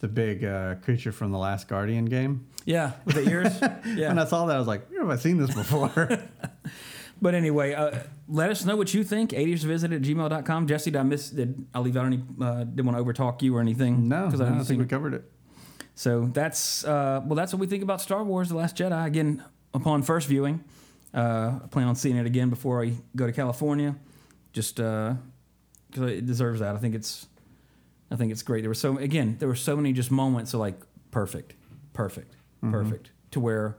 [0.00, 2.46] the big uh, creature from the last Guardian game.
[2.64, 3.52] Yeah, with the ears.
[3.96, 4.08] Yeah.
[4.08, 6.18] When I saw that, I was like, "Where have I seen this before?"
[7.20, 7.98] But anyway, uh,
[8.28, 9.30] let us know what you think.
[9.30, 10.66] 80svisit at gmail.com.
[10.66, 11.30] Jesse, did I miss?
[11.30, 12.22] Did I leave out any?
[12.40, 14.08] Uh, didn't want to overtalk you or anything?
[14.08, 15.24] no, because no, I I, think we covered it.
[15.94, 19.06] So that's uh, well, that's what we think about Star Wars: The Last Jedi.
[19.06, 19.42] Again,
[19.72, 20.62] upon first viewing,
[21.14, 23.96] uh, I plan on seeing it again before I go to California.
[24.52, 25.16] Just because
[26.10, 26.74] it deserves that.
[26.74, 27.26] I think it's,
[28.10, 28.60] I think it's great.
[28.62, 30.80] There were so again, there were so many just moments of like
[31.10, 31.54] perfect,
[31.92, 32.36] perfect,
[32.70, 33.78] perfect, to where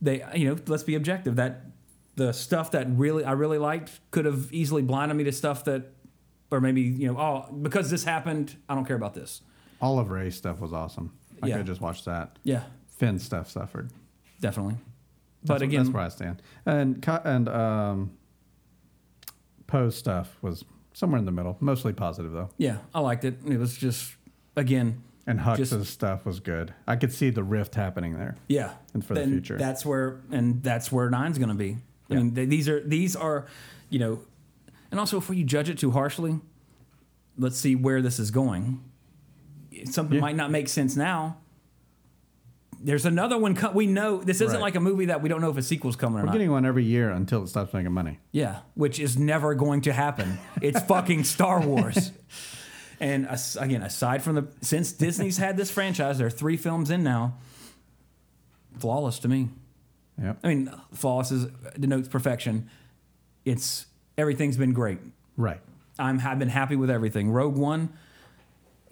[0.00, 1.36] they, you know, let's be objective.
[1.36, 1.62] That
[2.16, 5.92] the stuff that really I really liked could have easily blinded me to stuff that,
[6.50, 9.42] or maybe you know, oh, because this happened, I don't care about this.
[9.80, 11.12] All of Rey's stuff was awesome.
[11.42, 11.58] I Yeah.
[11.58, 12.38] could just watched that.
[12.44, 12.64] Yeah,
[12.96, 13.90] Finn stuff suffered.
[14.40, 14.76] definitely.
[15.44, 16.42] But That's, again, that's where I stand.
[16.66, 18.10] And and um,
[19.66, 20.64] Poe's stuff was
[20.98, 22.50] somewhere in the middle, mostly positive though.
[22.58, 23.38] yeah, I liked it.
[23.46, 24.16] It was just
[24.56, 26.72] again, And Hux's Just- stuff was good.
[26.86, 28.34] I could see the rift happening there.
[28.48, 29.56] yeah, And for the future.
[29.58, 31.76] That's where and that's where nine's going to be.
[32.10, 32.16] I Yeah.
[32.16, 33.46] mean, th- these are these are,
[33.90, 34.20] you know,
[34.90, 36.40] and also if you judge it too harshly,
[37.38, 38.80] let's see where this is going.
[39.84, 40.20] Something Yeah.
[40.22, 41.36] might not make sense now.
[42.80, 43.54] There's another one.
[43.56, 44.60] Co- we know this isn't Right.
[44.62, 46.32] like a movie that we don't know if a sequel's coming or We're not.
[46.32, 48.18] getting one every year until it stops making money.
[48.32, 50.38] Yeah, which is never going to happen.
[50.62, 52.12] It's fucking Star Wars.
[53.00, 56.90] And as, again, aside from the since Disney's had this franchise, there are three films
[56.90, 57.34] in now.
[58.78, 59.48] Flawless to me.
[60.20, 60.38] Yep.
[60.42, 61.46] I mean, flawless is,
[61.78, 62.68] denotes perfection.
[63.44, 63.86] It's
[64.16, 64.98] everything's been great.
[65.36, 65.60] Right.
[65.98, 67.30] I'm have been happy with everything.
[67.30, 67.90] Rogue One.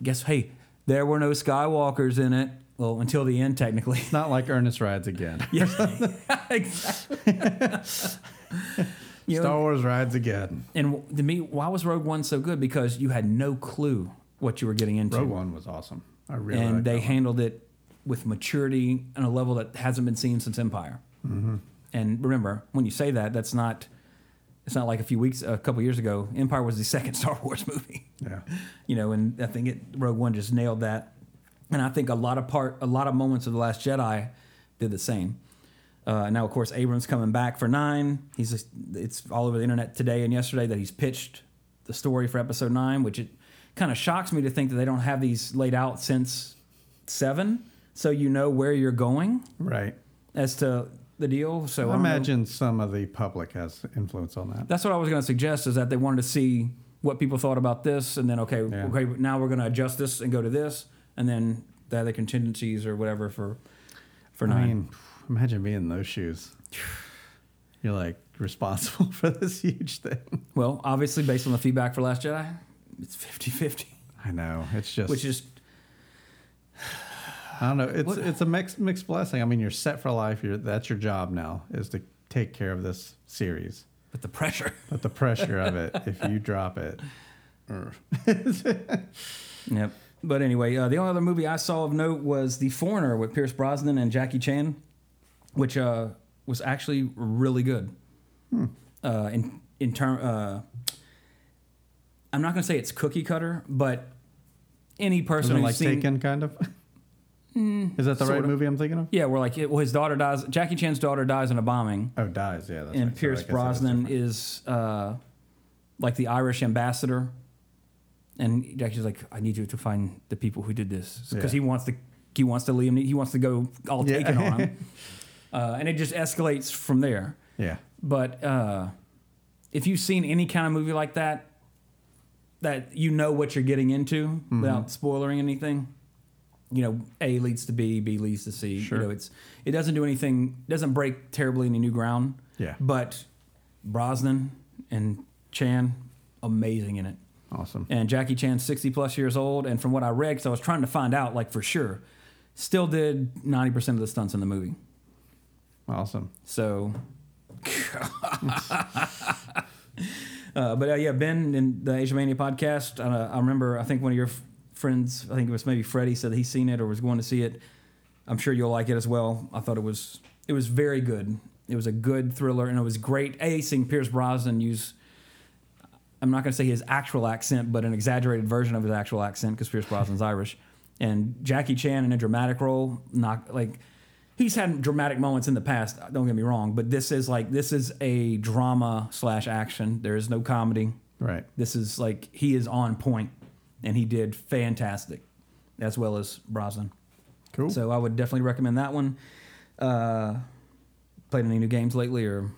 [0.02, 0.50] Guess hey,
[0.86, 2.50] there were no Skywalkers in it.
[2.78, 3.98] Well, until the end, technically.
[3.98, 5.46] It's not like Ernest rides again.
[6.50, 7.40] exactly.
[9.28, 10.66] You know, Star Wars rides again.
[10.72, 12.60] And to me, why was Rogue One so good?
[12.60, 15.18] Because you had no clue what you were getting into.
[15.18, 16.04] Rogue One was awesome.
[16.28, 17.68] I really and they handled it
[18.04, 21.00] with maturity on a level that hasn't been seen since Empire.
[21.26, 21.56] Mm-hmm.
[21.92, 23.88] And remember, when you say that, that's not.
[24.64, 26.28] It's not like a few weeks, a couple years ago.
[26.36, 28.06] Empire was the second Star Wars movie.
[28.20, 28.40] Yeah.
[28.86, 31.14] You know, and I think it, Rogue One just nailed that.
[31.70, 34.28] And I think a lot of part, a lot of moments of the Last Jedi
[34.78, 35.38] did the same.
[36.06, 38.20] Uh, now, of course, Abrams coming back for nine.
[38.36, 41.42] He's just, it's all over the internet today and yesterday that he's pitched
[41.86, 43.28] the story for Episode nine, which it
[43.74, 46.54] kind of shocks me to think that they don't have these laid out since
[47.06, 47.64] seven,
[47.94, 49.94] so you know where you're going Right.
[50.34, 50.88] as to
[51.18, 51.66] the deal.
[51.66, 52.08] So I I don't know.
[52.10, 54.68] imagine some of the public has influence on that.
[54.68, 56.70] That's what I was going to suggest is that they wanted to see
[57.02, 58.86] what people thought about this, and then okay, Yeah.
[58.86, 60.86] okay, now we're going to adjust this and go to this,
[61.16, 63.56] and then the other contingencies or whatever for
[64.32, 64.68] for I nine.
[64.68, 64.88] mean,
[65.28, 66.50] imagine being in those shoes.
[67.82, 70.18] You're like responsible for this huge thing.
[70.54, 72.46] well, obviously, based on the feedback for Last Jedi,
[73.00, 73.84] it's 50-50,
[74.24, 74.64] I know.
[74.74, 75.42] It's just which is
[77.60, 77.84] I don't know.
[77.84, 79.40] It's What- it's a mixed mixed blessing.
[79.40, 80.42] I mean, you're set for life.
[80.44, 83.84] You're that's your job now is to take care of this series.
[84.10, 84.72] but the pressure.
[84.90, 87.00] But the pressure of it, if you drop it.
[89.68, 89.90] Yep.
[90.26, 93.32] But anyway, uh, the only other movie I saw of note was The Foreigner with
[93.32, 94.74] Pierce Brosnan and Jackie Chan,
[95.54, 96.08] which uh,
[96.46, 97.94] was actually really good.
[99.04, 100.60] Uh, in in term, uh,
[102.32, 104.08] I'm not going to say it's cookie cutter, but
[104.98, 106.56] any person Isn't it who's like seen, Taken, kind of.
[107.54, 108.48] is that the right sorta.
[108.48, 109.08] movie I'm thinking of?
[109.12, 110.44] yeah, we're like, it, well, his daughter dies.
[110.44, 112.68] Jackie Chan's daughter dies in a bombing, Oh, dies.
[112.68, 113.16] Yeah, that's and right.
[113.16, 115.14] Pierce Sorry, I guess that is Brosnan is uh,
[115.98, 117.28] like the Irish ambassador,
[118.38, 121.60] and Jackie's like, "I need you to find the people who did this," because Yeah.
[121.60, 121.94] he wants to
[122.34, 124.18] he wants to Liam he wants to go all Yeah.
[124.18, 124.76] taken on him,
[125.52, 127.36] uh, and it just escalates from there.
[127.58, 127.76] Yeah.
[128.02, 128.88] But uh,
[129.72, 131.46] if you've seen any kind of movie like that,
[132.60, 134.60] that you know what you're getting into Mm-hmm.
[134.62, 135.88] without spoiling anything,
[136.70, 138.80] you know, A leads to B, B leads to C.
[138.80, 138.98] Sure.
[138.98, 139.30] You know, it's
[139.64, 142.34] it doesn't do anything, doesn't break terribly any new ground.
[142.58, 142.74] Yeah.
[142.80, 143.24] But
[143.84, 144.50] Brosnan
[144.90, 145.94] and Chan,
[146.42, 147.16] amazing in it.
[147.52, 147.86] Awesome.
[147.88, 150.60] And Jackie Chan's 60 plus years old, and from what I read, because I was
[150.60, 152.02] trying to find out, like for sure,
[152.54, 154.74] still did 90% of the stunts in the movie.
[155.88, 156.30] Awesome.
[156.44, 156.92] So,
[160.56, 164.02] uh, but uh, yeah, Ben in the Asia Mania podcast, uh, I remember, I think
[164.02, 164.40] one of your f-
[164.72, 167.22] friends, I think it was maybe Freddie, said he's seen it or was going to
[167.24, 167.60] see it.
[168.26, 169.48] I'm sure you'll like it as well.
[169.52, 170.18] I thought it was
[170.48, 171.38] it was very good.
[171.68, 173.36] It was a good thriller, and it was great.
[173.40, 174.94] A seeing Pierce Brosnan use
[176.22, 179.22] I'm not going to say his actual accent, but an exaggerated version of his actual
[179.22, 180.56] accent because Pierce Brosnan's Irish.
[180.98, 183.78] And Jackie Chan in a dramatic role, not like
[184.36, 185.98] he's had dramatic moments in the past.
[186.12, 190.00] Don't get me wrong, but this is like this is a drama slash action.
[190.02, 190.92] There is no comedy.
[191.18, 191.44] Right.
[191.56, 193.30] This is like he is on point,
[193.82, 195.22] and he did fantastic,
[195.80, 196.92] as well as Brosnan.
[197.52, 197.70] Cool.
[197.70, 199.16] So I would definitely recommend that one.
[199.78, 200.36] Uh,
[201.30, 202.50] played any new games lately, or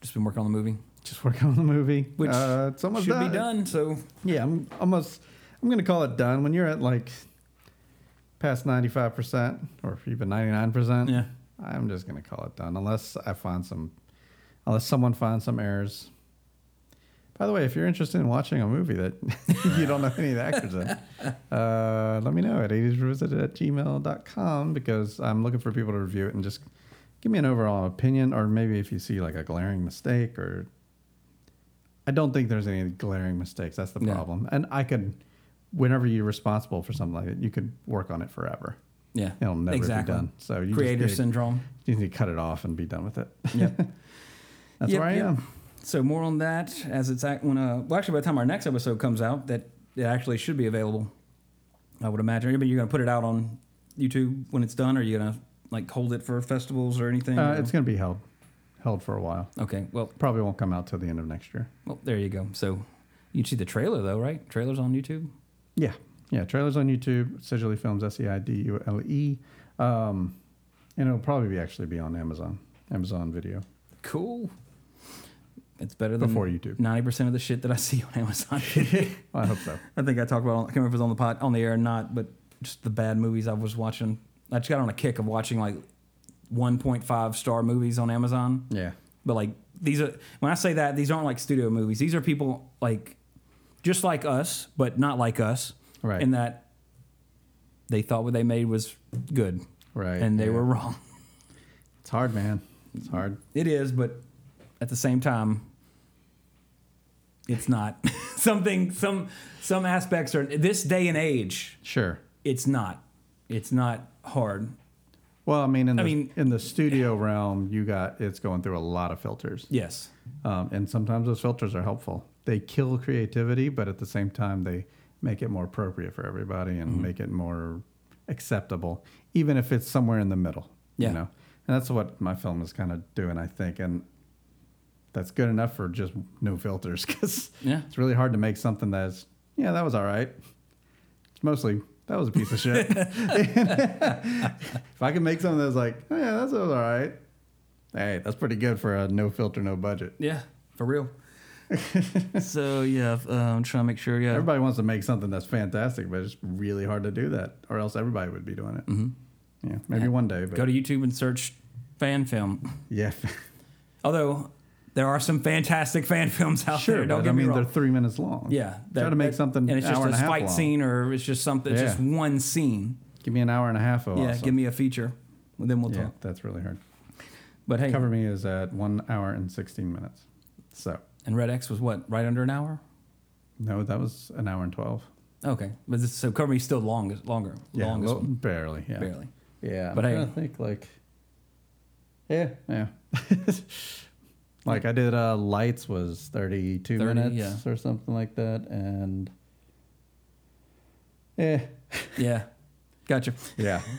[0.00, 2.06] just been working on the movie, Just working on the movie.
[2.16, 3.30] which uh, it's almost should done.
[3.30, 3.66] be done.
[3.66, 5.20] So Yeah, I'm almost.
[5.62, 7.10] I'm gonna call it done when you're at like
[8.38, 11.10] past ninety five percent or even ninety nine percent.
[11.10, 11.24] Yeah.
[11.64, 13.92] I'm just gonna call it done unless I find some,
[14.66, 16.10] unless someone finds some errors.
[17.38, 19.12] By the way, if you're interested in watching a movie that
[19.78, 20.88] you don't know any of the actors in,
[21.56, 26.28] uh, let me know at 80srevisited at gmail.com because I'm looking for people to review
[26.28, 26.60] it and just
[27.22, 30.66] give me an overall opinion or maybe if you see like a glaring mistake or
[32.06, 33.76] I don't think there's any glaring mistakes.
[33.76, 34.48] That's the problem.
[34.52, 35.14] And I could,
[35.72, 38.76] whenever you're responsible for something like that, you could work on it forever.
[39.14, 40.12] yeah, It'll never exactly.
[40.12, 40.32] be done.
[40.38, 41.62] So you creator just need, syndrome.
[41.86, 43.28] you need to cut it off and be done with it.
[43.54, 43.76] Yep.
[44.78, 45.24] That's Yep, where I yep.
[45.26, 45.46] am.
[45.82, 48.46] So more on that as it's act when uh well actually by the time our
[48.46, 51.12] next episode comes out that it actually should be available.
[52.02, 52.58] I would imagine.
[52.58, 53.58] But you're gonna put it out on
[53.98, 55.36] YouTube when it's done, or are you gonna
[55.70, 57.38] like hold it for festivals or anything?
[57.38, 58.18] Uh, or- it's going to be held,
[58.84, 59.50] held for a while.
[59.58, 59.86] okay.
[59.92, 61.68] Well, Probably won't come out till the end of next year.
[61.86, 62.46] well, there you go.
[62.52, 62.84] So
[63.32, 64.48] you can see the trailer though, right?
[64.48, 65.26] Trailers on YouTube.
[65.74, 65.92] Yeah,
[66.30, 66.44] yeah.
[66.44, 67.42] Trailers on YouTube.
[67.42, 68.04] Seidule Films.
[68.04, 69.38] S e i d u l e.
[69.78, 70.36] Um,
[70.96, 72.58] and it'll probably be actually be on Amazon.
[72.92, 73.60] Amazon Video.
[74.02, 74.48] Cool.
[75.80, 76.78] It's better than Before YouTube.
[76.78, 78.62] Ninety percent of the shit that I see on Amazon.
[79.32, 79.76] Well, I hope so.
[79.96, 80.58] I think I talked about.
[80.58, 82.26] I can't remember if it was on the pod, on the air or not, but
[82.62, 84.20] just the bad movies I was watching.
[84.52, 85.74] I just got on a kick of watching like
[86.52, 88.66] 1.5 star movies on Amazon.
[88.70, 88.92] Yeah.
[89.24, 89.50] But like
[89.80, 91.98] these are when I say that these aren't like studio movies.
[91.98, 93.16] These are people like
[93.82, 95.72] just like us, but not like us.
[96.02, 96.20] Right.
[96.22, 96.66] In that
[97.88, 98.94] they thought what they made was
[99.32, 99.60] good.
[99.94, 100.50] Right, And they yeah.
[100.50, 100.96] were wrong.
[102.00, 102.60] It's hard, man.
[102.96, 103.36] It's hard.
[103.54, 104.16] It is, but
[104.80, 105.62] at the same time,
[107.48, 107.98] it's not.
[108.36, 109.28] Something some
[109.60, 112.18] some aspects are this day and age, Sure.
[112.44, 113.02] it's not.
[113.48, 114.70] It's not hard.
[115.46, 118.62] Well, I mean, in I the, mean- in the studio realm, you got it's going
[118.62, 120.08] through a lot of filters, Yes.
[120.44, 122.26] um, and sometimes those filters are helpful.
[122.46, 124.86] They kill creativity, but at the same time, they
[125.22, 126.82] make it more appropriate for everybody Mm-hmm.
[126.82, 127.82] and make it more
[128.28, 129.04] acceptable,
[129.34, 130.70] even if it's somewhere in the middle.
[130.96, 131.08] Yeah.
[131.08, 131.28] You know,
[131.66, 134.02] and that's what my film is kind of doing, I think, and
[135.12, 137.82] that's good enough for just no filters because Yeah.
[137.86, 139.26] it's really hard to make something that's
[139.56, 140.30] yeah, that was all right.
[141.34, 142.86] It's mostly that was a piece of shit.
[142.90, 143.02] if
[145.00, 147.12] I can make something that's like, oh, yeah, that's all right.
[147.94, 150.14] Hey, that's pretty good for a no filter, no budget.
[150.18, 150.40] Yeah,
[150.76, 151.08] for real.
[152.40, 154.20] so yeah, uh, I'm trying to make sure.
[154.20, 157.56] Yeah, Everybody wants to make something that's fantastic, but it's really hard to do that,
[157.70, 158.86] or else everybody would be doing it.
[158.86, 159.70] Mm-hmm.
[159.70, 161.54] Yeah, maybe one day, but go to YouTube and search
[161.98, 162.80] fan film.
[162.90, 163.12] yeah,
[164.04, 164.50] Although
[164.94, 166.96] there are some fantastic fan films out sure.
[166.96, 167.06] there.
[167.06, 167.62] Don't but get I me mean, wrong.
[167.64, 168.46] they're three minutes long.
[168.50, 170.50] yeah, try to make that- something and it's hour just a fight long.
[170.54, 171.72] scene, or it's just something.
[171.72, 171.88] It's Yeah.
[171.88, 172.98] just one scene.
[173.22, 174.24] Give me an hour and a half of awesome.
[174.24, 174.44] Yeah, awesome.
[174.44, 175.12] give me a feature.
[175.58, 176.20] Well, then we'll Yeah, talk.
[176.20, 176.78] that's really hard.
[177.66, 180.22] But hey, Cover Me is at one hour and sixteen minutes.
[180.74, 182.08] So and Red X was what?
[182.10, 182.80] Right under an hour.
[183.58, 185.02] no, that was an hour and twelve.
[185.44, 188.84] Okay, but this, so Cover Me is still long, longer, Yeah, longest well, one, barely.
[188.88, 189.28] Yeah, barely.
[189.62, 190.88] Yeah, But I'm hey- trying to think like,
[192.28, 192.86] yeah, yeah.
[194.64, 195.14] like I did.
[195.14, 197.70] Uh, Lights was thirty-two 30, minutes yeah.
[197.72, 199.30] or something like that, and
[201.36, 201.60] yeah,
[202.18, 202.42] Yeah,
[203.06, 203.34] gotcha.
[203.56, 203.80] yeah.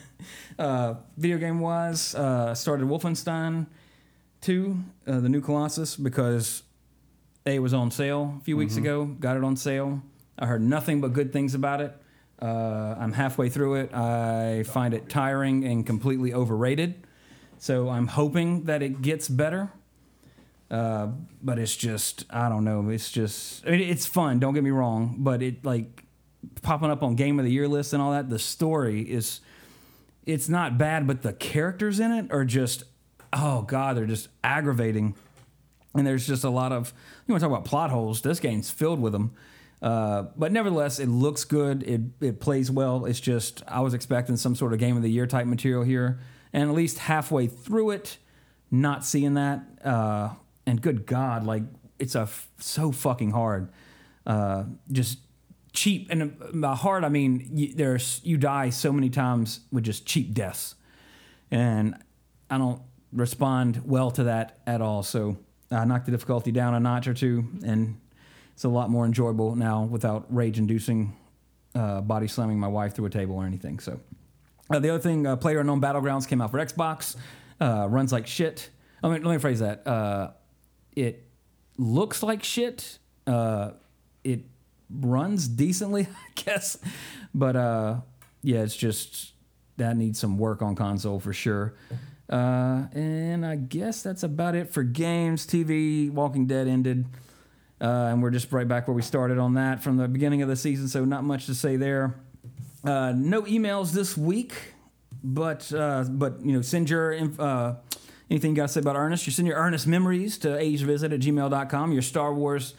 [0.57, 3.67] Uh, video game wise, uh, started Wolfenstein
[4.39, 6.63] 2, uh, the new Colossus, because
[7.45, 9.03] A it was on sale a few weeks ago.
[9.05, 10.01] Got it on sale.
[10.39, 11.93] I heard nothing but good things about it.
[12.41, 13.93] Uh, I'm halfway through it.
[13.93, 17.05] I find it tiring and completely overrated.
[17.59, 19.71] So I'm hoping that it gets better.
[20.69, 21.07] Uh,
[21.41, 22.89] but it's just, I don't know.
[22.89, 24.39] It's just, I mean, it's fun.
[24.39, 25.15] Don't get me wrong.
[25.19, 26.03] But it, like,
[26.61, 29.41] popping up on Game of the Year lists and all that, the story is
[30.25, 32.83] it's not bad, but the characters in it are just
[33.33, 35.15] oh god, they're just aggravating.
[35.93, 36.93] And there's just a lot of
[37.25, 38.21] you want to talk about plot holes.
[38.21, 39.33] This game's filled with them.
[39.81, 41.83] Uh, but nevertheless, it looks good.
[41.83, 43.05] It it plays well.
[43.05, 46.19] It's just I was expecting some sort of game of the year type material here,
[46.51, 48.17] and at least halfway through it,
[48.71, 49.63] not seeing that.
[49.83, 50.31] Uh,
[50.65, 51.63] and good God, like
[51.99, 53.69] it's a f- so fucking hard.
[54.25, 55.19] Uh, just
[55.73, 60.05] cheap and by hard I mean you, there's you die so many times with just
[60.05, 60.75] cheap deaths,
[61.51, 61.95] and
[62.49, 62.81] I don't
[63.11, 65.03] respond well to that at all.
[65.03, 65.37] So
[65.71, 67.99] I knocked the difficulty down a notch or two, and
[68.53, 71.15] it's a lot more enjoyable now without rage-inducing
[71.75, 73.79] uh, body slamming my wife through a table or anything.
[73.79, 73.99] So
[74.69, 77.15] uh, the other thing, uh, Player Unknown Battlegrounds came out for Xbox.
[77.59, 78.69] Uh, runs like shit.
[79.03, 79.85] I mean, let me phrase that.
[80.95, 81.23] It
[81.77, 82.99] looks like shit.
[83.27, 83.71] Uh,
[84.23, 84.41] it
[84.89, 86.03] runs decently,
[86.37, 86.77] I guess.
[87.33, 87.97] But uh,
[88.41, 89.33] yeah, it's just
[89.77, 91.75] that needs some work on console for sure.
[92.29, 95.45] Uh, and I guess that's about it for games.
[95.45, 97.05] TV, Walking Dead ended.
[97.79, 100.47] Uh, and we're just right back where we started on that from the beginning of
[100.47, 102.15] the season, so not much to say there.
[102.85, 104.53] Uh, no emails this week,
[105.23, 107.75] but uh, but you know, send your uh,
[108.29, 109.25] anything you got to say about Ernest.
[109.25, 112.73] You send your Ernest memories to 80svisit at gmail.com, your Star Wars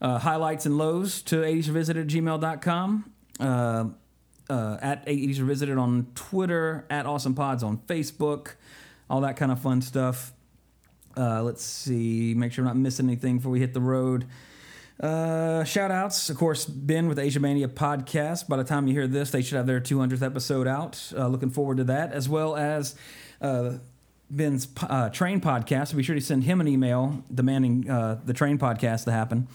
[0.00, 3.12] uh, highlights and lows to 80svisit at gmail.com.
[3.40, 3.84] Uh,
[4.50, 8.54] uh, at 80s Revisited on Twitter, at Awesome Pods on Facebook,
[9.08, 10.32] all that kind of fun stuff.
[11.16, 14.26] Uh, let's see, make sure I'm not missing anything before we hit the road.
[15.00, 18.46] Uh, shout outs, of course, Ben with Asia Mania podcast.
[18.46, 21.12] By the time you hear this, they should have their 200th episode out.
[21.16, 22.94] Uh, looking forward to that, as well as
[23.40, 23.78] uh,
[24.32, 25.88] Ben's uh, train podcast.
[25.88, 29.46] So be sure to send him an email demanding uh, the train podcast to happen.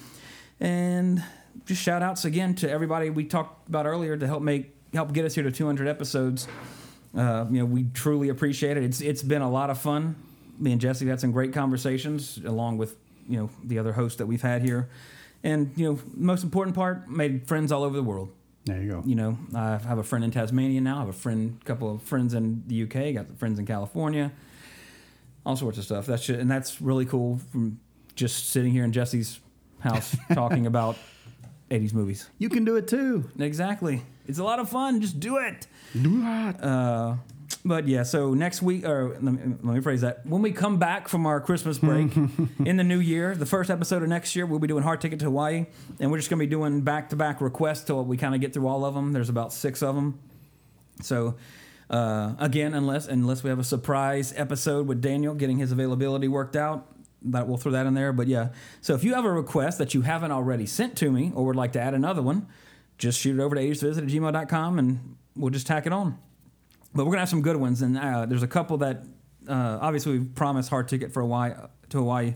[0.59, 1.23] And
[1.65, 5.25] just shout outs again to everybody we talked about earlier to help make help get
[5.25, 6.47] us here to 200 episodes.
[7.15, 8.83] Uh, you know, we truly appreciate it.
[8.83, 10.15] It's it's been a lot of fun.
[10.59, 12.95] Me and Jesse had some great conversations, along with
[13.27, 14.89] you know the other hosts that we've had here,
[15.43, 18.29] and you know, most important part, made friends all over the world.
[18.65, 19.03] There you go.
[19.05, 20.97] You know, I have a friend in Tasmania now.
[20.97, 23.15] I have a friend, couple of friends in the UK.
[23.15, 24.31] Got friends in California.
[25.47, 26.05] All sorts of stuff.
[26.05, 27.39] That's just, and that's really cool.
[27.53, 27.79] From
[28.15, 29.39] just sitting here in Jesse's
[29.79, 30.97] house talking about
[31.71, 32.29] 80s movies.
[32.37, 33.29] You can do it too.
[33.39, 34.01] Exactly.
[34.27, 34.99] It's a lot of fun.
[34.99, 35.65] Just do it.
[35.93, 36.61] Do it.
[36.61, 37.15] Uh,
[37.63, 40.25] but yeah, so next week, or let me, let me phrase that.
[40.25, 42.13] When we come back from our Christmas break
[42.65, 45.19] in the new year, the first episode of next year, we'll be doing Hard Ticket
[45.19, 45.65] to Hawaii.
[46.01, 48.41] And we're just going to be doing back to back requests till we kind of
[48.41, 49.13] get through all of them.
[49.13, 50.19] There's about six of them.
[51.01, 51.35] So,
[51.89, 56.55] uh, again, unless unless we have a surprise episode with Daniel getting his availability worked
[56.55, 56.87] out,
[57.21, 58.11] that we'll throw that in there.
[58.13, 58.49] But yeah,
[58.81, 61.55] so if you have a request that you haven't already sent to me or would
[61.55, 62.47] like to add another one,
[62.97, 66.17] just shoot it over to 80svisit at gmail.com and we'll just tack it on.
[66.93, 69.03] But we're gonna have some good ones, and uh, there's a couple that
[69.47, 71.53] uh, obviously we've promised hard ticket for Hawaii
[71.89, 72.35] to Hawaii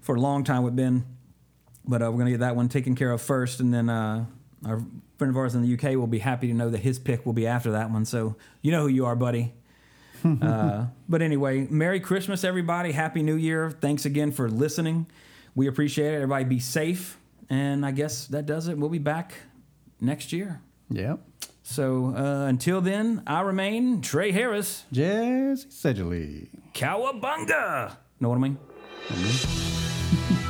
[0.00, 1.04] for a long time with Ben,
[1.84, 4.26] but uh, we're gonna get that one taken care of first, and then uh,
[4.64, 4.82] our
[5.18, 7.32] friend of ours in the UK will be happy to know that his pick will
[7.32, 8.04] be after that one.
[8.04, 9.54] So you know who you are, buddy.
[10.42, 12.92] uh, but anyway, Merry Christmas, everybody.
[12.92, 13.70] Happy New Year.
[13.70, 15.06] Thanks again for listening.
[15.54, 16.16] We appreciate it.
[16.16, 17.18] Everybody be safe.
[17.48, 18.78] And I guess that does it.
[18.78, 19.34] We'll be back
[20.00, 20.60] next year.
[20.90, 21.20] Yep.
[21.62, 24.84] So uh, until then, I remain Trey Harris.
[24.92, 26.48] Jesse Sedgley.
[26.74, 27.96] Cowabunga!
[28.18, 28.58] Know what I mean?
[29.08, 30.46] Find